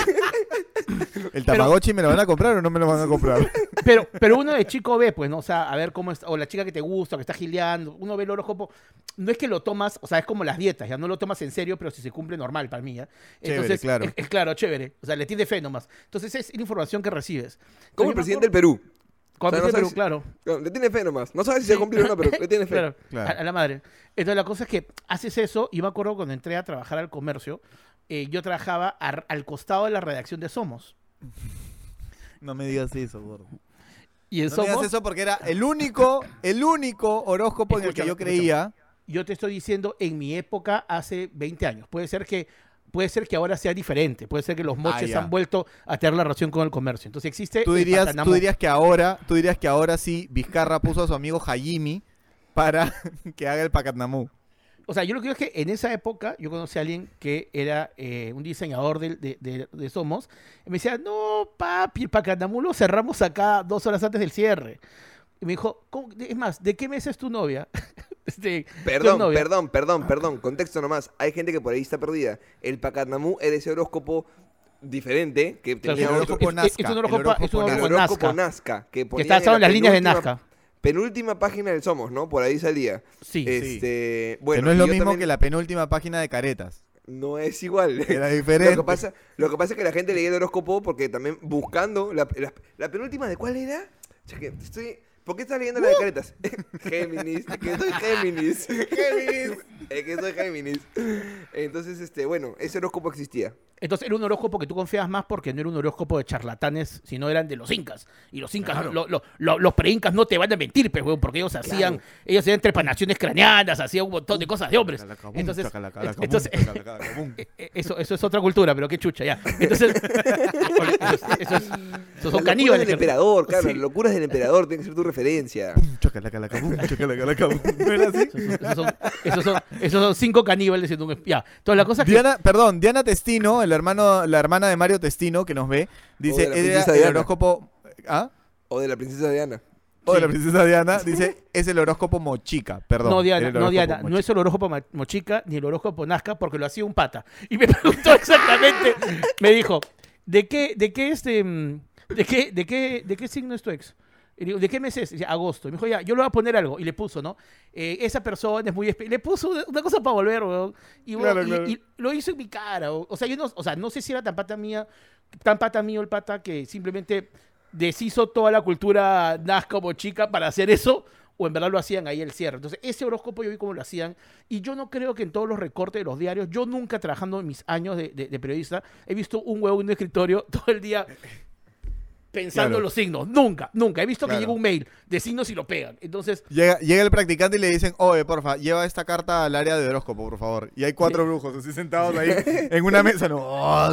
¿El 1.33 1.45
Tamagotchi 1.45 1.93
me 1.93 2.01
lo 2.01 2.09
van 2.09 2.19
a 2.19 2.25
comprar 2.25 2.57
o 2.57 2.61
no 2.61 2.69
me 2.69 2.79
lo 2.79 2.87
van 2.87 3.01
a 3.01 3.07
comprar? 3.07 3.51
Pero, 3.85 4.05
pero 4.19 4.37
uno 4.37 4.51
de 4.53 4.65
chico 4.65 4.97
ve, 4.97 5.13
pues, 5.13 5.29
¿no? 5.29 5.37
O 5.37 5.41
sea, 5.41 5.69
a 5.71 5.75
ver 5.77 5.93
cómo 5.93 6.11
es, 6.11 6.19
o 6.25 6.35
la 6.35 6.45
chica 6.47 6.65
que 6.65 6.73
te 6.73 6.81
gusta, 6.81 7.15
que 7.15 7.21
está 7.21 7.33
gileando, 7.33 7.95
uno 7.99 8.17
ve 8.17 8.25
el 8.25 8.31
horóscopo, 8.31 8.69
no 9.15 9.31
es 9.31 9.37
que 9.37 9.47
lo 9.47 9.61
tomas, 9.63 9.97
o 10.01 10.07
sea, 10.07 10.19
es 10.19 10.25
como 10.25 10.43
las 10.43 10.57
dietas, 10.57 10.89
ya 10.89 10.97
no 10.97 11.07
lo 11.07 11.17
tomas 11.17 11.41
en 11.41 11.51
serio, 11.51 11.77
pero 11.77 11.89
si 11.91 12.01
se 12.01 12.11
cumple 12.11 12.35
normal 12.35 12.67
para 12.69 12.81
mí, 12.83 12.95
¿ya? 12.95 13.07
Chévere, 13.41 13.55
Entonces, 13.55 13.79
claro. 13.81 14.05
Es, 14.05 14.13
es 14.17 14.27
claro, 14.27 14.53
chévere, 14.55 14.95
o 15.01 15.05
sea, 15.05 15.15
le 15.15 15.25
tiene 15.25 15.45
fe 15.45 15.61
nomás. 15.61 15.87
Entonces 16.05 16.35
es 16.35 16.53
la 16.53 16.59
información 16.61 17.01
que 17.01 17.09
recibes. 17.09 17.59
Como 17.95 18.09
el 18.09 18.15
presidente 18.15 18.47
del 18.47 18.51
Perú. 18.51 18.81
O 19.39 19.49
sea, 19.51 19.59
no 19.59 19.65
Perú, 19.67 19.77
sabes- 19.77 19.93
claro. 19.93 20.23
No, 20.43 20.59
Le 20.59 20.71
tiene 20.71 20.89
fe 20.89 21.03
nomás. 21.05 21.33
No 21.35 21.43
sabes 21.45 21.61
si 21.61 21.67
se 21.67 21.73
va 21.73 21.77
a 21.77 21.79
cumplir 21.81 22.03
o 22.03 22.07
no, 22.09 22.17
pero 22.17 22.31
le 22.37 22.47
tiene 22.47 22.65
fe. 22.65 22.73
Claro, 22.75 22.95
Claro. 23.09 23.29
A, 23.37 23.39
a 23.39 23.43
la 23.43 23.51
madre. 23.53 23.81
Entonces 24.15 24.35
la 24.35 24.43
cosa 24.43 24.63
es 24.63 24.69
que 24.69 24.87
haces 25.07 25.37
eso, 25.37 25.69
y 25.71 25.81
me 25.81 25.87
acuerdo 25.87 26.15
cuando 26.15 26.33
entré 26.33 26.57
a 26.57 26.63
trabajar 26.63 26.97
al 26.97 27.09
comercio, 27.09 27.61
eh, 28.09 28.27
yo 28.29 28.41
trabajaba 28.41 28.89
al 28.89 29.45
costado 29.45 29.85
de 29.85 29.91
la 29.91 30.01
redacción 30.01 30.39
de 30.39 30.49
Somos. 30.49 30.95
No 32.41 32.55
me 32.55 32.65
digas 32.65 32.95
eso, 32.95 33.21
gordo. 33.21 33.47
Y 34.29 34.41
en 34.41 34.49
No 34.49 34.57
me 34.57 34.63
digas 34.63 34.83
eso 34.83 35.01
porque 35.01 35.21
era 35.21 35.35
el 35.35 35.63
único, 35.63 36.23
el 36.43 36.63
único 36.63 37.23
horóscopo 37.23 37.79
en 37.79 37.85
el 37.85 37.93
que 37.93 38.05
yo 38.05 38.15
creía. 38.15 38.73
yo 39.07 39.25
te 39.25 39.33
estoy 39.33 39.53
diciendo, 39.53 39.95
en 39.99 40.17
mi 40.17 40.35
época, 40.35 40.85
hace 40.87 41.29
20 41.33 41.65
años. 41.65 41.87
Puede 41.89 42.07
ser 42.07 42.25
que, 42.25 42.47
puede 42.91 43.09
ser 43.09 43.27
que 43.27 43.35
ahora 43.35 43.57
sea 43.57 43.73
diferente. 43.73 44.27
Puede 44.27 44.43
ser 44.43 44.55
que 44.55 44.63
los 44.63 44.77
moches 44.77 45.15
Ah, 45.15 45.19
han 45.19 45.29
vuelto 45.29 45.65
a 45.85 45.97
tener 45.97 46.13
la 46.13 46.23
relación 46.23 46.51
con 46.51 46.63
el 46.63 46.71
comercio. 46.71 47.07
Entonces 47.07 47.29
existe. 47.29 47.63
Tú 47.63 47.73
dirías, 47.73 48.15
tú 48.23 48.33
dirías 48.33 48.57
que 48.57 48.67
ahora, 48.67 49.19
tú 49.27 49.35
dirías 49.35 49.57
que 49.57 49.67
ahora 49.67 49.97
sí 49.97 50.27
Vizcarra 50.29 50.79
puso 50.81 51.03
a 51.03 51.07
su 51.07 51.13
amigo 51.13 51.41
Hayimi 51.45 52.03
para 52.53 52.93
que 53.35 53.47
haga 53.47 53.61
el 53.63 53.71
Pacatnamú. 53.71 54.29
O 54.89 54.93
sea, 54.93 55.03
yo 55.03 55.13
lo 55.13 55.19
que 55.21 55.27
digo 55.27 55.37
es 55.37 55.51
que 55.51 55.61
en 55.61 55.69
esa 55.69 55.91
época 55.93 56.35
yo 56.39 56.49
conocí 56.49 56.79
a 56.79 56.81
alguien 56.81 57.09
que 57.19 57.49
era 57.53 57.91
eh, 57.97 58.31
un 58.33 58.41
diseñador 58.41 58.99
de, 58.99 59.15
de- 59.17 59.37
de- 59.41 59.67
de 59.71 59.89
Somos. 59.89 60.29
Y 60.65 60.69
me 60.69 60.75
decía, 60.77 60.97
no, 60.97 61.49
papi, 61.57 62.03
el 62.03 62.09
Pacanamú 62.09 62.61
lo 62.61 62.73
cerramos 62.73 63.21
acá 63.21 63.63
dos 63.63 63.85
horas 63.85 64.01
antes 64.03 64.19
del 64.19 64.31
cierre. 64.31 64.79
Y 65.41 65.45
me 65.45 65.51
dijo, 65.53 65.83
"¿Cómo? 65.89 66.09
es 66.17 66.35
más, 66.35 66.63
¿de 66.63 66.75
qué 66.75 66.87
mes 66.89 67.05
es 67.05 67.17
tu 67.17 67.29
novia? 67.29 67.67
Este, 68.27 68.63
¿tu 68.65 68.83
Perdón, 68.83 69.19
novia? 69.19 69.39
perdón, 69.39 69.69
perdón, 69.69 70.05
perdón. 70.07 70.37
Contexto 70.39 70.81
nomás. 70.81 71.11
Hay 71.17 71.31
gente 71.31 71.53
que 71.53 71.61
por 71.61 71.73
ahí 71.73 71.79
está 71.81 71.97
perdida. 71.97 72.39
El 72.61 72.77
Pacatnamú 72.77 73.37
era 73.39 73.55
ese 73.55 73.71
horóscopo 73.71 74.25
diferente 74.81 75.59
que 75.63 75.79
Claro, 75.79 75.95
tenía 75.95 76.09
el 76.09 76.21
otro- 76.21 76.35
horóscopo 76.35 76.51
es- 76.51 76.57
es- 76.57 76.71
es 76.71 76.79
Nazca, 76.79 76.91
un 76.91 76.97
el 76.97 77.05
horóscopo- 77.05 77.45
es 77.45 77.53
un 77.53 77.61
horóscopo 77.63 77.85
el 77.87 77.93
horóscopo 77.93 78.27
Nazca. 78.33 78.33
Nazca. 78.73 78.87
Que, 78.91 79.07
Que 79.07 79.21
está 79.21 79.35
basado 79.35 79.55
en 79.55 79.61
las 79.61 79.71
líneas 79.71 79.93
de 79.93 80.01
Nazca. 80.01 80.39
Penúltima 80.93 81.39
página 81.39 81.71
del 81.71 81.83
Somos, 81.83 82.11
¿no? 82.11 82.29
Por 82.29 82.43
ahí 82.43 82.59
salía. 82.59 83.03
Sí. 83.21 83.45
Este, 83.47 83.79
que 83.79 84.39
bueno, 84.41 84.63
no 84.63 84.71
es 84.71 84.77
lo 84.77 84.87
mismo 84.87 85.03
también- 85.05 85.19
que 85.19 85.25
la 85.27 85.39
penúltima 85.39 85.89
página 85.89 86.19
de 86.21 86.29
Caretas. 86.29 86.83
No 87.05 87.37
es 87.39 87.61
igual. 87.63 88.05
Era 88.09 88.27
diferente. 88.27 88.75
Lo 88.75 88.83
que, 88.83 88.85
pasa, 88.87 89.13
lo 89.37 89.49
que 89.49 89.57
pasa 89.57 89.73
es 89.73 89.77
que 89.77 89.83
la 89.83 89.93
gente 89.93 90.13
leía 90.13 90.27
el 90.27 90.33
horóscopo 90.35 90.81
porque 90.81 91.07
también 91.09 91.37
buscando. 91.41 92.13
La, 92.13 92.27
la- 92.35 92.53
la 92.77 92.91
penúltima 92.91 93.27
de 93.29 93.37
cuál 93.37 93.55
era? 93.55 93.89
Ya 94.25 94.39
que 94.39 94.47
estoy- 94.47 94.99
¿Por 95.23 95.35
qué 95.35 95.41
estás 95.41 95.59
leyendo 95.59 95.81
la 95.81 95.89
de 95.89 95.95
caretas? 95.95 96.35
Géminis, 96.83 97.45
es 97.49 97.57
que 97.57 97.77
soy 97.77 97.91
Géminis. 97.91 98.67
Géminis. 98.67 99.57
Es 99.89 100.03
que 100.03 100.15
soy 100.17 100.31
Géminis. 100.33 100.79
Entonces, 101.53 101.99
este, 101.99 102.25
bueno, 102.25 102.55
ese 102.59 102.77
horóscopo 102.77 103.09
existía. 103.09 103.53
Entonces 103.79 104.07
era 104.07 104.15
un 104.15 104.23
horóscopo 104.23 104.57
que 104.57 104.65
tú 104.65 104.73
confiabas 104.75 105.07
más 105.09 105.25
porque 105.25 105.53
no 105.53 105.59
era 105.61 105.69
un 105.69 105.75
horóscopo 105.77 106.17
de 106.17 106.23
charlatanes, 106.23 107.01
sino 107.05 107.29
eran 107.29 107.47
de 107.47 107.55
los 107.55 107.69
incas. 107.71 108.07
Y 108.31 108.39
los 108.39 108.53
incas, 108.55 108.75
Claro. 108.75 108.91
lo- 108.91 109.07
lo- 109.07 109.21
lo- 109.37 109.59
los 109.59 109.73
pre-incas 109.75 110.13
no 110.13 110.25
te 110.25 110.37
van 110.37 110.51
a 110.51 110.55
mentir, 110.57 110.91
pues, 110.91 111.03
weón, 111.03 111.19
porque 111.19 111.37
ellos 111.39 111.55
hacían, 111.55 112.01
ellos 112.25 112.41
hacían 112.43 112.59
trepanaciones 112.59 113.17
craneanas, 113.19 113.79
hacían 113.79 114.05
un 114.05 114.11
montón 114.11 114.39
de 114.39 114.47
cosas 114.47 114.71
de 114.71 114.77
hombres. 114.77 115.05
Entonces, 115.33 115.67
entonces 116.21 116.51
eh, 117.37 117.69
eso, 117.73 117.97
eso 117.97 118.15
es 118.15 118.23
otra 118.23 118.41
cultura, 118.41 118.73
pero 118.73 118.87
qué 118.87 118.97
chucha, 118.97 119.23
ya. 119.25 119.39
Entonces, 119.59 119.93
eso, 120.99 121.13
es- 121.13 121.23
eso 121.39 121.55
es- 121.57 122.31
son 122.31 122.43
caníbales. 122.43 122.85
del 122.87 122.93
emperador, 122.95 123.45
claro, 123.45 123.61
Sí. 123.63 123.69
las 123.69 123.77
locuras 123.77 124.13
del 124.13 124.23
emperador 124.23 124.67
tienen 124.67 124.79
que 124.83 124.85
ser 124.85 124.95
tu 124.95 125.03
referencia. 125.03 125.73
Esos 127.37 128.75
son, 128.75 128.87
esos, 129.23 129.43
son, 129.43 129.57
esos 129.81 130.01
son 130.03 130.15
cinco 130.15 130.43
caníbales 130.43 130.87
siendo 130.87 131.05
un 131.05 131.11
espía. 131.11 131.43
Toda 131.63 131.75
la 131.75 131.85
cosa 131.85 132.03
que 132.05 132.11
Diana, 132.11 132.37
perdón, 132.41 132.79
Diana 132.79 133.03
Testino, 133.03 133.61
el 133.67 133.73
hermano, 133.73 134.25
la 134.25 134.39
hermana 134.39 134.67
de 134.67 134.75
Mario 134.75 134.99
Testino 134.99 135.45
que 135.45 135.53
nos 135.53 135.67
ve, 135.67 135.87
dice, 136.17 136.49
de 136.49 136.73
la 136.73 136.79
era 136.79 137.09
el 137.09 137.15
horóscopo, 137.15 137.69
¿ah? 138.07 138.31
O 138.69 138.79
de 138.79 138.87
la 138.87 138.95
princesa 138.95 139.29
Diana. 139.29 139.61
O 140.05 140.13
de 140.13 140.21
la 140.21 140.27
princesa 140.27 140.65
Diana, 140.65 140.99
dice, 141.05 141.43
es 141.53 141.67
el 141.67 141.77
horóscopo 141.79 142.19
mochica, 142.19 142.79
perdón. 142.87 143.11
No, 143.11 143.21
Diana, 143.21 143.51
no, 143.51 143.69
Diana, 143.69 144.01
no 144.03 144.17
es 144.17 144.29
el 144.29 144.37
horóscopo 144.37 144.69
mochica 144.93 145.43
ni 145.45 145.57
el 145.57 145.65
horóscopo 145.65 146.05
nazca 146.05 146.39
porque 146.39 146.57
lo 146.57 146.65
hacía 146.65 146.85
un 146.85 146.93
pata. 146.93 147.25
Y 147.49 147.57
me 147.57 147.67
preguntó 147.67 148.13
exactamente, 148.13 148.95
me 149.41 149.51
dijo, 149.51 149.81
¿de 150.25 150.47
qué, 150.47 150.73
de 150.75 150.93
qué 150.93 151.11
este, 151.11 151.43
mm, 151.43 151.81
de 152.09 152.25
qué, 152.25 152.51
de 152.51 152.65
qué, 152.65 153.03
de 153.05 153.17
qué 153.17 153.27
signo 153.27 153.53
es 153.53 153.61
tu 153.61 153.69
ex? 153.69 153.95
Y 154.39 154.45
digo, 154.45 154.59
¿de 154.59 154.69
qué 154.69 154.79
mes 154.79 154.95
es? 154.97 155.11
Y 155.11 155.15
dice, 155.15 155.25
agosto. 155.25 155.67
Y 155.67 155.71
me 155.71 155.77
dijo, 155.77 155.87
ya, 155.87 156.01
yo 156.01 156.13
le 156.15 156.21
voy 156.21 156.27
a 156.27 156.31
poner 156.31 156.55
algo. 156.55 156.79
Y 156.79 156.83
le 156.83 156.93
puso, 156.93 157.21
¿no? 157.23 157.35
Eh, 157.73 157.97
esa 158.01 158.21
persona 158.21 158.69
es 158.69 158.75
muy... 158.75 158.87
espe- 158.87 159.09
Le 159.09 159.17
puso 159.19 159.49
una, 159.67 159.81
cosa 159.81 160.01
para 160.01 160.13
volver, 160.13 160.43
weón. 160.43 160.75
Y, 161.05 161.15
weón, 161.15 161.23
Claro, 161.33 161.43
y- 161.43 161.47
claro. 161.49 161.67
y 161.69 161.81
lo 161.97 162.13
hizo 162.13 162.31
en 162.31 162.37
mi 162.37 162.47
cara. 162.47 162.91
weón. 162.91 163.07
O 163.09 163.17
sea, 163.17 163.27
yo 163.27 163.35
no, 163.35 163.51
o 163.55 163.63
sea, 163.63 163.75
no 163.75 163.89
sé 163.89 164.01
si 164.01 164.11
era 164.11 164.21
tan 164.21 164.35
pata 164.35 164.55
mía, 164.55 164.87
tan 165.43 165.57
pata 165.57 165.81
mío 165.81 166.01
el 166.01 166.07
pata 166.07 166.41
que 166.43 166.65
simplemente 166.67 167.31
deshizo 167.71 168.29
toda 168.29 168.51
la 168.51 168.61
cultura 168.61 169.39
nazca 169.43 169.77
o 169.77 169.81
mochica 169.81 170.29
para 170.31 170.47
hacer 170.47 170.69
eso 170.69 171.05
o 171.39 171.45
en 171.45 171.53
verdad 171.53 171.69
lo 171.69 171.77
hacían 171.77 172.07
ahí 172.07 172.21
el 172.21 172.31
cierre. 172.31 172.55
Entonces, 172.57 172.79
ese 172.81 173.05
horóscopo 173.05 173.43
yo 173.43 173.49
vi 173.51 173.57
cómo 173.57 173.73
lo 173.73 173.81
hacían. 173.81 174.15
Y 174.49 174.61
yo 174.61 174.73
no 174.75 174.89
creo 174.89 175.13
que 175.13 175.21
en 175.23 175.31
todos 175.31 175.47
los 175.47 175.59
recortes 175.59 175.99
de 175.99 176.03
los 176.05 176.17
diarios, 176.17 176.47
yo 176.49 176.65
nunca 176.65 176.99
trabajando 176.99 177.39
en 177.39 177.45
mis 177.47 177.63
años 177.67 177.95
de, 177.97 178.09
de- 178.09 178.27
de 178.27 178.39
periodista, 178.39 178.83
he 179.05 179.13
visto 179.13 179.41
un 179.41 179.61
huevo 179.61 179.79
en 179.81 179.87
un 179.87 179.91
escritorio 179.91 180.45
todo 180.51 180.63
el 180.67 180.81
día 180.81 181.05
pensando 182.37 182.67
Claro. 182.69 182.77
en 182.77 182.83
los 182.83 182.93
signos. 182.93 183.27
Nunca, 183.27 183.69
nunca. 183.73 184.01
He 184.01 184.05
visto 184.05 184.25
Claro. 184.27 184.37
que 184.37 184.41
llega 184.41 184.51
un 184.53 184.61
mail 184.61 184.87
de 185.07 185.19
signos 185.19 185.49
y 185.49 185.55
lo 185.55 185.65
pegan. 185.65 185.97
Entonces, 186.01 186.43
Llega, 186.49 186.77
llega 186.79 187.01
el 187.01 187.09
practicante 187.11 187.57
y 187.57 187.59
le 187.59 187.69
dicen, 187.69 187.95
oye, 187.97 188.23
porfa, 188.25 188.57
lleva 188.57 188.85
esta 188.85 189.05
carta 189.05 189.45
al 189.45 189.55
área 189.55 189.77
de 189.77 189.87
horóscopo, 189.89 190.29
por 190.29 190.37
favor. 190.37 190.69
Y 190.75 190.83
hay 190.83 190.93
cuatro 190.93 191.25
brujos 191.25 191.55
así 191.55 191.73
sentados 191.73 192.15
ahí 192.17 192.29
en 192.71 192.83
una 192.85 193.01
mesa. 193.03 193.27
No, 193.27 193.91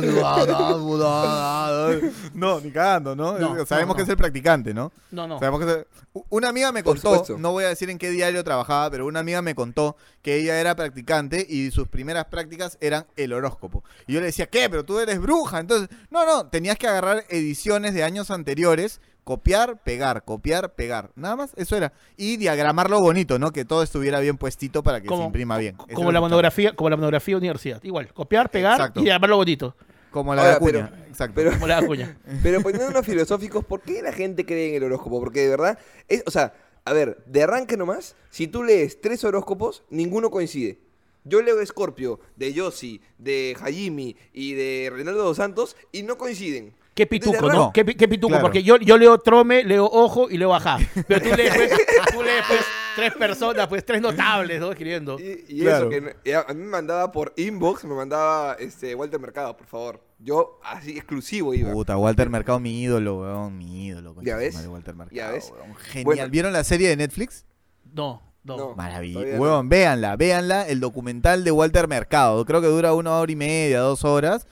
no, 2.34 2.60
ni 2.60 2.70
cagando, 2.70 3.14
¿no? 3.16 3.38
No, 3.38 3.64
Sabemos 3.66 3.94
no, 3.94 3.96
que 3.96 4.02
es 4.02 4.08
el 4.08 4.16
practicante, 4.16 4.74
¿no? 4.74 4.92
no, 5.10 5.26
no. 5.26 5.38
Sabemos 5.38 5.60
que 5.60 5.66
es 5.70 5.76
el- 5.78 5.86
Una 6.30 6.48
amiga 6.50 6.70
me 6.70 6.84
contó, 6.84 7.24
no 7.38 7.50
voy 7.52 7.64
a 7.64 7.68
decir 7.68 7.90
en 7.90 7.98
qué 7.98 8.10
diario 8.10 8.44
trabajaba, 8.44 8.88
pero 8.90 9.04
una 9.06 9.20
amiga 9.20 9.42
me 9.42 9.54
contó 9.56 9.96
que 10.22 10.36
ella 10.36 10.60
era 10.60 10.76
practicante 10.76 11.44
y 11.48 11.70
sus 11.72 11.88
primeras 11.88 12.26
prácticas 12.26 12.78
eran 12.80 13.04
el 13.16 13.32
horóscopo. 13.32 13.82
Y 14.06 14.12
yo 14.14 14.20
le 14.20 14.26
decía, 14.26 14.46
¿qué? 14.46 14.70
Pero 14.70 14.84
tú 14.84 14.98
eres 15.00 15.18
bruja. 15.20 15.58
Entonces, 15.58 15.88
no, 16.10 16.24
no, 16.24 16.46
tenías 16.46 16.78
que 16.78 16.86
agarrar 16.86 17.24
ediciones 17.30 17.94
de 17.94 18.04
años 18.04 18.30
anteriores, 18.34 19.00
copiar, 19.24 19.82
pegar, 19.82 20.24
copiar, 20.24 20.74
pegar. 20.74 21.10
Nada 21.16 21.36
más, 21.36 21.52
eso 21.56 21.76
era. 21.76 21.92
Y 22.16 22.36
diagramarlo 22.36 23.00
bonito, 23.00 23.38
¿no? 23.38 23.52
Que 23.52 23.64
todo 23.64 23.82
estuviera 23.82 24.20
bien 24.20 24.36
puestito 24.36 24.82
para 24.82 25.00
que 25.00 25.08
se 25.08 25.14
imprima 25.14 25.56
bien. 25.58 25.76
Eso 25.88 25.94
Como 25.96 26.12
la 26.12 26.20
monografía, 26.20 26.74
como 26.76 26.90
la 26.90 26.96
monografía 26.96 27.34
de 27.34 27.38
universidad. 27.38 27.82
Igual, 27.82 28.12
copiar, 28.12 28.50
pegar 28.50 28.74
Exacto. 28.74 29.00
y 29.00 29.04
llamarlo 29.06 29.36
bonito. 29.36 29.74
Como 30.10 30.34
la 30.34 30.42
Ahora, 30.42 30.50
de 30.52 30.56
Acuña. 30.56 30.90
pero- 30.92 31.04
Exacto. 31.08 31.32
pero- 31.34 31.50
Como 31.52 31.66
la 31.66 31.82
cuña. 31.86 32.16
Pero 32.42 32.60
poniéndonos 32.62 33.04
filosóficos, 33.04 33.64
¿por 33.64 33.80
qué 33.82 34.00
la 34.02 34.12
gente 34.12 34.44
cree 34.46 34.68
en 34.70 34.74
el 34.76 34.84
horóscopo? 34.84 35.18
Porque 35.20 35.40
de 35.40 35.48
verdad, 35.48 35.78
es, 36.08 36.22
o 36.26 36.30
sea, 36.30 36.52
a 36.84 36.92
ver, 36.92 37.18
de 37.26 37.42
arranque 37.42 37.76
nomás, 37.76 38.14
si 38.30 38.46
tú 38.46 38.62
lees 38.62 39.00
tres 39.00 39.24
horóscopos, 39.24 39.82
ninguno 39.90 40.30
coincide. 40.30 40.78
Yo 41.24 41.40
leo 41.40 41.60
Escorpio, 41.60 42.20
de 42.36 42.52
Yossi, 42.52 43.00
de 43.18 43.56
Hajimi 43.58 44.14
y 44.34 44.52
de 44.52 44.90
Reinaldo 44.92 45.24
dos 45.24 45.38
Santos 45.38 45.74
y 45.90 46.02
no 46.02 46.18
coinciden. 46.18 46.74
Qué 46.94 47.06
pituco, 47.06 47.48
¿no? 47.52 47.72
Qué, 47.72 47.84
pi- 47.84 47.94
qué 47.96 48.06
pituco, 48.06 48.28
Claro. 48.30 48.42
porque 48.42 48.62
yo, 48.62 48.76
yo 48.76 48.96
leo 48.96 49.18
trome, 49.18 49.64
leo 49.64 49.84
ojo 49.86 50.30
y 50.30 50.38
leo 50.38 50.54
ajá. 50.54 50.78
Pero 51.08 51.20
tú 51.28 51.36
lees, 51.36 51.52
pues, 51.54 51.70
tú 52.12 52.22
lees, 52.22 52.44
pues, 52.46 52.60
tres 52.94 53.14
personas, 53.14 53.66
pues, 53.66 53.84
tres 53.84 54.00
notables, 54.00 54.60
¿no? 54.60 54.70
Escribiendo. 54.70 55.18
Y, 55.18 55.44
y 55.48 55.60
Claro. 55.62 55.90
eso, 55.90 56.14
que 56.22 56.30
y 56.30 56.32
a, 56.32 56.44
mí 56.50 56.54
me 56.62 56.66
mandaba 56.68 57.10
por 57.10 57.32
inbox, 57.36 57.84
me 57.84 57.94
mandaba 57.96 58.54
este 58.60 58.94
Walter 58.94 59.18
Mercado, 59.18 59.56
por 59.56 59.66
favor. 59.66 60.04
Yo 60.20 60.60
así 60.62 60.92
exclusivo 60.96 61.52
iba. 61.52 61.72
Puta, 61.72 61.96
Walter 61.98 62.30
Mercado, 62.30 62.60
mi 62.60 62.80
ídolo, 62.82 63.20
weón, 63.20 63.58
mi 63.58 63.86
ídolo. 63.88 64.14
concha 64.14 64.30
¿Ya 64.30 64.36
ves? 64.36 64.54
madre, 64.54 64.68
Walter 64.68 64.94
Mercado, 64.94 65.16
¿Ya 65.16 65.30
ves? 65.32 65.52
weón, 65.52 65.74
Genial. 65.74 66.04
Bueno. 66.04 66.28
¿Vieron 66.30 66.52
la 66.52 66.62
serie 66.62 66.88
de 66.88 66.96
Netflix? 66.96 67.44
No, 67.92 68.22
no. 68.44 68.56
No. 68.56 68.74
Huevón, 68.76 69.68
véanla, 69.68 70.14
véanla, 70.16 70.68
el 70.68 70.78
documental 70.78 71.42
de 71.42 71.50
Walter 71.50 71.88
Mercado. 71.88 72.44
Creo 72.44 72.60
que 72.60 72.68
dura 72.68 72.94
una 72.94 73.16
hora 73.16 73.32
y 73.32 73.36
media, 73.36 73.80
dos 73.80 74.04
horas. 74.04 74.46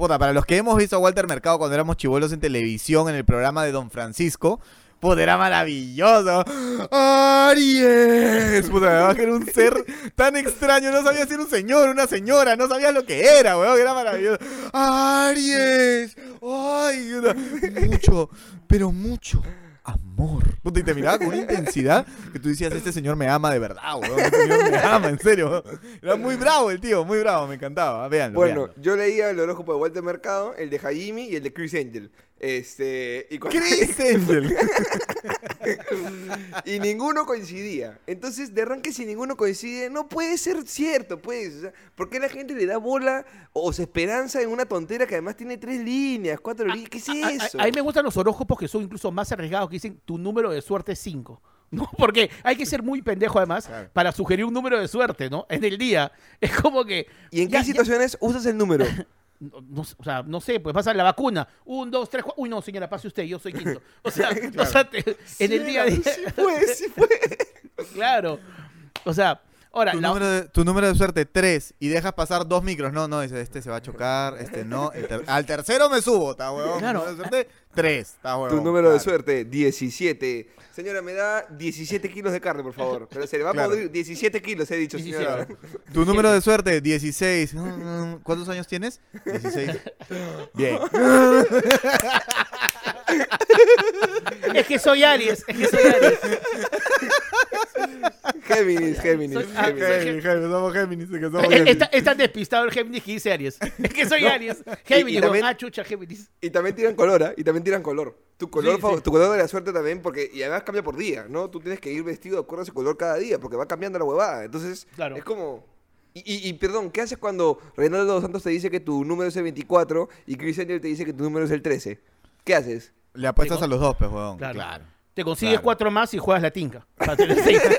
Puta, 0.00 0.18
para 0.18 0.32
los 0.32 0.46
que 0.46 0.56
hemos 0.56 0.78
visto 0.78 0.96
a 0.96 0.98
Walter 0.98 1.26
Mercado 1.26 1.58
cuando 1.58 1.74
éramos 1.74 1.98
chivolos 1.98 2.32
en 2.32 2.40
televisión, 2.40 3.10
en 3.10 3.16
el 3.16 3.26
programa 3.26 3.66
de 3.66 3.70
Don 3.70 3.90
Francisco, 3.90 4.58
puta, 4.98 5.22
era 5.22 5.36
maravilloso. 5.36 6.42
¡Aries! 6.90 8.66
Puta, 8.70 9.14
que 9.14 9.24
era 9.24 9.34
un 9.34 9.44
ser 9.44 9.84
tan 10.14 10.36
extraño, 10.36 10.90
no 10.90 11.02
sabía 11.02 11.26
si 11.26 11.34
era 11.34 11.42
un 11.42 11.50
señor, 11.50 11.90
una 11.90 12.06
señora, 12.06 12.56
no 12.56 12.66
sabía 12.66 12.92
lo 12.92 13.04
que 13.04 13.22
era, 13.40 13.58
weón, 13.58 13.78
era 13.78 13.92
maravilloso. 13.92 14.38
¡Aries! 14.72 16.16
¡Ay! 16.40 17.12
Mucho, 17.86 18.30
pero 18.66 18.92
mucho 18.92 19.42
amor. 19.92 20.44
Puta, 20.62 20.80
y 20.80 20.82
te 20.82 20.94
miraba 20.94 21.18
con 21.18 21.28
una 21.28 21.36
intensidad 21.40 22.06
que 22.32 22.38
tú 22.38 22.48
decías, 22.48 22.72
este 22.72 22.92
señor 22.92 23.16
me 23.16 23.28
ama 23.28 23.52
de 23.52 23.58
verdad, 23.58 23.96
weón. 24.00 24.20
Este 24.20 24.42
señor 24.42 24.70
me 24.70 24.78
ama, 24.78 25.08
en 25.08 25.18
serio. 25.18 25.64
Era 26.02 26.16
muy 26.16 26.36
bravo 26.36 26.70
el 26.70 26.80
tío, 26.80 27.04
muy 27.04 27.18
bravo, 27.20 27.46
me 27.46 27.54
encantaba. 27.54 28.06
Véanlo. 28.08 28.38
Bueno, 28.38 28.68
yo 28.76 28.96
leía 28.96 29.30
el 29.30 29.40
horóscopo 29.40 29.72
de 29.74 29.80
Walter 29.80 30.02
Mercado, 30.02 30.54
el 30.56 30.70
de 30.70 30.78
Hajimi 30.78 31.28
y 31.28 31.36
el 31.36 31.42
de 31.42 31.52
Chris 31.52 31.74
Angel. 31.74 32.10
Este, 32.40 33.26
y, 33.30 33.38
cuando- 33.38 33.60
Chris 33.60 34.00
Angel. 34.14 34.56
y 36.64 36.78
ninguno 36.80 37.26
coincidía. 37.26 37.98
Entonces, 38.06 38.54
de 38.54 38.62
arranque, 38.62 38.92
si 38.92 39.04
ninguno 39.04 39.36
coincide, 39.36 39.90
no 39.90 40.08
puede 40.08 40.38
ser 40.38 40.66
cierto, 40.66 41.20
pues. 41.20 41.56
O 41.56 41.60
sea, 41.60 41.72
¿Por 41.94 42.08
qué 42.08 42.18
la 42.18 42.28
gente 42.28 42.54
le 42.54 42.66
da 42.66 42.78
bola 42.78 43.24
o 43.52 43.72
se 43.72 43.82
esperanza 43.82 44.40
en 44.40 44.48
una 44.50 44.64
tontera 44.66 45.06
que 45.06 45.14
además 45.16 45.36
tiene 45.36 45.58
tres 45.58 45.82
líneas, 45.84 46.40
cuatro 46.40 46.66
líneas? 46.66 46.88
¿Qué 46.90 46.98
es 46.98 47.08
A, 47.08 47.12
a- 47.12 47.30
eso? 47.46 47.60
a 47.60 47.64
mí 47.64 47.72
me 47.74 47.80
gustan 47.82 48.04
los 48.04 48.16
horóscopos 48.16 48.58
que 48.58 48.68
son 48.68 48.82
incluso 48.84 49.10
más 49.12 49.30
arriesgados, 49.32 49.68
que 49.68 49.76
dicen 49.76 50.00
tu 50.04 50.16
número 50.18 50.50
de 50.50 50.62
suerte 50.62 50.92
es 50.92 50.98
5. 50.98 51.40
¿no? 51.70 51.88
Porque 51.96 52.30
hay 52.42 52.56
que 52.56 52.66
ser 52.66 52.82
muy 52.82 53.00
pendejo 53.02 53.38
además 53.38 53.66
Claro. 53.66 53.90
para 53.92 54.10
sugerir 54.12 54.44
un 54.44 54.52
número 54.52 54.80
de 54.80 54.88
suerte, 54.88 55.30
¿no? 55.30 55.46
En 55.48 55.62
el 55.62 55.78
día. 55.78 56.10
Es 56.40 56.52
como 56.58 56.84
que. 56.84 57.06
¿Y 57.30 57.42
en 57.42 57.48
ya- 57.48 57.60
qué 57.60 57.66
situaciones 57.66 58.16
usas 58.20 58.44
el 58.46 58.56
número? 58.56 58.86
No, 59.40 59.60
no 59.68 59.80
o 59.82 60.04
sea, 60.04 60.22
no 60.22 60.40
sé, 60.40 60.60
pues 60.60 60.72
pasa 60.74 60.94
la 60.94 61.02
vacuna. 61.02 61.48
Un, 61.64 61.90
dos, 61.90 62.08
tres, 62.08 62.22
cuatro. 62.22 62.42
Uy, 62.42 62.48
no, 62.48 62.62
señora, 62.62 62.88
pase 62.88 63.08
usted, 63.08 63.24
yo 63.24 63.38
soy 63.38 63.52
quinto. 63.52 63.82
O 64.02 64.10
sea, 64.10 64.30
o 64.58 64.66
sea, 64.66 64.88
te- 64.88 65.16
en 65.38 65.52
el 65.52 65.66
día 65.66 65.82
a 65.82 65.86
día. 65.86 66.02
Sí 66.02 66.22
fue, 66.34 66.66
sí 66.68 66.84
fue. 66.94 67.08
Claro. 67.94 68.38
O 69.04 69.14
sea, 69.14 69.40
ahora, 69.72 69.92
Tu, 69.92 70.00
la- 70.00 70.08
número 70.08 70.28
de, 70.28 70.42
tu 70.48 70.64
número 70.64 70.88
de 70.88 70.94
suerte, 70.94 71.24
3. 71.26 71.74
Y 71.78 71.88
dejas 71.88 72.12
pasar 72.14 72.46
dos 72.46 72.62
micros. 72.62 72.92
No, 72.92 73.08
no, 73.08 73.20
dice, 73.20 73.40
este 73.40 73.62
se 73.62 73.70
va 73.70 73.76
a 73.76 73.82
chocar, 73.82 74.36
este 74.38 74.64
no. 74.64 74.92
el 74.92 75.06
ter- 75.06 75.24
al 75.26 75.46
tercero 75.46 75.88
me 75.90 76.00
subo, 76.02 76.32
está 76.32 76.50
huevón. 76.52 76.78
Claro. 76.80 77.00
Tu 77.00 77.06
número 77.06 77.22
de 77.24 77.28
suerte, 77.30 77.50
3. 77.74 78.08
Está 78.08 78.36
huevón. 78.36 78.58
Tu 78.58 78.64
número 78.64 78.88
de 78.90 78.96
claro. 78.98 79.04
suerte, 79.04 79.44
17. 79.44 80.50
Señora, 80.72 81.02
me 81.02 81.12
da 81.12 81.46
17 81.50 82.10
kilos 82.10 82.32
de 82.32 82.40
carne, 82.40 82.62
por 82.62 82.72
favor. 82.72 83.08
Pero 83.10 83.26
se 83.26 83.36
le 83.36 83.44
va 83.44 83.50
a 83.50 83.52
Claro. 83.52 83.70
podrir 83.70 83.90
17 83.90 84.40
kilos, 84.40 84.70
he 84.70 84.76
dicho, 84.76 84.98
señora. 84.98 85.44
17. 85.44 85.92
Tu 85.92 86.04
número 86.04 86.30
de 86.32 86.40
suerte, 86.40 86.80
16. 86.80 87.54
Mm, 87.54 88.14
¿Cuántos 88.22 88.48
años 88.48 88.66
tienes? 88.68 89.00
16. 89.24 89.78
Bien. 90.54 90.78
es 94.54 94.66
que 94.66 94.78
soy 94.78 95.02
Aries, 95.02 95.44
es 95.46 95.56
que 95.56 95.66
soy 95.66 95.82
Aries. 95.84 96.18
Géminis, 98.44 99.00
Géminis. 99.00 99.34
Soy- 99.34 99.46
ah, 99.56 99.64
Géminis. 99.66 99.86
soy- 99.88 99.98
Géminis, 100.00 100.22
Géminis, 100.24 100.50
somos 100.50 100.72
Géminis, 100.72 101.08
que 101.10 101.20
somos 101.20 101.42
Es, 101.44 101.48
Géminis. 101.50 101.72
está, 101.72 101.84
es 101.86 102.04
tan 102.04 102.16
despistado 102.18 102.64
el 102.64 102.70
Géminis 102.70 103.02
que 103.02 103.12
dice 103.12 103.32
Aries. 103.32 103.58
Es 103.82 103.92
que 103.94 104.06
soy 104.08 104.24
Aries. 104.26 104.62
Géminis, 104.84 105.18
y 105.18 105.20
también- 105.20 105.44
weón. 105.44 105.54
ah, 105.54 105.56
chucha, 105.56 105.84
Géminis. 105.84 106.30
Y 106.40 106.50
también 106.50 106.74
tiran 106.76 106.94
color, 106.94 107.22
¿ah? 107.22 107.32
Y 107.36 107.44
también 107.44 107.64
tiran 107.64 107.82
color. 107.82 108.16
Tu 108.36 108.48
color, 108.50 108.76
Sí, 108.80 109.02
tu 109.02 109.10
color 109.10 109.32
de 109.32 109.38
la 109.38 109.48
suerte 109.48 109.72
también, 109.72 110.00
porque 110.00 110.30
y 110.32 110.42
además 110.42 110.62
cambia 110.62 110.82
por 110.82 110.96
día, 110.96 111.26
¿no? 111.28 111.50
Tú 111.50 111.60
tienes 111.60 111.78
que 111.80 111.92
ir 111.92 112.02
vestido 112.02 112.36
de 112.36 112.42
acuerdo 112.42 112.62
a 112.62 112.64
ese 112.64 112.72
color 112.72 112.96
cada 112.96 113.16
día, 113.16 113.38
porque 113.38 113.56
va 113.56 113.66
cambiando 113.66 113.98
la 113.98 114.04
huevada. 114.06 114.44
Entonces, 114.44 114.86
Claro. 114.96 115.16
es 115.16 115.24
como... 115.24 115.64
Y, 116.14 116.20
y- 116.20 116.48
y, 116.48 116.52
perdón, 116.54 116.90
¿qué 116.90 117.02
haces 117.02 117.18
cuando 117.18 117.60
Reinaldo 117.76 118.14
dos 118.14 118.22
Santos 118.22 118.42
te 118.42 118.50
dice 118.50 118.68
que 118.70 118.80
tu 118.80 119.04
número 119.04 119.28
es 119.28 119.36
el 119.36 119.44
24 119.44 120.08
y 120.26 120.34
Chris 120.36 120.58
Angel 120.58 120.80
te 120.80 120.88
dice 120.88 121.04
que 121.04 121.12
tu 121.12 121.22
número 121.22 121.44
es 121.46 121.52
el 121.52 121.62
13? 121.62 122.00
¿Qué 122.44 122.54
haces? 122.56 122.92
Le 123.14 123.28
apuestas 123.28 123.62
a 123.62 123.66
los 123.66 123.78
dos, 123.78 123.94
pues. 123.96 124.10
Claro. 124.38 124.84
Te 125.14 125.24
consigues 125.24 125.54
Claro. 125.54 125.64
cuatro 125.64 125.90
más 125.90 126.14
y 126.14 126.18
juegas 126.18 126.42
la 126.42 126.50
tinca. 126.50 126.86
Para 126.96 127.16
tener 127.16 127.38
seis. 127.42 127.60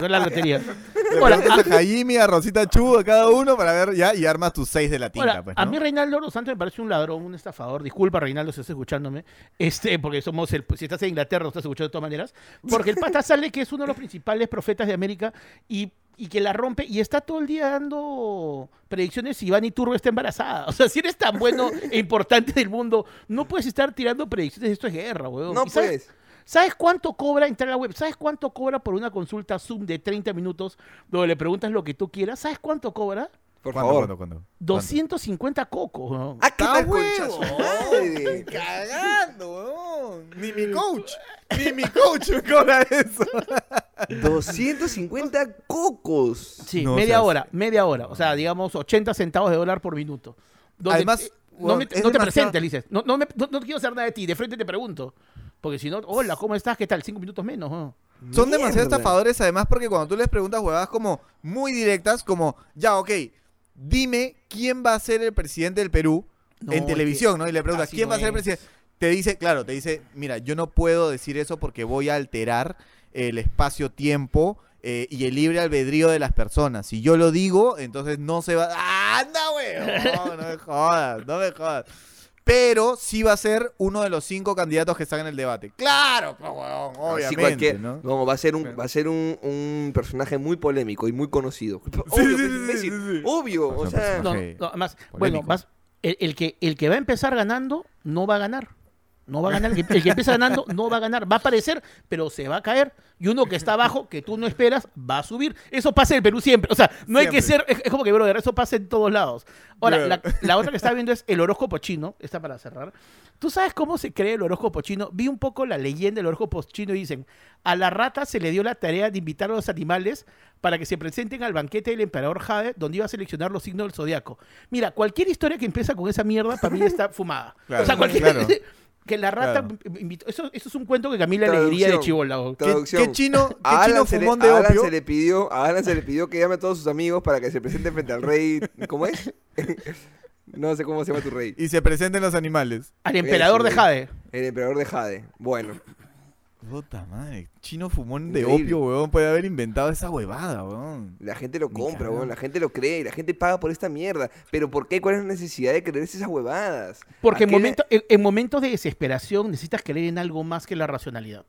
No 0.00 0.06
es 0.06 0.10
la 0.10 0.18
lotería. 0.20 0.58
Le 0.58 1.18
Ahora, 1.20 1.36
preguntas 1.38 1.66
a 1.66 1.74
Jaime, 1.76 2.18
a 2.18 2.26
Rosita 2.26 2.66
Chu, 2.66 2.98
a 2.98 3.04
cada 3.04 3.28
uno 3.28 3.56
para 3.56 3.72
ver 3.72 3.94
ya 3.94 4.14
y 4.14 4.24
armas 4.26 4.52
tus 4.52 4.68
seis 4.68 4.90
de 4.90 4.98
la 4.98 5.10
tinta. 5.10 5.28
Ahora, 5.30 5.44
pues, 5.44 5.56
a 5.58 5.66
mí 5.66 5.78
Reinaldo 5.78 6.18
Dos 6.20 6.32
Santos 6.32 6.52
me 6.54 6.58
parece 6.58 6.80
un 6.82 6.88
ladrón, 6.88 7.22
un 7.22 7.34
estafador. 7.36 7.82
Disculpa, 7.84 8.18
Reinaldo, 8.18 8.50
si 8.50 8.60
estás 8.62 8.70
escuchándome. 8.70 9.24
Este, 9.58 9.96
porque 10.00 10.20
somos 10.22 10.52
el, 10.54 10.64
si 10.76 10.86
estás 10.86 11.02
en 11.02 11.10
Inglaterra, 11.10 11.42
lo 11.44 11.48
estás 11.50 11.62
escuchando 11.64 11.88
de 11.88 11.92
todas 11.92 12.02
maneras. 12.02 12.34
Porque 12.68 12.90
el 12.90 12.96
pata 12.96 13.22
sale 13.22 13.50
que 13.52 13.60
es 13.60 13.72
uno 13.72 13.84
de 13.84 13.88
los 13.88 13.96
principales 13.96 14.48
profetas 14.48 14.88
de 14.88 14.94
América 14.94 15.32
y, 15.68 15.92
y 16.16 16.26
que 16.28 16.40
la 16.40 16.52
rompe 16.54 16.84
y 16.84 16.98
está 16.98 17.20
todo 17.20 17.38
el 17.40 17.46
día 17.46 17.68
dando 17.68 18.68
predicciones 18.88 19.36
si 19.36 19.46
Iván 19.46 19.64
Iturbe 19.64 19.94
está 19.94 20.08
embarazada. 20.08 20.64
O 20.68 20.72
sea, 20.72 20.88
si 20.88 20.98
eres 21.00 21.16
tan 21.16 21.38
bueno 21.38 21.70
e 21.90 21.98
importante 21.98 22.52
del 22.52 22.70
mundo, 22.70 23.04
no 23.28 23.46
puedes 23.46 23.66
estar 23.66 23.92
tirando 23.94 24.26
predicciones. 24.28 24.72
Esto 24.72 24.86
es 24.88 24.94
guerra, 24.94 25.28
weón. 25.28 25.54
No 25.54 25.64
¿Y 25.66 25.70
sabes- 25.70 25.88
puedes. 26.08 26.21
¿Sabes 26.44 26.74
cuánto 26.74 27.12
cobra 27.14 27.46
entrar 27.46 27.68
a 27.68 27.72
la 27.72 27.76
web? 27.76 27.92
¿Sabes 27.94 28.16
cuánto 28.16 28.50
cobra 28.50 28.78
por 28.78 28.94
una 28.94 29.10
consulta 29.10 29.58
Zoom 29.58 29.86
de 29.86 29.98
30 29.98 30.32
minutos 30.32 30.78
donde 31.08 31.28
le 31.28 31.36
preguntas 31.36 31.70
lo 31.70 31.82
que 31.84 31.94
tú 31.94 32.08
quieras? 32.10 32.40
¿Sabes 32.40 32.58
cuánto 32.58 32.92
cobra? 32.92 33.30
Por 33.62 33.72
¿Cuándo, 33.74 33.88
favor. 33.92 34.06
cuándo, 34.06 34.16
cuándo? 34.16 34.42
250 34.58 35.64
cocos. 35.66 36.10
weón. 36.10 36.38
Ah, 36.40 36.50
¿qué 36.50 36.64
¡Está 36.64 36.74
tal, 36.74 36.86
huevo! 36.88 37.40
¡Cagando, 38.50 39.52
weón! 39.54 40.30
Ni 40.36 40.52
mi 40.52 40.70
coach, 40.72 41.12
ni 41.56 41.72
mi 41.72 41.84
coach 41.84 42.30
me 42.30 42.42
cobra 42.42 42.82
eso. 42.82 43.24
250 44.20 45.56
cocos. 45.66 46.38
Sí, 46.66 46.82
No 46.82 46.96
media 46.96 47.22
hora, 47.22 47.46
media 47.52 47.86
hora. 47.86 48.06
O 48.08 48.16
sea, 48.16 48.34
digamos 48.34 48.74
80 48.74 49.14
centavos 49.14 49.50
de 49.50 49.56
dólar 49.56 49.80
por 49.80 49.94
minuto. 49.94 50.36
Donde, 50.78 50.96
Además, 50.96 51.22
eh, 51.22 51.30
no, 51.58 51.76
me- 51.76 51.84
no 51.84 51.88
te 51.88 51.96
demasiado- 52.00 52.22
presentes, 52.24 52.62
dices. 52.62 52.84
No, 52.90 53.02
no, 53.06 53.16
me- 53.16 53.28
no- 53.36 53.48
no 53.50 53.60
quiero 53.60 53.78
saber 53.78 53.94
nada 53.96 54.06
de 54.06 54.12
ti, 54.12 54.26
de 54.26 54.34
frente 54.34 54.56
te 54.56 54.64
pregunto. 54.64 55.14
Porque 55.62 55.78
si 55.78 55.88
no, 55.88 56.00
hola, 56.06 56.36
¿cómo 56.36 56.56
estás? 56.56 56.76
¿Qué 56.76 56.86
tal? 56.88 57.02
Cinco 57.04 57.20
minutos 57.20 57.42
menos. 57.44 57.70
¿no? 57.70 57.94
Son 58.32 58.50
demasiado 58.50 58.82
estafadores, 58.82 59.40
además, 59.40 59.66
porque 59.68 59.88
cuando 59.88 60.08
tú 60.08 60.16
les 60.16 60.28
preguntas 60.28 60.60
huevadas 60.60 60.88
como 60.88 61.20
muy 61.40 61.72
directas, 61.72 62.24
como, 62.24 62.56
ya, 62.74 62.98
ok, 62.98 63.10
dime 63.74 64.34
quién 64.48 64.84
va 64.84 64.94
a 64.94 65.00
ser 65.00 65.22
el 65.22 65.32
presidente 65.32 65.80
del 65.80 65.90
Perú 65.90 66.26
No, 66.60 66.72
en 66.72 66.84
televisión, 66.84 67.38
¿no? 67.38 67.48
Y 67.48 67.52
le 67.52 67.62
preguntas, 67.62 67.90
¿quién 67.90 68.02
no 68.02 68.10
va 68.10 68.16
a 68.16 68.18
ser 68.18 68.28
el 68.28 68.36
es. 68.36 68.42
presidente? 68.42 68.64
Te 68.98 69.08
dice, 69.08 69.38
claro, 69.38 69.64
te 69.64 69.72
dice, 69.72 70.02
mira, 70.14 70.38
yo 70.38 70.56
no 70.56 70.68
puedo 70.70 71.10
decir 71.10 71.38
eso 71.38 71.56
porque 71.56 71.84
voy 71.84 72.08
a 72.08 72.16
alterar 72.16 72.76
el 73.12 73.38
espacio-tiempo 73.38 74.58
eh, 74.82 75.06
y 75.10 75.26
el 75.26 75.36
libre 75.36 75.60
albedrío 75.60 76.08
de 76.08 76.18
las 76.18 76.32
personas. 76.32 76.88
Si 76.88 77.02
yo 77.02 77.16
lo 77.16 77.30
digo, 77.30 77.78
entonces 77.78 78.18
no 78.18 78.42
se 78.42 78.56
va... 78.56 78.68
¡Ah, 78.72 79.20
¡Anda, 79.20 79.40
güey! 79.52 80.14
No, 80.16 80.36
no 80.36 80.48
me 80.48 80.56
jodas, 80.56 81.26
no 81.26 81.38
me 81.38 81.52
jodas. 81.52 81.84
Pero 82.44 82.96
sí 82.96 83.22
va 83.22 83.32
a 83.32 83.36
ser 83.36 83.72
uno 83.78 84.02
de 84.02 84.10
los 84.10 84.24
cinco 84.24 84.56
candidatos 84.56 84.96
que 84.96 85.04
están 85.04 85.20
en 85.20 85.28
el 85.28 85.36
debate. 85.36 85.72
Claro, 85.76 86.36
pues, 86.36 86.50
weón, 86.50 86.92
obviamente, 86.98 87.74
¿no? 87.74 88.00
no, 88.02 88.26
va 88.26 88.32
a 88.32 88.36
ser 88.36 88.56
un, 88.56 88.64
va 88.78 88.84
a 88.84 88.88
ser 88.88 89.06
un, 89.06 89.38
un 89.42 89.92
personaje 89.94 90.38
muy 90.38 90.56
polémico 90.56 91.06
y 91.06 91.12
muy 91.12 91.28
conocido. 91.28 91.80
Sí, 92.12 92.20
Obvio, 92.20 92.36
sí, 92.36 92.62
pues, 92.66 92.80
sí, 92.80 92.90
sí, 92.90 92.96
sí. 93.12 93.22
Obvio, 93.24 93.68
o 93.68 93.86
sea, 93.88 94.20
No, 94.22 94.34
no, 94.34 94.66
además, 94.66 94.96
bueno, 95.12 95.42
vas- 95.42 95.68
el, 96.02 96.16
el 96.20 96.34
que, 96.34 96.56
el 96.60 96.76
que 96.76 96.88
va 96.88 96.96
a 96.96 96.98
empezar 96.98 97.34
ganando 97.34 97.86
no 98.02 98.26
va 98.26 98.36
a 98.36 98.38
ganar. 98.38 98.68
No 99.26 99.40
va 99.40 99.50
a 99.50 99.52
ganar. 99.52 99.70
El 99.70 99.86
que, 99.86 99.94
el 99.94 100.02
que 100.02 100.08
empieza 100.10 100.32
ganando 100.32 100.64
no 100.74 100.90
va 100.90 100.96
a 100.96 101.00
ganar. 101.00 101.30
Va 101.30 101.36
a 101.36 101.38
aparecer, 101.38 101.82
pero 102.08 102.28
se 102.28 102.48
va 102.48 102.56
a 102.56 102.62
caer. 102.62 102.92
Y 103.22 103.28
uno 103.28 103.46
que 103.46 103.54
está 103.54 103.74
abajo, 103.74 104.08
que 104.08 104.20
tú 104.20 104.36
no 104.36 104.48
esperas, 104.48 104.88
va 104.98 105.18
a 105.20 105.22
subir. 105.22 105.54
Eso 105.70 105.92
pasa 105.92 106.14
en 106.14 106.16
el 106.16 106.22
Perú 106.24 106.40
siempre. 106.40 106.72
O 106.72 106.74
sea, 106.74 106.90
no 107.06 107.20
hay 107.20 107.28
que 107.28 107.40
ser. 107.40 107.62
Siempre. 107.64 107.74
Es, 107.74 107.82
es 107.84 107.90
como 107.92 108.02
que, 108.02 108.10
brother, 108.10 108.36
eso 108.36 108.52
pasa 108.52 108.74
en 108.74 108.88
todos 108.88 109.12
lados. 109.12 109.46
Ahora, 109.80 110.04
Claro. 110.06 110.22
la, 110.24 110.34
la 110.40 110.56
otra 110.58 110.70
que 110.72 110.76
está 110.76 110.92
viendo 110.94 111.12
es 111.12 111.22
el 111.28 111.40
horóscopo 111.40 111.78
chino. 111.78 112.16
Está 112.18 112.40
para 112.40 112.58
cerrar. 112.58 112.92
¿Tú 113.38 113.48
sabes 113.48 113.74
cómo 113.74 113.96
se 113.96 114.12
cree 114.12 114.34
el 114.34 114.42
horóscopo 114.42 114.80
chino? 114.80 115.08
Vi 115.12 115.28
un 115.28 115.38
poco 115.38 115.66
la 115.66 115.78
leyenda 115.78 116.18
del 116.18 116.26
horóscopo 116.26 116.62
chino 116.64 116.94
y 116.94 116.98
dicen: 116.98 117.24
a 117.62 117.76
la 117.76 117.90
rata 117.90 118.24
se 118.26 118.40
le 118.40 118.50
dio 118.50 118.64
la 118.64 118.74
tarea 118.74 119.08
de 119.10 119.18
invitar 119.18 119.52
a 119.52 119.54
los 119.54 119.68
animales 119.68 120.26
para 120.60 120.76
que 120.78 120.84
se 120.86 120.98
presenten 120.98 121.44
al 121.44 121.52
banquete 121.52 121.92
del 121.92 122.00
emperador 122.00 122.40
Jade, 122.40 122.74
donde 122.76 122.96
iba 122.96 123.04
a 123.04 123.08
seleccionar 123.08 123.52
los 123.52 123.62
signos 123.62 123.86
del 123.86 123.92
zodiaco. 123.94 124.38
Mira, 124.70 124.90
cualquier 124.90 125.28
historia 125.28 125.58
que 125.58 125.66
empieza 125.66 125.94
con 125.94 126.08
esa 126.08 126.24
mierda 126.24 126.56
para 126.56 126.74
mí 126.74 126.82
está 126.82 127.08
fumada. 127.10 127.54
Claro, 127.68 127.82
o 127.84 127.86
sea, 127.86 127.96
cualquier. 127.96 128.22
claro. 128.24 128.46
Que 129.06 129.18
la 129.18 129.30
rata 129.32 129.66
Claro. 129.66 129.98
invitó. 129.98 130.26
Eso, 130.28 130.48
eso 130.52 130.68
es 130.68 130.74
un 130.76 130.86
cuento 130.86 131.10
que 131.10 131.18
Camila 131.18 131.48
le 131.48 131.64
diría 131.64 131.86
de 131.86 131.92
Traducción. 131.94 132.02
chivola. 132.02 132.36
¿Qué, 132.58 132.64
Traducción. 132.64 133.04
qué 133.04 133.12
chino, 133.12 133.48
qué 133.48 133.54
a 133.64 133.84
chino 133.86 133.96
Alan, 133.96 134.06
se 134.06 134.18
le, 134.18 134.24
fumón 134.24 134.38
de 134.38 134.48
a 134.48 134.56
Alan 134.58 134.70
opio? 134.70 134.82
se 134.84 134.90
le 134.92 135.02
pidió, 135.02 135.52
a 135.52 135.66
Alan 135.66 135.84
se 135.84 135.94
le 135.94 136.02
pidió 136.02 136.28
que 136.28 136.38
llame 136.38 136.54
a 136.54 136.58
todos 136.58 136.78
sus 136.78 136.86
amigos 136.86 137.22
para 137.22 137.40
que 137.40 137.50
se 137.50 137.60
presente 137.60 137.90
frente 137.90 138.12
al 138.12 138.22
rey. 138.22 138.60
¿Cómo 138.88 139.06
es? 139.06 139.32
no 140.46 140.74
sé 140.76 140.84
cómo 140.84 141.04
se 141.04 141.12
llama 141.12 141.22
tu 141.24 141.30
rey. 141.30 141.54
Y 141.56 141.68
se 141.68 141.82
presenten 141.82 142.22
los 142.22 142.34
animales. 142.34 142.92
Al 143.04 143.16
emperador 143.16 143.62
de 143.62 143.70
Jade. 143.72 144.08
El 144.30 144.44
emperador 144.44 144.76
de 144.78 144.84
Jade. 144.84 145.24
Bueno, 145.38 145.74
Puta 146.70 147.04
madre, 147.10 147.48
chino 147.60 147.90
fumón 147.90 148.32
de 148.32 148.40
Increíble. 148.40 148.64
opio, 148.74 148.78
weón, 148.86 149.10
puede 149.10 149.28
haber 149.28 149.44
inventado 149.44 149.90
esa 149.90 150.08
huevada, 150.10 150.62
weón. 150.64 151.16
la 151.18 151.34
gente 151.34 151.58
lo 151.58 151.68
compra, 151.68 152.08
weón, 152.08 152.28
la 152.28 152.36
gente 152.36 152.60
lo 152.60 152.72
cree, 152.72 153.00
y 153.00 153.04
la 153.04 153.10
gente 153.10 153.34
paga 153.34 153.58
por 153.58 153.70
esta 153.72 153.88
mierda. 153.88 154.30
Pero 154.52 154.70
¿por 154.70 154.86
qué? 154.86 155.00
¿Cuál 155.00 155.16
es 155.16 155.22
la 155.22 155.26
necesidad 155.28 155.72
de 155.72 155.82
creerse 155.82 156.18
esas 156.18 156.28
huevadas? 156.28 157.00
Porque 157.20 157.42
¿A 157.42 157.46
en, 157.46 157.50
qué 157.50 157.56
le- 157.56 157.58
momento, 157.60 157.84
en, 157.90 158.02
en 158.08 158.22
momentos 158.22 158.62
de 158.62 158.70
desesperación 158.70 159.50
necesitas 159.50 159.82
creer 159.82 160.06
en 160.08 160.18
algo 160.18 160.44
más 160.44 160.66
que 160.66 160.76
la 160.76 160.86
racionalidad. 160.86 161.44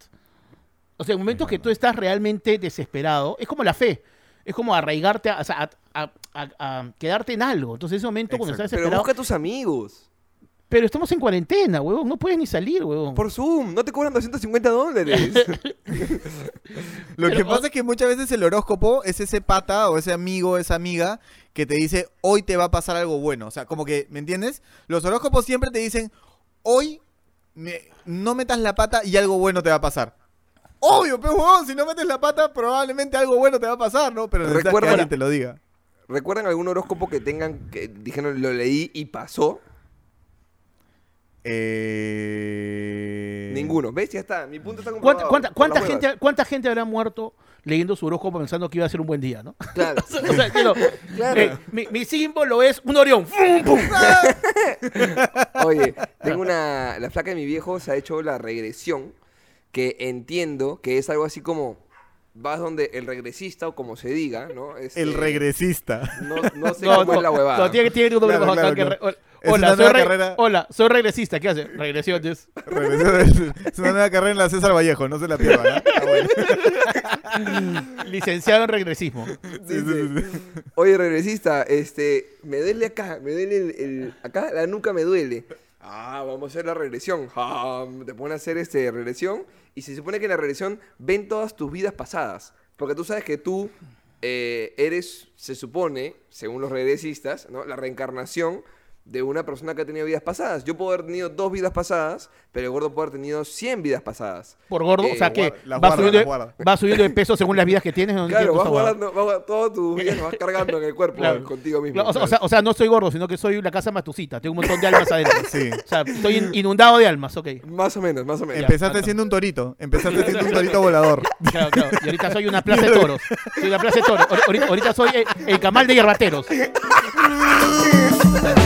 O 0.98 1.04
sea, 1.04 1.14
en 1.14 1.20
momentos 1.20 1.48
que 1.48 1.60
tú 1.60 1.70
estás 1.70 1.96
realmente 1.96 2.58
desesperado, 2.58 3.36
es 3.40 3.48
como 3.48 3.64
la 3.64 3.74
fe. 3.74 4.04
Es 4.46 4.54
como 4.56 4.74
arraigarte, 4.76 5.30
a, 5.30 5.40
o 5.40 5.44
sea, 5.44 5.70
a, 5.94 6.02
a- 6.04 6.12
a- 6.34 6.50
a 6.80 6.92
quedarte 6.98 7.34
en 7.34 7.44
algo. 7.44 7.76
Entonces, 7.76 7.94
en 7.96 7.98
ese 8.00 8.08
momento, 8.08 8.38
cuando 8.38 8.54
estás 8.54 8.66
Exacto. 8.66 8.78
Pero 8.78 8.90
desesperado. 8.90 9.04
busca 9.04 9.12
a 9.12 9.16
tus 9.16 9.32
amigos. 9.32 10.10
Pero 10.74 10.88
estamos 10.88 11.12
en 11.12 11.20
cuarentena, 11.20 11.82
huevón. 11.82 12.08
No 12.10 12.18
puedes 12.18 12.36
ni 12.36 12.48
salir, 12.48 12.84
huevón. 12.84 13.14
Por 13.14 13.30
Zoom, 13.30 13.76
no 13.76 13.86
te 13.86 13.92
cobran 13.92 14.12
250 14.12 14.70
dólares. 14.72 15.32
Lo 17.16 17.30
que 17.30 17.46
pasa 17.46 17.68
es 17.68 17.72
que 17.72 17.84
muchas 17.84 18.08
veces 18.08 18.32
el 18.32 18.44
horóscopo 18.44 19.04
es 19.04 19.20
ese 19.20 19.40
pata 19.40 19.92
o 19.92 20.00
ese 20.00 20.12
amigo 20.14 20.52
o 20.54 20.58
esa 20.58 20.74
amiga 20.74 21.20
que 21.54 21.68
te 21.68 21.76
dice, 21.76 22.08
hoy 22.22 22.42
te 22.42 22.58
va 22.58 22.64
a 22.64 22.72
pasar 22.72 22.96
algo 22.96 23.20
bueno. 23.20 23.46
O 23.48 23.52
sea, 23.52 23.66
como 23.66 23.86
que, 23.86 24.08
¿me 24.10 24.18
entiendes? 24.18 24.64
Los 24.88 25.06
horóscopos 25.06 25.46
siempre 25.46 25.70
te 25.70 25.78
dicen, 25.78 26.12
hoy 26.64 27.00
me- 27.54 27.82
no 28.06 28.34
metas 28.34 28.58
la 28.58 28.74
pata 28.74 29.02
y 29.06 29.16
algo 29.18 29.38
bueno 29.38 29.62
te 29.62 29.70
va 29.70 29.76
a 29.76 29.82
pasar. 29.82 30.18
Obvio, 30.80 31.20
pero 31.20 31.36
huevón, 31.36 31.68
si 31.68 31.76
no 31.76 31.86
metes 31.86 32.06
la 32.06 32.20
pata, 32.20 32.52
probablemente 32.52 33.16
algo 33.16 33.38
bueno 33.38 33.60
te 33.60 33.68
va 33.68 33.74
a 33.74 33.78
pasar, 33.78 34.12
¿no? 34.12 34.28
Pero 34.28 34.46
necesitas 34.46 34.72
Recuerda- 34.74 34.88
que 34.88 34.92
alguien 34.94 35.10
te 35.10 35.18
lo 35.18 35.30
diga. 35.30 35.62
¿Recuerdan 36.08 36.48
algún 36.48 36.68
horóscopo 36.68 37.08
que 37.10 37.20
tengan, 37.20 37.70
que 37.70 37.88
dijeron, 37.90 38.42
lo 38.42 38.52
leí 38.52 38.90
y 38.94 39.06
pasó? 39.06 39.62
Eh... 41.44 43.52
Ninguno. 43.54 43.92
¿Ves? 43.92 44.10
Ya 44.12 44.22
está. 44.22 44.48
Mi 44.48 44.60
punto 44.60 44.82
está 44.82 44.92
¿Cuánta, 44.92 45.24
comprobado. 45.24 45.30
cuánta- 45.30 45.52
cuánta 45.54 45.82
gente. 45.82 46.16
¿Cuánta 46.20 46.46
gente 46.46 46.70
habrá 46.70 46.86
muerto 46.86 47.34
leyendo 47.66 47.96
su 47.96 48.06
horóscopo 48.08 48.40
pensando 48.40 48.70
que 48.70 48.78
iba 48.80 48.86
a 48.86 48.90
ser 48.90 49.00
un 49.02 49.08
buen 49.08 49.22
día, 49.22 49.42
no? 49.44 49.56
Claro. 49.74 50.02
O 50.30 50.34
sea, 50.34 50.50
quiero- 50.52 50.74
Claro. 51.16 51.40
eh, 51.42 51.58
mi, 51.72 51.88
mi 51.92 52.06
símbolo 52.06 52.62
es 52.64 52.82
un 52.84 52.98
Orión. 52.98 53.26
Oye, 55.66 55.94
tengo 56.22 56.42
una... 56.42 56.98
La 57.00 57.10
flaca 57.10 57.30
de 57.32 57.36
mi 57.36 57.46
viejo 57.46 57.80
se 57.80 57.92
ha 57.92 57.96
hecho 57.96 58.22
la 58.22 58.38
regresión, 58.38 59.14
que 59.72 59.96
entiendo 60.00 60.82
que 60.82 60.98
es 60.98 61.10
algo 61.10 61.26
así 61.26 61.42
como... 61.42 61.82
Vas 62.36 62.60
donde 62.60 62.90
el 62.96 63.06
regresista, 63.06 63.68
o 63.68 63.76
como 63.76 63.96
se 63.96 64.10
diga, 64.10 64.48
¿no? 64.56 64.76
Este, 64.78 65.04
El 65.04 65.14
regresista. 65.14 66.02
No, 66.24 66.38
no 66.56 66.74
sé 66.74 66.88
cómo 66.88 67.14
es 67.14 67.22
la 67.22 67.30
huevada. 67.30 67.60
no, 67.60 67.70
tiene, 67.70 67.92
tiene 67.92 68.16
un 68.16 68.22
doble 68.22 68.38
Claro, 68.38 68.54
claro, 68.54 68.74
que 68.76 68.86
re- 68.86 68.98
Hola, 69.46 69.56
una 69.58 69.68
soy 69.70 69.78
nueva 69.78 69.94
re- 69.94 70.00
carrera. 70.04 70.36
hola, 70.38 70.68
soy 70.70 70.88
regresista. 70.88 71.40
¿Qué 71.40 71.50
hace? 71.50 71.66
Regresiones. 71.66 72.48
Regresión 72.66 73.54
es 73.66 73.80
una 73.80 73.92
nueva 73.92 74.10
carrera 74.10 74.32
en 74.32 74.38
la 74.38 74.50
César 74.50 74.74
Vallejo, 74.74 75.08
no 75.10 75.20
se 75.20 75.28
la 75.28 75.38
pierdan. 75.38 75.78
¿eh? 75.78 75.84
Ah, 75.96 76.02
bueno. 76.06 78.04
Licenciado 78.06 78.64
en 78.64 78.70
regresismo. 78.70 79.26
Sí, 79.28 79.36
sí, 79.68 79.84
sí, 79.86 80.10
sí. 80.22 80.62
Oye, 80.76 80.98
regresista, 80.98 81.64
este, 81.64 82.38
me 82.44 82.60
duele 82.62 82.86
acá, 82.88 83.20
me 83.22 83.32
duele 83.34 83.58
el, 83.58 83.70
el- 83.80 84.14
acá 84.24 84.52
la 84.54 84.68
nuca 84.68 84.94
me 84.94 85.04
duele. 85.04 85.46
Ah, 85.82 86.24
vamos 86.26 86.44
a 86.44 86.46
hacer 86.54 86.66
la 86.66 86.74
regresión. 86.74 87.30
Ah, 87.36 87.86
te 88.06 88.14
ponen 88.14 88.34
a 88.34 88.36
hacer 88.36 88.58
este 88.58 88.90
regresión 88.92 89.44
y 89.76 89.82
se 89.82 89.96
supone 89.96 90.20
que 90.20 90.26
en 90.26 90.32
la 90.32 90.38
regresión 90.38 90.80
ven 91.00 91.28
todas 91.28 91.56
tus 91.56 91.72
vidas 91.72 91.94
pasadas, 91.94 92.54
porque 92.78 92.96
tú 92.96 93.04
sabes 93.04 93.24
que 93.26 93.38
tú 93.38 93.70
eh, 94.22 94.74
eres, 94.78 95.28
se 95.36 95.56
supone, 95.56 96.16
según 96.30 96.62
los 96.62 96.72
regresistas, 96.72 97.50
¿no? 97.50 97.66
la 97.66 97.76
reencarnación 97.76 98.62
de 99.06 99.22
una 99.22 99.46
persona 99.46 99.76
que 99.76 99.82
ha 99.82 99.86
tenido 99.86 100.06
vidas 100.06 100.22
pasadas. 100.22 100.64
Yo 100.64 100.78
puedo 100.78 100.92
haber 100.94 101.06
tenido 101.06 101.28
dos 101.30 101.52
vidas 101.52 101.72
pasadas, 101.74 102.30
pero 102.54 102.68
el 102.68 102.72
gordo 102.72 102.94
puede 102.94 103.08
haber 103.10 103.20
tenido 103.20 103.44
100 103.44 103.84
vidas 103.84 104.02
pasadas. 104.02 104.58
Por 104.70 104.82
gordo, 104.84 105.06
Eh, 105.08 105.12
o 105.14 105.18
sea 105.18 105.34
que 105.34 105.50
guarda- 105.50 105.70
va, 105.70 105.78
guarda, 105.90 105.96
subiendo, 105.98 106.54
va 106.68 106.78
subiendo 106.78 107.04
de 107.04 107.10
peso 107.10 107.36
según 107.36 107.58
las 107.58 107.66
vidas 107.66 107.84
que 107.84 107.92
tienes. 107.92 108.16
No 108.16 108.28
Claro, 108.28 108.54
vas 108.56 108.68
guardando, 108.70 109.12
vas- 109.12 109.46
todo 109.46 109.72
tu 109.74 109.96
vida 109.96 110.16
lo 110.16 110.24
vas 110.24 110.36
cargando 110.40 110.78
en 110.78 110.84
el 110.86 110.96
cuerpo 110.96 111.18
Claro. 111.18 111.44
contigo 111.44 111.82
mismo. 111.82 111.96
Claro, 111.96 112.10
o, 112.10 112.14
sea, 112.14 112.24
o 112.24 112.28
sea- 112.28 112.40
o 112.42 112.50
sea, 112.50 112.62
no 112.62 112.74
soy 112.74 112.88
gordo, 112.88 113.12
sino 113.12 113.28
que 113.28 113.38
soy 113.38 113.62
la 113.62 113.72
casa 113.72 113.92
matucita. 113.92 114.40
Tengo 114.40 114.54
un 114.54 114.58
montón 114.66 114.80
de 114.80 114.88
almas 114.88 115.12
adentro. 115.12 115.34
Sí. 115.52 115.70
O 115.72 115.88
sea, 115.88 116.02
estoy 116.02 116.38
in- 116.38 116.50
inundado 116.54 116.98
de 116.98 117.08
almas, 117.08 117.36
ok. 117.36 117.48
Más 117.66 117.96
o 117.98 118.02
menos, 118.02 118.26
más 118.26 118.40
o 118.42 118.46
menos. 118.46 118.62
Empezaste 118.64 119.04
siendo 119.04 119.24
un 119.24 119.30
torito. 119.30 119.76
Empezaste 119.80 120.24
siendo 120.24 120.46
un 120.46 120.52
torito 120.52 120.82
volador. 120.82 121.22
Claro, 121.52 121.70
claro. 121.72 121.98
Y 122.02 122.06
ahorita 122.06 122.32
soy 122.32 122.48
una 122.48 122.62
plaza 122.62 122.84
de 122.86 122.92
toros. 122.92 123.22
Soy 123.56 123.68
una 123.68 123.80
plaza 123.80 123.98
de 123.98 124.04
toros. 124.04 124.28
Ahor- 124.28 124.42
Ahorita, 124.48 124.68
ahorita 124.68 124.94
soy 124.94 125.10
el, 125.14 125.26
el 125.50 125.60
camal 125.60 125.86
de 125.88 125.94
hierbateros. 125.96 126.46